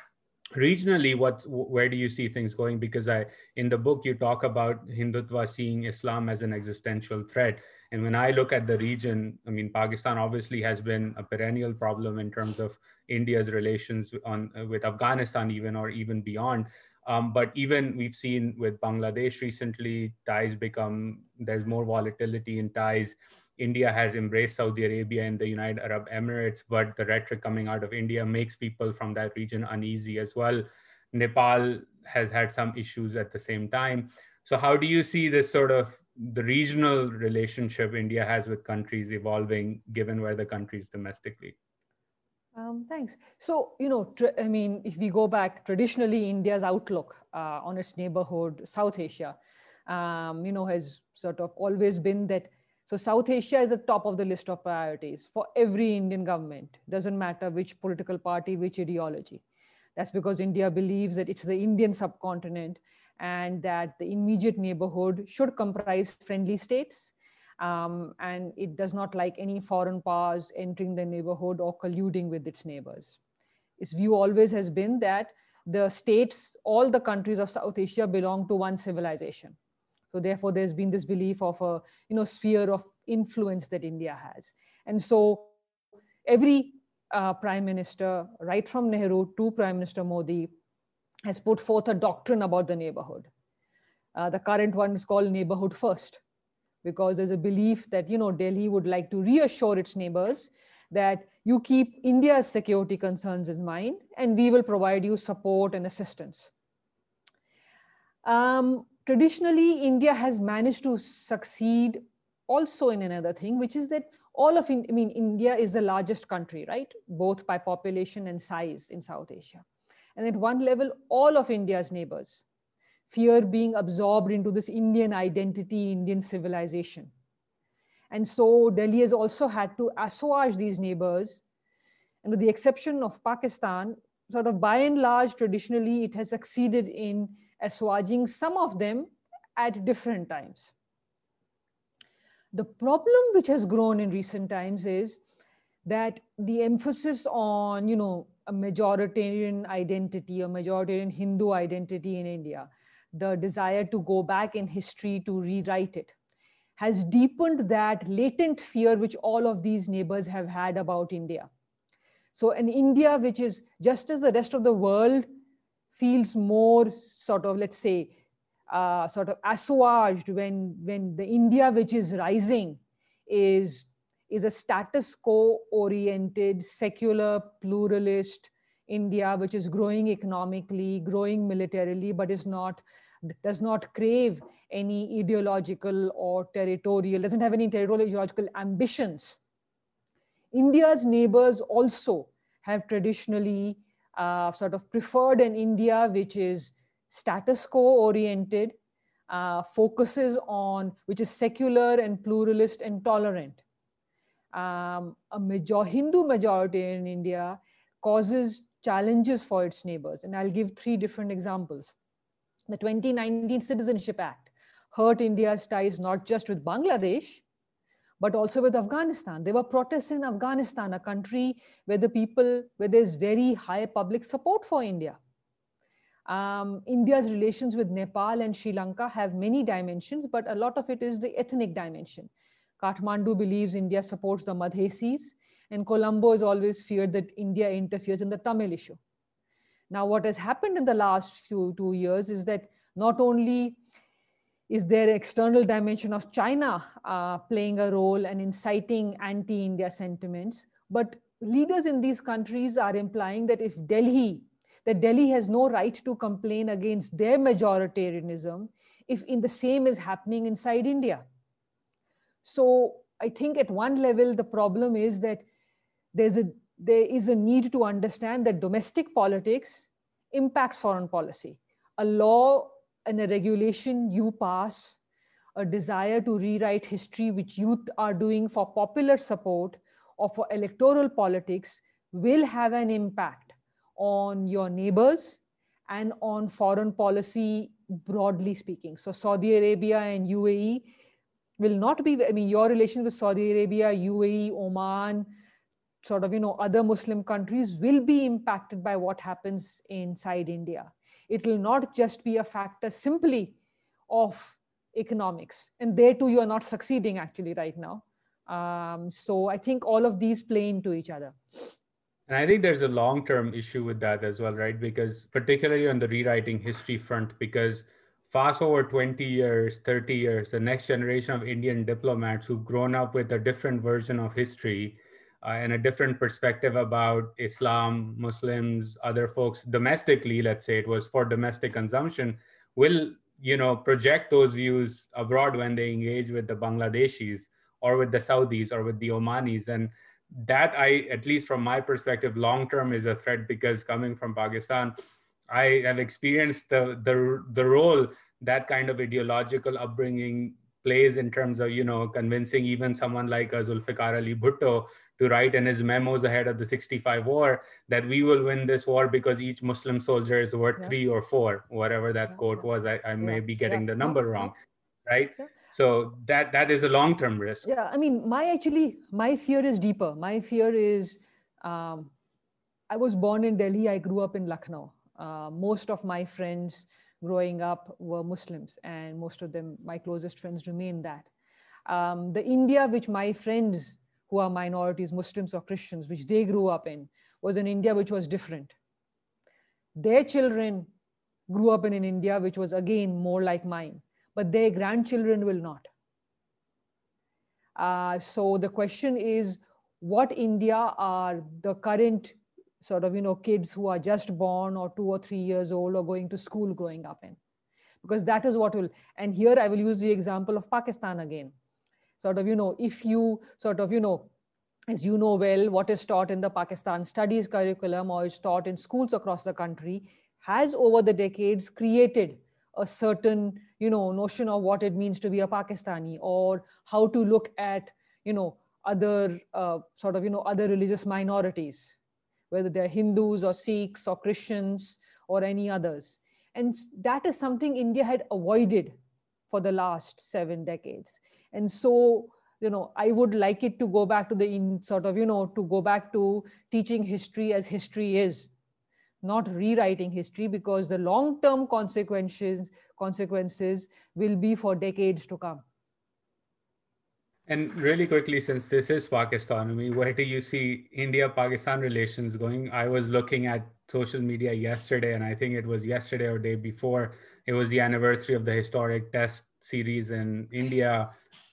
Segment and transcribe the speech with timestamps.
[0.53, 2.77] regionally what where do you see things going?
[2.77, 3.25] Because i
[3.55, 7.59] in the book you talk about hindutva seeing islam as an existential threat.
[7.91, 11.73] And when i look at the region i mean pakistan obviously has been a perennial
[11.73, 12.77] problem in terms of
[13.09, 16.67] india's relations on with afghanistan even or even beyond.
[17.07, 23.15] Um, but even we've seen with bangladesh recently ties become there's more volatility in ties
[23.57, 27.83] India has embraced Saudi Arabia and the United Arab Emirates, but the rhetoric coming out
[27.83, 30.63] of India makes people from that region uneasy as well.
[31.13, 34.09] Nepal has had some issues at the same time.
[34.43, 35.91] So, how do you see this sort of
[36.33, 41.55] the regional relationship India has with countries evolving, given where the country is domestically?
[42.55, 43.17] Um, thanks.
[43.39, 47.97] So, you know, I mean, if we go back, traditionally, India's outlook uh, on its
[47.97, 49.35] neighborhood, South Asia,
[49.87, 52.47] um, you know, has sort of always been that
[52.85, 56.77] so South Asia is the top of the list of priorities for every Indian government.
[56.87, 59.41] Doesn't matter which political party, which ideology.
[59.97, 62.77] That's because India believes that it's the Indian subcontinent
[63.19, 67.13] and that the immediate neighborhood should comprise friendly states.
[67.57, 72.45] Um, and it does not like any foreign powers entering the neighborhood or colluding with
[72.45, 73.17] its neighbors.
[73.79, 75.27] Its view always has been that
[75.65, 79.55] the states, all the countries of South Asia belong to one civilization
[80.15, 84.17] so therefore, there's been this belief of a you know sphere of influence that India
[84.23, 84.53] has,
[84.85, 85.41] and so
[86.25, 86.71] every
[87.13, 90.47] uh, prime minister, right from Nehru to Prime Minister Modi,
[91.25, 93.27] has put forth a doctrine about the neighborhood.
[94.15, 96.19] Uh, the current one is called neighborhood first,
[96.85, 100.49] because there's a belief that you know Delhi would like to reassure its neighbors
[100.91, 105.85] that you keep India's security concerns in mind, and we will provide you support and
[105.85, 106.51] assistance.
[108.23, 111.99] Um, traditionally, India has managed to succeed
[112.47, 114.03] also in another thing, which is that
[114.33, 116.91] all of, I mean, India is the largest country, right?
[117.07, 119.63] Both by population and size in South Asia.
[120.17, 122.43] And at one level, all of India's neighbors
[123.09, 127.11] fear being absorbed into this Indian identity, Indian civilization.
[128.11, 131.41] And so Delhi has also had to assuage these neighbors.
[132.23, 133.95] And with the exception of Pakistan,
[134.31, 137.29] sort of by and large, traditionally, it has succeeded in
[137.65, 139.07] assuaging some of them
[139.57, 140.71] at different times.
[142.53, 145.17] The problem which has grown in recent times is
[145.85, 152.69] that the emphasis on, you know, a majoritarian identity, a majoritarian Hindu identity in India,
[153.13, 156.11] the desire to go back in history to rewrite it,
[156.75, 161.49] has deepened that latent fear which all of these neighbors have had about India.
[162.33, 165.25] So, an India, which is just as the rest of the world
[165.97, 168.09] feels more sort of, let's say,
[168.71, 172.77] uh, sort of assuaged when, when the India which is rising
[173.27, 173.85] is,
[174.29, 178.49] is a status quo oriented, secular, pluralist
[178.87, 182.81] India, which is growing economically, growing militarily, but is not
[183.43, 184.39] does not crave
[184.71, 189.39] any ideological or territorial, doesn't have any territorial ideological ambitions.
[190.53, 192.27] India's neighbors also
[192.61, 193.77] have traditionally
[194.17, 196.71] uh, sort of preferred in India which is
[197.09, 198.71] status quo oriented,
[199.29, 203.61] uh, focuses on, which is secular and pluralist and tolerant.
[204.53, 207.59] Um, a major, Hindu majority in India
[208.01, 210.23] causes challenges for its neighbors.
[210.23, 211.93] And I'll give three different examples.
[212.67, 214.49] The 2019 Citizenship Act
[214.91, 217.25] hurt India's ties not just with Bangladesh,
[218.19, 219.43] but also with Afghanistan.
[219.43, 221.55] There were protests in Afghanistan, a country
[221.85, 225.17] where the people, where there's very high public support for India.
[226.27, 230.89] Um, India's relations with Nepal and Sri Lanka have many dimensions, but a lot of
[230.89, 232.29] it is the ethnic dimension.
[232.81, 235.21] Kathmandu believes India supports the Madhesis,
[235.71, 238.95] and Colombo has always feared that India interferes in the Tamil issue.
[239.89, 243.75] Now, what has happened in the last few two years is that not only
[244.69, 250.65] is there an external dimension of China uh, playing a role and inciting anti-India sentiments,
[250.89, 254.41] but leaders in these countries are implying that if Delhi,
[254.85, 258.67] that Delhi has no right to complain against their majoritarianism
[259.07, 261.21] if in the same is happening inside India.
[262.43, 265.41] So I think at one level, the problem is that
[266.13, 266.45] there's a
[266.77, 269.87] there is a need to understand that domestic politics
[270.33, 271.57] impacts foreign policy.
[271.97, 272.69] A law
[273.05, 274.97] and a regulation you pass,
[275.55, 279.77] a desire to rewrite history, which youth are doing for popular support
[280.17, 281.81] or for electoral politics,
[282.11, 283.53] will have an impact
[283.97, 285.39] on your neighbors
[285.89, 288.97] and on foreign policy broadly speaking.
[288.97, 290.81] So Saudi Arabia and UAE
[291.57, 295.25] will not be, I mean, your relations with Saudi Arabia, UAE, Oman,
[296.05, 300.91] sort of, you know, other Muslim countries will be impacted by what happens inside India.
[301.29, 303.53] It will not just be a factor simply
[304.09, 304.57] of
[304.95, 305.71] economics.
[305.79, 308.03] And there too, you are not succeeding actually right now.
[308.47, 311.33] Um, so I think all of these play into each other.
[312.27, 314.79] And I think there's a long term issue with that as well, right?
[314.79, 317.83] Because particularly on the rewriting history front, because
[318.31, 323.13] fast over 20 years, 30 years, the next generation of Indian diplomats who've grown up
[323.13, 324.95] with a different version of history
[325.47, 331.25] and a different perspective about Islam, Muslims, other folks domestically, let's say it was for
[331.25, 332.37] domestic consumption,
[332.75, 337.47] will you know project those views abroad when they engage with the Bangladeshis
[337.81, 339.67] or with the Saudis or with the Omanis.
[339.67, 339.89] And
[340.47, 344.33] that I, at least from my perspective, long term is a threat because coming from
[344.33, 344.93] Pakistan,
[345.49, 348.07] I have experienced the the the role
[348.41, 353.53] that kind of ideological upbringing plays in terms of you know convincing even someone like
[353.53, 354.85] uh, Zulfikar Ali Bhutto
[355.17, 358.85] to write in his memos ahead of the 65 war that we will win this
[358.85, 360.87] war because each Muslim soldier is worth yeah.
[360.87, 362.85] three or four, whatever that yeah, quote was.
[362.85, 364.53] I, I may be getting the number wrong,
[365.09, 365.31] right?
[365.71, 367.67] So that that is a long term risk.
[367.67, 370.15] Yeah, I mean, my actually my fear is deeper.
[370.15, 371.17] My fear is,
[371.63, 372.09] um,
[372.89, 373.89] I was born in Delhi.
[373.89, 374.93] I grew up in Lucknow.
[375.17, 376.87] Uh, most of my friends
[377.23, 381.25] growing up were Muslims, and most of them, my closest friends, remain that.
[381.87, 383.97] Um, the India which my friends
[384.29, 387.07] who are minorities, Muslims or Christians, which they grew up in,
[387.41, 388.73] was in India which was different.
[389.95, 390.85] Their children
[391.51, 394.01] grew up in an India which was again more like mine,
[394.35, 395.87] but their grandchildren will not.
[397.75, 399.59] Uh, so the question is,
[399.99, 402.33] what India are the current
[402.81, 405.95] sort of you know kids who are just born or two or three years old
[405.95, 407.35] or going to school growing up in?
[408.01, 408.89] Because that is what will.
[409.17, 411.51] And here I will use the example of Pakistan again
[412.25, 414.15] sort of, you know, if you sort of, you know,
[414.87, 418.65] as you know well, what is taught in the Pakistan studies curriculum or is taught
[418.71, 419.97] in schools across the country
[420.39, 422.37] has over the decades created
[422.77, 427.05] a certain, you know, notion of what it means to be a Pakistani or how
[427.07, 427.91] to look at,
[428.23, 431.95] you know, other uh, sort of, you know, other religious minorities,
[432.49, 434.97] whether they're Hindus or Sikhs or Christians
[435.27, 436.17] or any others.
[436.55, 438.93] And that is something India had avoided
[439.51, 441.19] for the last seven decades
[441.55, 441.91] and so
[442.61, 445.25] you know i would like it to go back to the in sort of you
[445.25, 448.49] know to go back to teaching history as history is
[449.23, 455.61] not rewriting history because the long term consequences consequences will be for decades to come.
[457.47, 461.79] And really quickly since this is pakistan I mean, where do you see india pakistan
[461.79, 462.71] relations going?
[462.71, 466.55] I was looking at social media yesterday and i think it was yesterday or day
[466.55, 467.11] before
[467.45, 471.09] it was the anniversary of the historic test series in India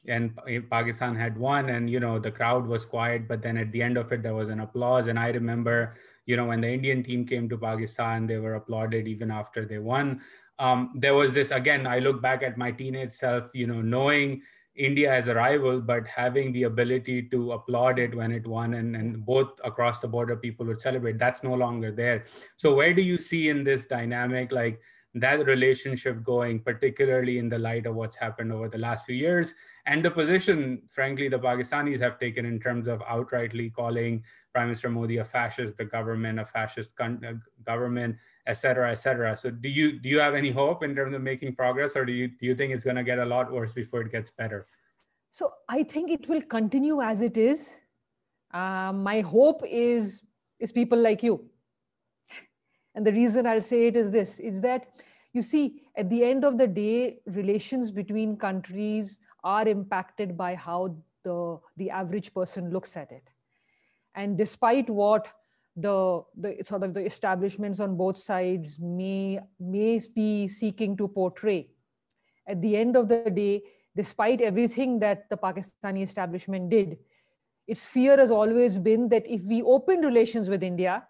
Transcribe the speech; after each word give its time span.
and 0.06 0.38
Pakistan 0.70 1.14
had 1.14 1.36
won 1.38 1.70
and 1.70 1.88
you 1.88 1.98
know 1.98 2.18
the 2.18 2.30
crowd 2.30 2.66
was 2.66 2.84
quiet 2.84 3.26
but 3.26 3.40
then 3.40 3.56
at 3.56 3.72
the 3.72 3.82
end 3.82 3.96
of 3.96 4.12
it 4.12 4.22
there 4.22 4.34
was 4.34 4.48
an 4.48 4.60
applause. 4.60 5.06
And 5.06 5.18
I 5.18 5.30
remember 5.30 5.94
you 6.26 6.36
know 6.36 6.46
when 6.46 6.60
the 6.60 6.68
Indian 6.68 7.02
team 7.02 7.26
came 7.26 7.48
to 7.48 7.56
Pakistan 7.56 8.26
they 8.26 8.38
were 8.38 8.54
applauded 8.54 9.08
even 9.08 9.30
after 9.30 9.64
they 9.64 9.78
won. 9.78 10.20
Um, 10.58 10.92
there 10.94 11.14
was 11.14 11.32
this 11.32 11.50
again 11.50 11.86
I 11.86 11.98
look 12.00 12.20
back 12.20 12.42
at 12.42 12.58
my 12.58 12.70
teenage 12.70 13.12
self 13.12 13.44
you 13.54 13.66
know 13.66 13.80
knowing 13.80 14.42
India 14.74 15.12
as 15.12 15.28
a 15.28 15.34
rival 15.34 15.80
but 15.80 16.06
having 16.06 16.52
the 16.52 16.64
ability 16.64 17.22
to 17.30 17.52
applaud 17.52 17.98
it 17.98 18.14
when 18.14 18.32
it 18.32 18.46
won 18.46 18.74
and, 18.74 18.96
and 18.96 19.24
both 19.24 19.60
across 19.64 19.98
the 19.98 20.08
border 20.08 20.36
people 20.36 20.66
would 20.66 20.80
celebrate. 20.80 21.18
That's 21.18 21.42
no 21.42 21.54
longer 21.54 21.90
there. 21.92 22.24
So 22.56 22.74
where 22.74 22.94
do 22.94 23.02
you 23.02 23.18
see 23.18 23.48
in 23.48 23.64
this 23.64 23.86
dynamic 23.86 24.52
like 24.52 24.80
that 25.14 25.44
relationship 25.44 26.22
going, 26.24 26.60
particularly 26.60 27.38
in 27.38 27.48
the 27.48 27.58
light 27.58 27.86
of 27.86 27.94
what's 27.94 28.16
happened 28.16 28.52
over 28.52 28.68
the 28.68 28.78
last 28.78 29.04
few 29.04 29.14
years 29.14 29.54
and 29.86 30.04
the 30.04 30.10
position, 30.10 30.80
frankly, 30.90 31.28
the 31.28 31.38
Pakistanis 31.38 32.00
have 32.00 32.18
taken 32.18 32.46
in 32.46 32.60
terms 32.60 32.86
of 32.86 33.00
outrightly 33.00 33.72
calling 33.72 34.22
Prime 34.52 34.68
Minister 34.68 34.88
Modi 34.90 35.18
a 35.18 35.24
fascist, 35.24 35.76
the 35.76 35.84
government 35.84 36.38
a 36.38 36.46
fascist 36.46 36.94
uh, 37.00 37.32
government, 37.66 38.16
et 38.46 38.54
cetera, 38.54 38.92
et 38.92 38.96
cetera. 38.96 39.36
So, 39.36 39.50
do 39.50 39.68
you 39.68 39.98
do 39.98 40.08
you 40.08 40.20
have 40.20 40.34
any 40.34 40.50
hope 40.50 40.82
in 40.82 40.94
terms 40.94 41.14
of 41.14 41.22
making 41.22 41.56
progress, 41.56 41.96
or 41.96 42.04
do 42.04 42.12
you 42.12 42.28
do 42.28 42.46
you 42.46 42.54
think 42.54 42.72
it's 42.72 42.84
going 42.84 42.96
to 42.96 43.02
get 43.02 43.18
a 43.18 43.24
lot 43.24 43.50
worse 43.50 43.72
before 43.72 44.02
it 44.02 44.12
gets 44.12 44.30
better? 44.30 44.66
So, 45.32 45.52
I 45.68 45.82
think 45.82 46.10
it 46.10 46.28
will 46.28 46.42
continue 46.42 47.00
as 47.00 47.22
it 47.22 47.36
is. 47.36 47.80
Uh, 48.52 48.92
my 48.92 49.20
hope 49.20 49.62
is 49.66 50.22
is 50.60 50.70
people 50.70 50.98
like 50.98 51.22
you 51.22 51.50
and 52.95 53.07
the 53.07 53.12
reason 53.12 53.47
I'll 53.47 53.62
say 53.62 53.86
it 53.86 53.97
is 53.97 54.11
this 54.11 54.38
is 54.38 54.61
that 54.62 54.86
you 55.32 55.43
see, 55.43 55.82
at 55.97 56.11
the 56.11 56.24
end 56.24 56.45
of 56.45 56.59
the 56.59 56.66
day, 56.66 57.20
relations 57.26 57.90
between 57.90 58.36
countries 58.36 59.18
are 59.43 59.66
impacted 59.66 60.36
by 60.36 60.55
how 60.55 60.95
the, 61.24 61.59
the 61.76 61.90
average 61.90 62.34
person 62.34 62.70
looks 62.70 62.97
at 62.97 63.11
it. 63.11 63.22
And 64.14 64.36
despite 64.36 64.90
what 64.90 65.26
the, 65.74 66.22
the 66.36 66.59
sort 66.62 66.82
of 66.82 66.93
the 66.93 67.01
establishments 67.01 67.80
on 67.80 67.97
both 67.97 68.18
sides 68.18 68.78
may, 68.78 69.40
may 69.59 70.01
be 70.14 70.49
seeking 70.49 70.97
to 70.99 71.09
portray, 71.09 71.70
at 72.47 72.61
the 72.61 72.76
end 72.76 72.97
of 72.97 73.09
the 73.09 73.30
day, 73.30 73.62
despite 73.97 74.43
everything 74.43 74.99
that 74.99 75.30
the 75.30 75.36
Pakistani 75.36 76.03
establishment 76.03 76.68
did, 76.68 76.99
its 77.66 77.86
fear 77.86 78.18
has 78.18 78.30
always 78.30 78.78
been 78.78 79.09
that 79.09 79.26
if 79.26 79.43
we 79.45 79.62
open 79.62 80.01
relations 80.01 80.51
with 80.51 80.62
India, 80.62 81.05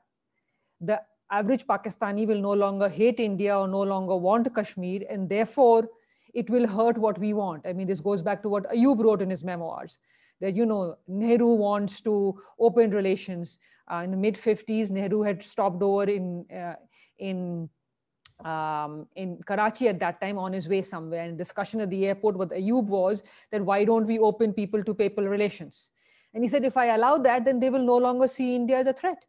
the 0.80 1.00
average 1.32 1.66
Pakistani 1.66 2.26
will 2.26 2.40
no 2.40 2.52
longer 2.52 2.88
hate 2.88 3.18
India 3.18 3.58
or 3.58 3.66
no 3.66 3.82
longer 3.82 4.16
want 4.16 4.54
Kashmir, 4.54 5.02
and 5.08 5.28
therefore 5.28 5.88
it 6.34 6.48
will 6.50 6.66
hurt 6.66 6.98
what 6.98 7.18
we 7.18 7.32
want. 7.32 7.66
I 7.66 7.72
mean, 7.72 7.86
this 7.86 8.00
goes 8.00 8.22
back 8.22 8.42
to 8.42 8.48
what 8.48 8.70
Ayub 8.70 9.02
wrote 9.02 9.22
in 9.22 9.30
his 9.30 9.44
memoirs 9.44 9.98
that, 10.40 10.56
you 10.56 10.66
know, 10.66 10.96
Nehru 11.08 11.54
wants 11.54 12.00
to 12.02 12.40
open 12.58 12.90
relations. 12.90 13.58
Uh, 13.90 14.02
in 14.04 14.10
the 14.10 14.16
mid 14.16 14.34
50s, 14.34 14.90
Nehru 14.90 15.22
had 15.22 15.42
stopped 15.42 15.82
over 15.82 16.04
in, 16.04 16.44
uh, 16.50 16.74
in, 17.18 17.68
um, 18.44 19.06
in 19.14 19.40
Karachi 19.46 19.88
at 19.88 20.00
that 20.00 20.20
time 20.20 20.38
on 20.38 20.52
his 20.52 20.68
way 20.68 20.82
somewhere. 20.82 21.22
And 21.22 21.38
discussion 21.38 21.80
at 21.80 21.90
the 21.90 22.06
airport 22.06 22.36
with 22.36 22.50
Ayub 22.50 22.86
was 22.86 23.22
that 23.50 23.64
why 23.64 23.84
don't 23.84 24.06
we 24.06 24.18
open 24.18 24.52
people 24.52 24.82
to 24.84 24.94
people 24.94 25.24
relations? 25.24 25.90
And 26.34 26.42
he 26.42 26.48
said, 26.48 26.64
if 26.64 26.76
I 26.76 26.86
allow 26.86 27.18
that, 27.18 27.44
then 27.44 27.60
they 27.60 27.70
will 27.70 27.84
no 27.84 27.98
longer 27.98 28.26
see 28.26 28.54
India 28.54 28.78
as 28.78 28.86
a 28.86 28.92
threat 28.92 29.24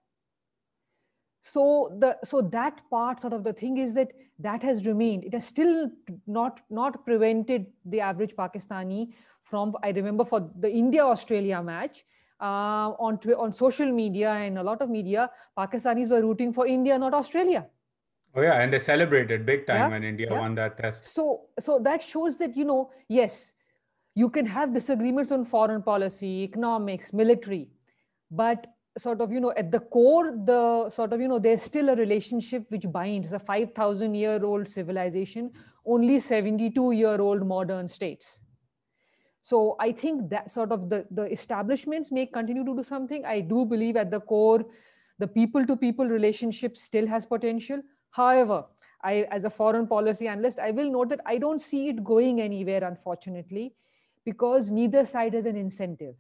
so 1.43 1.95
the 1.99 2.17
so 2.23 2.41
that 2.41 2.81
part 2.89 3.19
sort 3.19 3.33
of 3.33 3.43
the 3.43 3.51
thing 3.51 3.77
is 3.77 3.93
that 3.93 4.11
that 4.39 4.63
has 4.63 4.85
remained. 4.85 5.25
It 5.25 5.33
has 5.33 5.45
still 5.45 5.91
not 6.25 6.61
not 6.69 7.05
prevented 7.05 7.65
the 7.85 7.99
average 7.99 8.35
pakistani 8.35 9.13
from 9.43 9.75
i 9.83 9.89
remember 9.91 10.23
for 10.23 10.49
the 10.65 10.71
india 10.71 11.03
australia 11.03 11.61
match 11.61 12.05
uh, 12.39 12.89
on 13.07 13.19
on 13.37 13.51
social 13.51 13.91
media 13.91 14.31
and 14.31 14.57
a 14.57 14.63
lot 14.63 14.81
of 14.81 14.89
media 14.89 15.29
pakistanis 15.57 16.09
were 16.09 16.21
rooting 16.21 16.53
for 16.53 16.65
india 16.65 16.97
not 16.97 17.13
australia. 17.13 17.65
Oh 18.35 18.41
yeah 18.41 18.61
and 18.61 18.73
they 18.73 18.79
celebrated 18.79 19.45
big 19.45 19.67
time 19.67 19.75
yeah, 19.75 19.89
when 19.89 20.03
india 20.03 20.27
yeah. 20.31 20.39
won 20.39 20.55
that 20.55 20.77
test. 20.77 21.05
So 21.05 21.49
so 21.59 21.77
that 21.79 22.01
shows 22.01 22.37
that 22.37 22.55
you 22.55 22.65
know 22.65 22.91
yes 23.07 23.53
you 24.15 24.29
can 24.29 24.45
have 24.45 24.73
disagreements 24.73 25.31
on 25.31 25.43
foreign 25.43 25.83
policy 25.83 26.31
economics 26.43 27.13
military 27.13 27.69
but 28.31 28.72
sort 28.97 29.21
of 29.21 29.31
you 29.31 29.39
know 29.39 29.53
at 29.57 29.71
the 29.71 29.79
core 29.79 30.31
the 30.45 30.89
sort 30.89 31.13
of 31.13 31.19
you 31.19 31.27
know 31.27 31.39
there's 31.39 31.61
still 31.61 31.89
a 31.89 31.95
relationship 31.95 32.65
which 32.69 32.85
binds 32.91 33.33
a 33.33 33.39
5000 33.39 34.13
year 34.13 34.43
old 34.43 34.67
civilization 34.67 35.51
only 35.85 36.19
72 36.19 36.91
year 36.91 37.19
old 37.19 37.45
modern 37.45 37.87
states. 37.87 38.41
So 39.41 39.75
i 39.79 39.91
think 39.91 40.29
that 40.29 40.51
sort 40.51 40.71
of 40.71 40.89
the 40.89 41.05
the 41.11 41.23
establishments 41.31 42.11
may 42.11 42.25
continue 42.25 42.63
to 42.65 42.75
do 42.75 42.83
something. 42.83 43.25
I 43.25 43.41
do 43.41 43.65
believe 43.65 43.97
at 43.97 44.11
the 44.11 44.19
core 44.19 44.65
the 45.19 45.27
people 45.27 45.65
to 45.65 45.75
people 45.75 46.05
relationship 46.05 46.77
still 46.77 47.07
has 47.07 47.25
potential. 47.25 47.81
However 48.11 48.65
i 49.03 49.25
as 49.37 49.43
a 49.43 49.49
foreign 49.49 49.87
policy 49.87 50.27
analyst 50.27 50.59
i 50.59 50.71
will 50.71 50.89
note 50.91 51.09
that 51.09 51.21
i 51.25 51.37
don't 51.37 51.59
see 51.59 51.87
it 51.89 52.03
going 52.03 52.41
anywhere 52.41 52.83
unfortunately 52.89 53.73
because 54.25 54.71
neither 54.71 55.03
side 55.05 55.33
has 55.33 55.45
an 55.45 55.57
incentive 55.57 56.15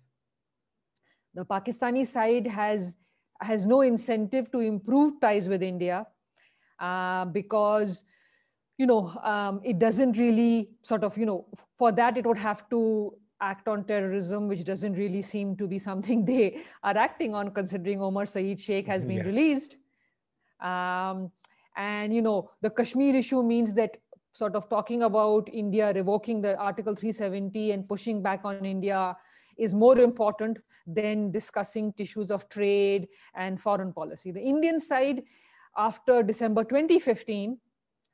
the 1.33 1.45
Pakistani 1.45 2.05
side 2.05 2.47
has 2.47 2.95
has 3.41 3.67
no 3.67 3.81
incentive 3.81 4.51
to 4.51 4.59
improve 4.59 5.19
ties 5.19 5.49
with 5.49 5.61
India 5.61 6.05
uh, 6.79 7.25
because 7.25 8.05
you 8.77 8.85
know 8.85 9.09
um, 9.23 9.61
it 9.63 9.79
doesn't 9.79 10.17
really 10.17 10.69
sort 10.81 11.03
of 11.03 11.17
you 11.17 11.25
know 11.25 11.45
for 11.77 11.91
that 11.91 12.17
it 12.17 12.25
would 12.25 12.37
have 12.37 12.67
to 12.69 13.13
act 13.41 13.67
on 13.67 13.83
terrorism 13.83 14.47
which 14.47 14.63
doesn't 14.63 14.93
really 14.93 15.21
seem 15.21 15.55
to 15.57 15.67
be 15.67 15.79
something 15.89 16.25
they 16.25 16.61
are 16.83 16.97
acting 16.97 17.35
on 17.35 17.51
considering 17.51 18.01
Omar 18.01 18.25
Saeed 18.25 18.59
Sheikh 18.59 18.87
has 18.87 19.05
been 19.05 19.17
yes. 19.17 19.25
released 19.25 19.75
um, 20.61 21.31
and 21.75 22.13
you 22.13 22.21
know 22.21 22.51
the 22.61 22.69
Kashmir 22.69 23.15
issue 23.15 23.43
means 23.43 23.73
that 23.73 23.97
sort 24.33 24.55
of 24.55 24.67
talking 24.69 25.03
about 25.03 25.47
India 25.53 25.93
revoking 25.93 26.41
the 26.41 26.57
Article 26.57 26.95
370 26.95 27.71
and 27.71 27.87
pushing 27.87 28.21
back 28.21 28.41
on 28.43 28.65
India 28.65 29.15
is 29.57 29.73
more 29.73 29.97
important 29.99 30.57
than 30.85 31.31
discussing 31.31 31.93
issues 31.97 32.31
of 32.31 32.47
trade 32.49 33.07
and 33.35 33.59
foreign 33.59 33.93
policy. 33.93 34.31
The 34.31 34.41
Indian 34.41 34.79
side, 34.79 35.23
after 35.77 36.23
December 36.23 36.63
2015, 36.63 37.57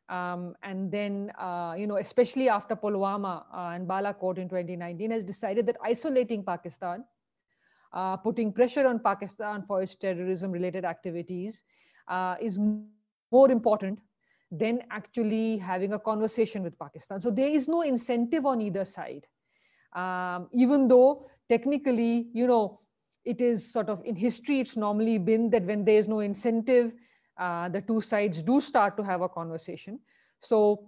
um, 0.10 0.56
and 0.64 0.92
then, 0.92 1.32
uh, 1.40 1.76
you 1.78 1.86
know, 1.86 1.98
especially 1.98 2.50
after 2.50 2.76
Pulwama 2.76 3.44
uh, 3.54 3.72
and 3.76 3.88
Balakot 3.88 4.38
in 4.40 4.50
2019, 4.50 5.12
has 5.12 5.24
decided 5.24 5.68
that 5.68 5.78
isolating 5.84 6.44
Pakistan, 6.44 7.04
uh, 7.94 8.18
putting 8.18 8.52
pressure 8.52 8.88
on 8.88 9.00
Pakistan 9.00 9.64
for 9.68 9.84
its 9.84 9.96
terrorism-related 9.96 10.84
activities, 10.84 11.64
uh, 12.08 12.36
is 12.42 12.58
more 13.32 13.52
important 13.52 14.00
than 14.52 14.82
actually 14.90 15.58
having 15.58 15.94
a 15.94 16.00
conversation 16.00 16.64
with 16.64 16.78
Pakistan. 16.80 17.22
So 17.22 17.30
there 17.30 17.50
is 17.50 17.68
no 17.68 17.84
incentive 17.84 18.48
on 18.48 18.62
either 18.62 18.86
side 18.86 19.28
um, 19.94 20.48
even 20.52 20.88
though 20.88 21.30
technically, 21.50 22.28
you 22.34 22.48
know, 22.48 22.80
it 23.26 23.42
is 23.42 23.72
sort 23.72 23.90
of 23.90 24.02
in 24.06 24.16
history, 24.16 24.60
it's 24.60 24.78
normally 24.78 25.18
been 25.18 25.50
that 25.50 25.64
when 25.64 25.86
there 25.86 25.98
is 25.98 26.08
no 26.08 26.20
incentive, 26.20 26.94
uh, 27.38 27.70
the 27.70 27.82
two 27.82 28.02
sides 28.02 28.42
do 28.42 28.62
start 28.62 28.98
to 28.98 29.04
have 29.04 29.22
a 29.22 29.30
conversation. 29.30 30.00
So 30.42 30.88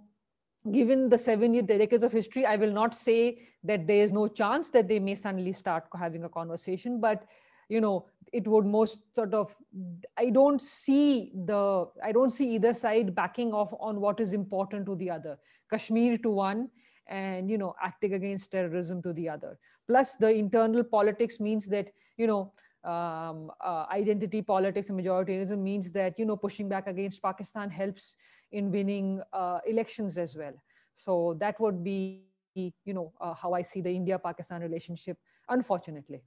given 0.70 1.08
the 1.08 1.18
seven 1.18 1.64
decades 1.66 2.02
of 2.02 2.12
history, 2.12 2.46
I 2.46 2.56
will 2.56 2.72
not 2.72 2.94
say 2.94 3.48
that 3.64 3.86
there 3.86 4.02
is 4.02 4.12
no 4.12 4.28
chance 4.28 4.70
that 4.70 4.88
they 4.88 4.98
may 4.98 5.14
suddenly 5.14 5.52
start 5.52 5.84
having 5.98 6.24
a 6.24 6.28
conversation, 6.28 7.00
but 7.00 7.24
you 7.68 7.80
know, 7.80 8.06
it 8.32 8.46
would 8.46 8.66
most 8.66 9.00
sort 9.14 9.34
of, 9.34 9.54
I 10.16 10.30
don't 10.30 10.60
see 10.60 11.32
the, 11.34 11.88
I 12.02 12.12
don't 12.12 12.30
see 12.30 12.54
either 12.54 12.72
side 12.74 13.14
backing 13.14 13.52
off 13.52 13.72
on 13.80 14.00
what 14.00 14.20
is 14.20 14.32
important 14.32 14.86
to 14.86 14.96
the 14.96 15.10
other. 15.10 15.38
Kashmir 15.70 16.18
to 16.18 16.30
one, 16.30 16.68
and 17.12 17.50
you 17.50 17.58
know 17.58 17.74
acting 17.88 18.14
against 18.14 18.50
terrorism 18.50 19.02
to 19.06 19.12
the 19.12 19.28
other 19.28 19.58
plus 19.86 20.16
the 20.16 20.30
internal 20.42 20.82
politics 20.82 21.38
means 21.38 21.66
that 21.66 21.90
you 22.16 22.26
know 22.26 22.52
um, 22.92 23.52
uh, 23.60 23.84
identity 23.92 24.42
politics 24.42 24.88
and 24.88 24.98
majoritarianism 24.98 25.58
means 25.58 25.92
that 25.92 26.18
you 26.18 26.24
know 26.24 26.36
pushing 26.36 26.68
back 26.68 26.88
against 26.88 27.22
pakistan 27.22 27.70
helps 27.70 28.16
in 28.50 28.72
winning 28.72 29.20
uh, 29.32 29.58
elections 29.66 30.18
as 30.18 30.34
well 30.34 30.54
so 30.94 31.36
that 31.38 31.60
would 31.60 31.84
be 31.84 32.24
you 32.54 32.94
know 32.98 33.12
uh, 33.20 33.34
how 33.34 33.52
i 33.52 33.62
see 33.62 33.80
the 33.80 33.94
india 34.02 34.18
pakistan 34.18 34.60
relationship 34.68 35.18
unfortunately 35.48 36.22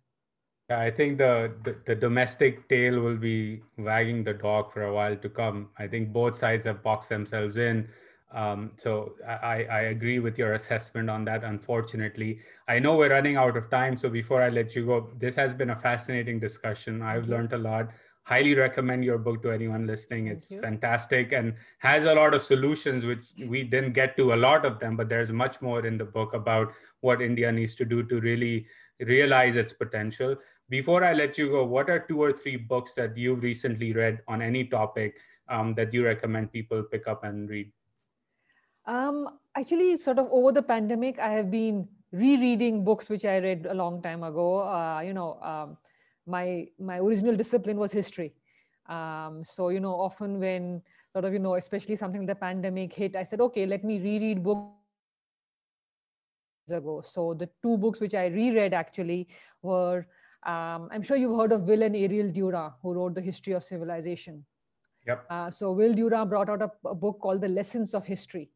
yeah, 0.69 0.79
I 0.79 0.89
think 0.89 1.19
the, 1.19 1.53
the, 1.63 1.75
the 1.85 1.95
domestic 1.95 2.67
tail 2.67 2.99
will 2.99 3.17
be 3.17 3.61
wagging 3.77 4.23
the 4.23 4.33
dog 4.33 4.73
for 4.73 4.81
a 4.83 4.93
while 4.93 5.15
to 5.15 5.29
come. 5.29 5.69
I 5.77 5.85
think 5.85 6.11
both 6.11 6.39
sides 6.39 6.65
have 6.65 6.81
boxed 6.81 7.09
themselves 7.09 7.57
in. 7.57 7.87
Um, 8.33 8.71
so 8.77 9.13
I, 9.27 9.65
I 9.65 9.81
agree 9.81 10.19
with 10.19 10.37
your 10.37 10.53
assessment 10.53 11.09
on 11.09 11.25
that. 11.25 11.43
Unfortunately, 11.43 12.39
I 12.67 12.79
know 12.79 12.97
we're 12.97 13.11
running 13.11 13.37
out 13.37 13.55
of 13.55 13.69
time. 13.69 13.97
So 13.97 14.09
before 14.09 14.41
I 14.41 14.49
let 14.49 14.75
you 14.75 14.85
go, 14.85 15.09
this 15.17 15.35
has 15.35 15.53
been 15.53 15.69
a 15.69 15.75
fascinating 15.75 16.39
discussion. 16.39 17.01
I've 17.01 17.29
learned 17.29 17.53
a 17.53 17.57
lot. 17.57 17.89
Highly 18.23 18.55
recommend 18.55 19.05
your 19.05 19.19
book 19.19 19.43
to 19.43 19.51
anyone 19.51 19.85
listening. 19.85 20.27
It's 20.27 20.47
fantastic 20.47 21.31
and 21.31 21.53
has 21.77 22.05
a 22.05 22.15
lot 22.15 22.33
of 22.33 22.41
solutions, 22.41 23.05
which 23.05 23.27
we 23.47 23.63
didn't 23.63 23.93
get 23.93 24.17
to 24.17 24.33
a 24.33 24.35
lot 24.35 24.65
of 24.65 24.79
them, 24.79 24.97
but 24.97 25.07
there's 25.07 25.31
much 25.31 25.61
more 25.61 25.85
in 25.85 25.97
the 25.97 26.05
book 26.05 26.33
about 26.33 26.73
what 27.01 27.21
India 27.21 27.51
needs 27.51 27.75
to 27.75 27.85
do 27.85 28.01
to 28.03 28.19
really 28.19 28.65
realize 28.99 29.55
its 29.55 29.73
potential. 29.73 30.35
Before 30.69 31.03
I 31.03 31.13
let 31.13 31.37
you 31.37 31.51
go, 31.51 31.63
what 31.63 31.89
are 31.91 31.99
two 31.99 32.19
or 32.19 32.31
three 32.31 32.55
books 32.55 32.93
that 32.93 33.15
you've 33.15 33.43
recently 33.43 33.93
read 33.93 34.21
on 34.27 34.41
any 34.41 34.65
topic 34.65 35.15
um, 35.47 35.75
that 35.75 35.93
you 35.93 36.03
recommend 36.03 36.51
people 36.51 36.81
pick 36.81 37.07
up 37.07 37.23
and 37.23 37.47
read? 37.47 37.71
Um, 38.85 39.29
actually, 39.55 39.97
sort 39.97 40.19
of 40.19 40.27
over 40.31 40.51
the 40.51 40.61
pandemic, 40.61 41.19
I 41.19 41.29
have 41.29 41.49
been 41.49 41.87
rereading 42.11 42.83
books 42.83 43.09
which 43.09 43.25
I 43.25 43.37
read 43.37 43.65
a 43.69 43.73
long 43.73 44.01
time 44.01 44.23
ago. 44.23 44.63
Uh, 44.63 45.01
you 45.01 45.13
know, 45.13 45.39
um, 45.41 45.77
my 46.25 46.67
my 46.79 46.99
original 46.99 47.35
discipline 47.35 47.77
was 47.77 47.91
history. 47.91 48.33
Um, 48.87 49.43
so 49.45 49.69
you 49.69 49.79
know, 49.79 49.95
often 49.95 50.39
when 50.39 50.81
sort 51.15 51.23
of, 51.23 51.31
you 51.31 51.39
know, 51.39 51.55
especially 51.55 51.95
something 51.95 52.25
the 52.25 52.35
pandemic 52.35 52.91
hit, 52.91 53.15
I 53.15 53.23
said, 53.23 53.39
okay, 53.39 53.65
let 53.65 53.85
me 53.85 53.99
reread 53.99 54.43
books 54.43 54.73
ago. 56.69 57.01
So 57.05 57.33
the 57.33 57.49
two 57.63 57.77
books 57.77 58.01
which 58.01 58.13
I 58.13 58.25
reread 58.25 58.73
actually 58.73 59.29
were, 59.61 60.05
um, 60.45 60.89
I'm 60.91 61.01
sure 61.03 61.15
you've 61.15 61.37
heard 61.39 61.53
of 61.53 61.61
Will 61.61 61.83
and 61.83 61.95
Ariel 61.95 62.29
Durant, 62.31 62.73
who 62.81 62.93
wrote 62.95 63.15
The 63.15 63.21
History 63.21 63.53
of 63.53 63.63
Civilization. 63.63 64.43
Yep. 65.07 65.25
Uh, 65.29 65.51
so 65.51 65.71
Will 65.71 65.93
Durant 65.93 66.29
brought 66.29 66.49
out 66.49 66.61
a, 66.61 66.69
a, 66.85 66.95
book 66.95 67.19
called 67.21 67.39
The 67.39 67.47
Lessons 67.47 67.93
of 67.93 68.05
History, 68.05 68.49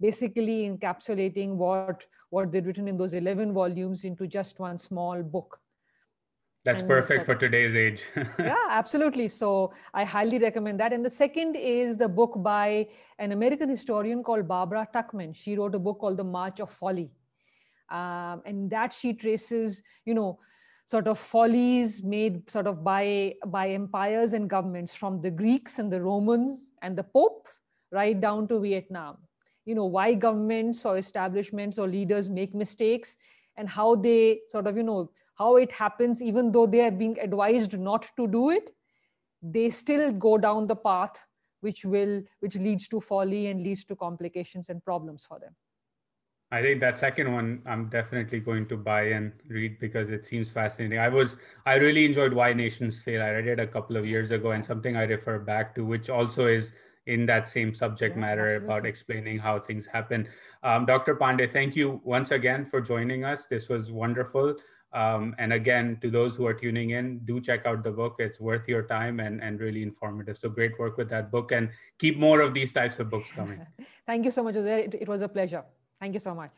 basically 0.00 0.68
encapsulating 0.68 1.56
what, 1.56 2.06
what 2.30 2.52
they'd 2.52 2.66
written 2.66 2.88
in 2.88 2.96
those 2.96 3.14
11 3.14 3.52
volumes 3.52 4.04
into 4.04 4.26
just 4.26 4.58
one 4.58 4.78
small 4.78 5.22
book. 5.22 5.60
That's 6.64 6.80
and 6.80 6.88
perfect 6.88 7.20
so, 7.20 7.24
for 7.24 7.34
today's 7.34 7.74
age. 7.74 8.02
yeah, 8.38 8.66
absolutely. 8.68 9.28
So 9.28 9.72
I 9.94 10.04
highly 10.04 10.38
recommend 10.38 10.80
that. 10.80 10.92
And 10.92 11.04
the 11.04 11.10
second 11.10 11.56
is 11.56 11.96
the 11.96 12.08
book 12.08 12.34
by 12.42 12.88
an 13.18 13.32
American 13.32 13.68
historian 13.68 14.22
called 14.22 14.46
Barbara 14.46 14.86
Tuchman 14.92 15.34
She 15.34 15.56
wrote 15.56 15.74
a 15.74 15.78
book 15.78 16.00
called 16.00 16.18
The 16.18 16.24
March 16.24 16.60
of 16.60 16.70
Folly. 16.70 17.10
Um, 17.90 18.42
and 18.44 18.68
that 18.70 18.92
she 18.92 19.14
traces, 19.14 19.82
you 20.04 20.12
know, 20.14 20.38
sort 20.84 21.06
of 21.06 21.18
follies 21.18 22.02
made 22.02 22.48
sort 22.50 22.66
of 22.66 22.82
by 22.82 23.34
by 23.46 23.70
empires 23.70 24.32
and 24.32 24.48
governments 24.48 24.94
from 24.94 25.20
the 25.20 25.30
Greeks 25.30 25.78
and 25.78 25.92
the 25.92 26.00
Romans 26.00 26.72
and 26.82 26.96
the 26.96 27.02
popes 27.02 27.60
right 27.92 28.18
down 28.18 28.48
to 28.48 28.60
Vietnam. 28.60 29.16
You 29.68 29.74
know, 29.74 29.84
why 29.84 30.14
governments 30.14 30.84
or 30.86 30.96
establishments 30.98 31.78
or 31.78 31.86
leaders 31.86 32.28
make 32.30 32.54
mistakes 32.54 33.16
and 33.56 33.68
how 33.68 33.96
they 33.96 34.40
sort 34.48 34.66
of, 34.66 34.76
you 34.76 34.82
know, 34.82 35.10
how 35.34 35.56
it 35.56 35.70
happens, 35.70 36.22
even 36.22 36.50
though 36.52 36.66
they 36.66 36.80
are 36.80 36.90
being 36.90 37.18
advised 37.20 37.78
not 37.78 38.06
to 38.16 38.26
do 38.26 38.50
it, 38.50 38.74
they 39.42 39.70
still 39.70 40.10
go 40.12 40.38
down 40.38 40.66
the 40.66 40.76
path 40.76 41.16
which 41.60 41.84
will 41.84 42.22
which 42.40 42.56
leads 42.56 42.88
to 42.88 43.00
folly 43.00 43.46
and 43.48 43.62
leads 43.62 43.84
to 43.84 43.96
complications 43.96 44.68
and 44.68 44.84
problems 44.84 45.26
for 45.28 45.38
them. 45.38 45.54
I 46.50 46.62
think 46.62 46.80
that 46.80 46.96
second 46.96 47.32
one 47.32 47.62
I'm 47.66 47.88
definitely 47.88 48.40
going 48.40 48.66
to 48.68 48.76
buy 48.76 49.02
and 49.16 49.32
read 49.48 49.78
because 49.80 50.08
it 50.08 50.24
seems 50.24 50.50
fascinating. 50.50 50.98
I 50.98 51.08
was 51.08 51.36
I 51.66 51.74
really 51.74 52.04
enjoyed 52.06 52.32
Why 52.32 52.52
Nations 52.52 53.02
Fail. 53.02 53.22
I 53.22 53.30
read 53.30 53.46
it 53.46 53.60
a 53.60 53.66
couple 53.66 53.96
of 53.96 54.06
years 54.06 54.30
ago 54.30 54.52
and 54.52 54.64
something 54.64 54.96
I 54.96 55.02
refer 55.02 55.38
back 55.38 55.74
to, 55.74 55.84
which 55.84 56.08
also 56.08 56.46
is 56.46 56.72
in 57.08 57.26
that 57.26 57.48
same 57.48 57.74
subject 57.74 58.14
yeah, 58.14 58.20
matter 58.20 58.48
absolutely. 58.48 58.66
about 58.66 58.86
explaining 58.86 59.38
how 59.38 59.58
things 59.58 59.86
happen. 59.86 60.28
Um, 60.62 60.86
Dr. 60.86 61.16
Pandey, 61.16 61.50
thank 61.52 61.74
you 61.74 62.00
once 62.04 62.30
again 62.30 62.66
for 62.66 62.80
joining 62.80 63.24
us. 63.24 63.46
This 63.46 63.68
was 63.68 63.90
wonderful. 63.90 64.56
Um, 64.92 65.34
and 65.38 65.52
again, 65.52 65.98
to 66.02 66.10
those 66.10 66.36
who 66.36 66.46
are 66.46 66.54
tuning 66.54 66.90
in, 66.90 67.18
do 67.24 67.40
check 67.40 67.66
out 67.66 67.82
the 67.82 67.90
book. 67.90 68.16
It's 68.18 68.40
worth 68.40 68.68
your 68.68 68.82
time 68.82 69.20
and, 69.20 69.42
and 69.42 69.60
really 69.60 69.82
informative. 69.82 70.38
So 70.38 70.48
great 70.48 70.78
work 70.78 70.96
with 70.96 71.08
that 71.10 71.30
book 71.30 71.52
and 71.52 71.70
keep 71.98 72.18
more 72.18 72.40
of 72.40 72.54
these 72.54 72.72
types 72.72 72.98
of 72.98 73.10
books 73.10 73.30
coming. 73.32 73.66
Thank 74.06 74.24
you 74.24 74.30
so 74.30 74.42
much, 74.42 74.54
Uzair. 74.54 74.78
It, 74.86 74.94
it 75.02 75.08
was 75.08 75.22
a 75.22 75.28
pleasure. 75.28 75.64
Thank 76.00 76.14
you 76.14 76.20
so 76.20 76.34
much. 76.34 76.52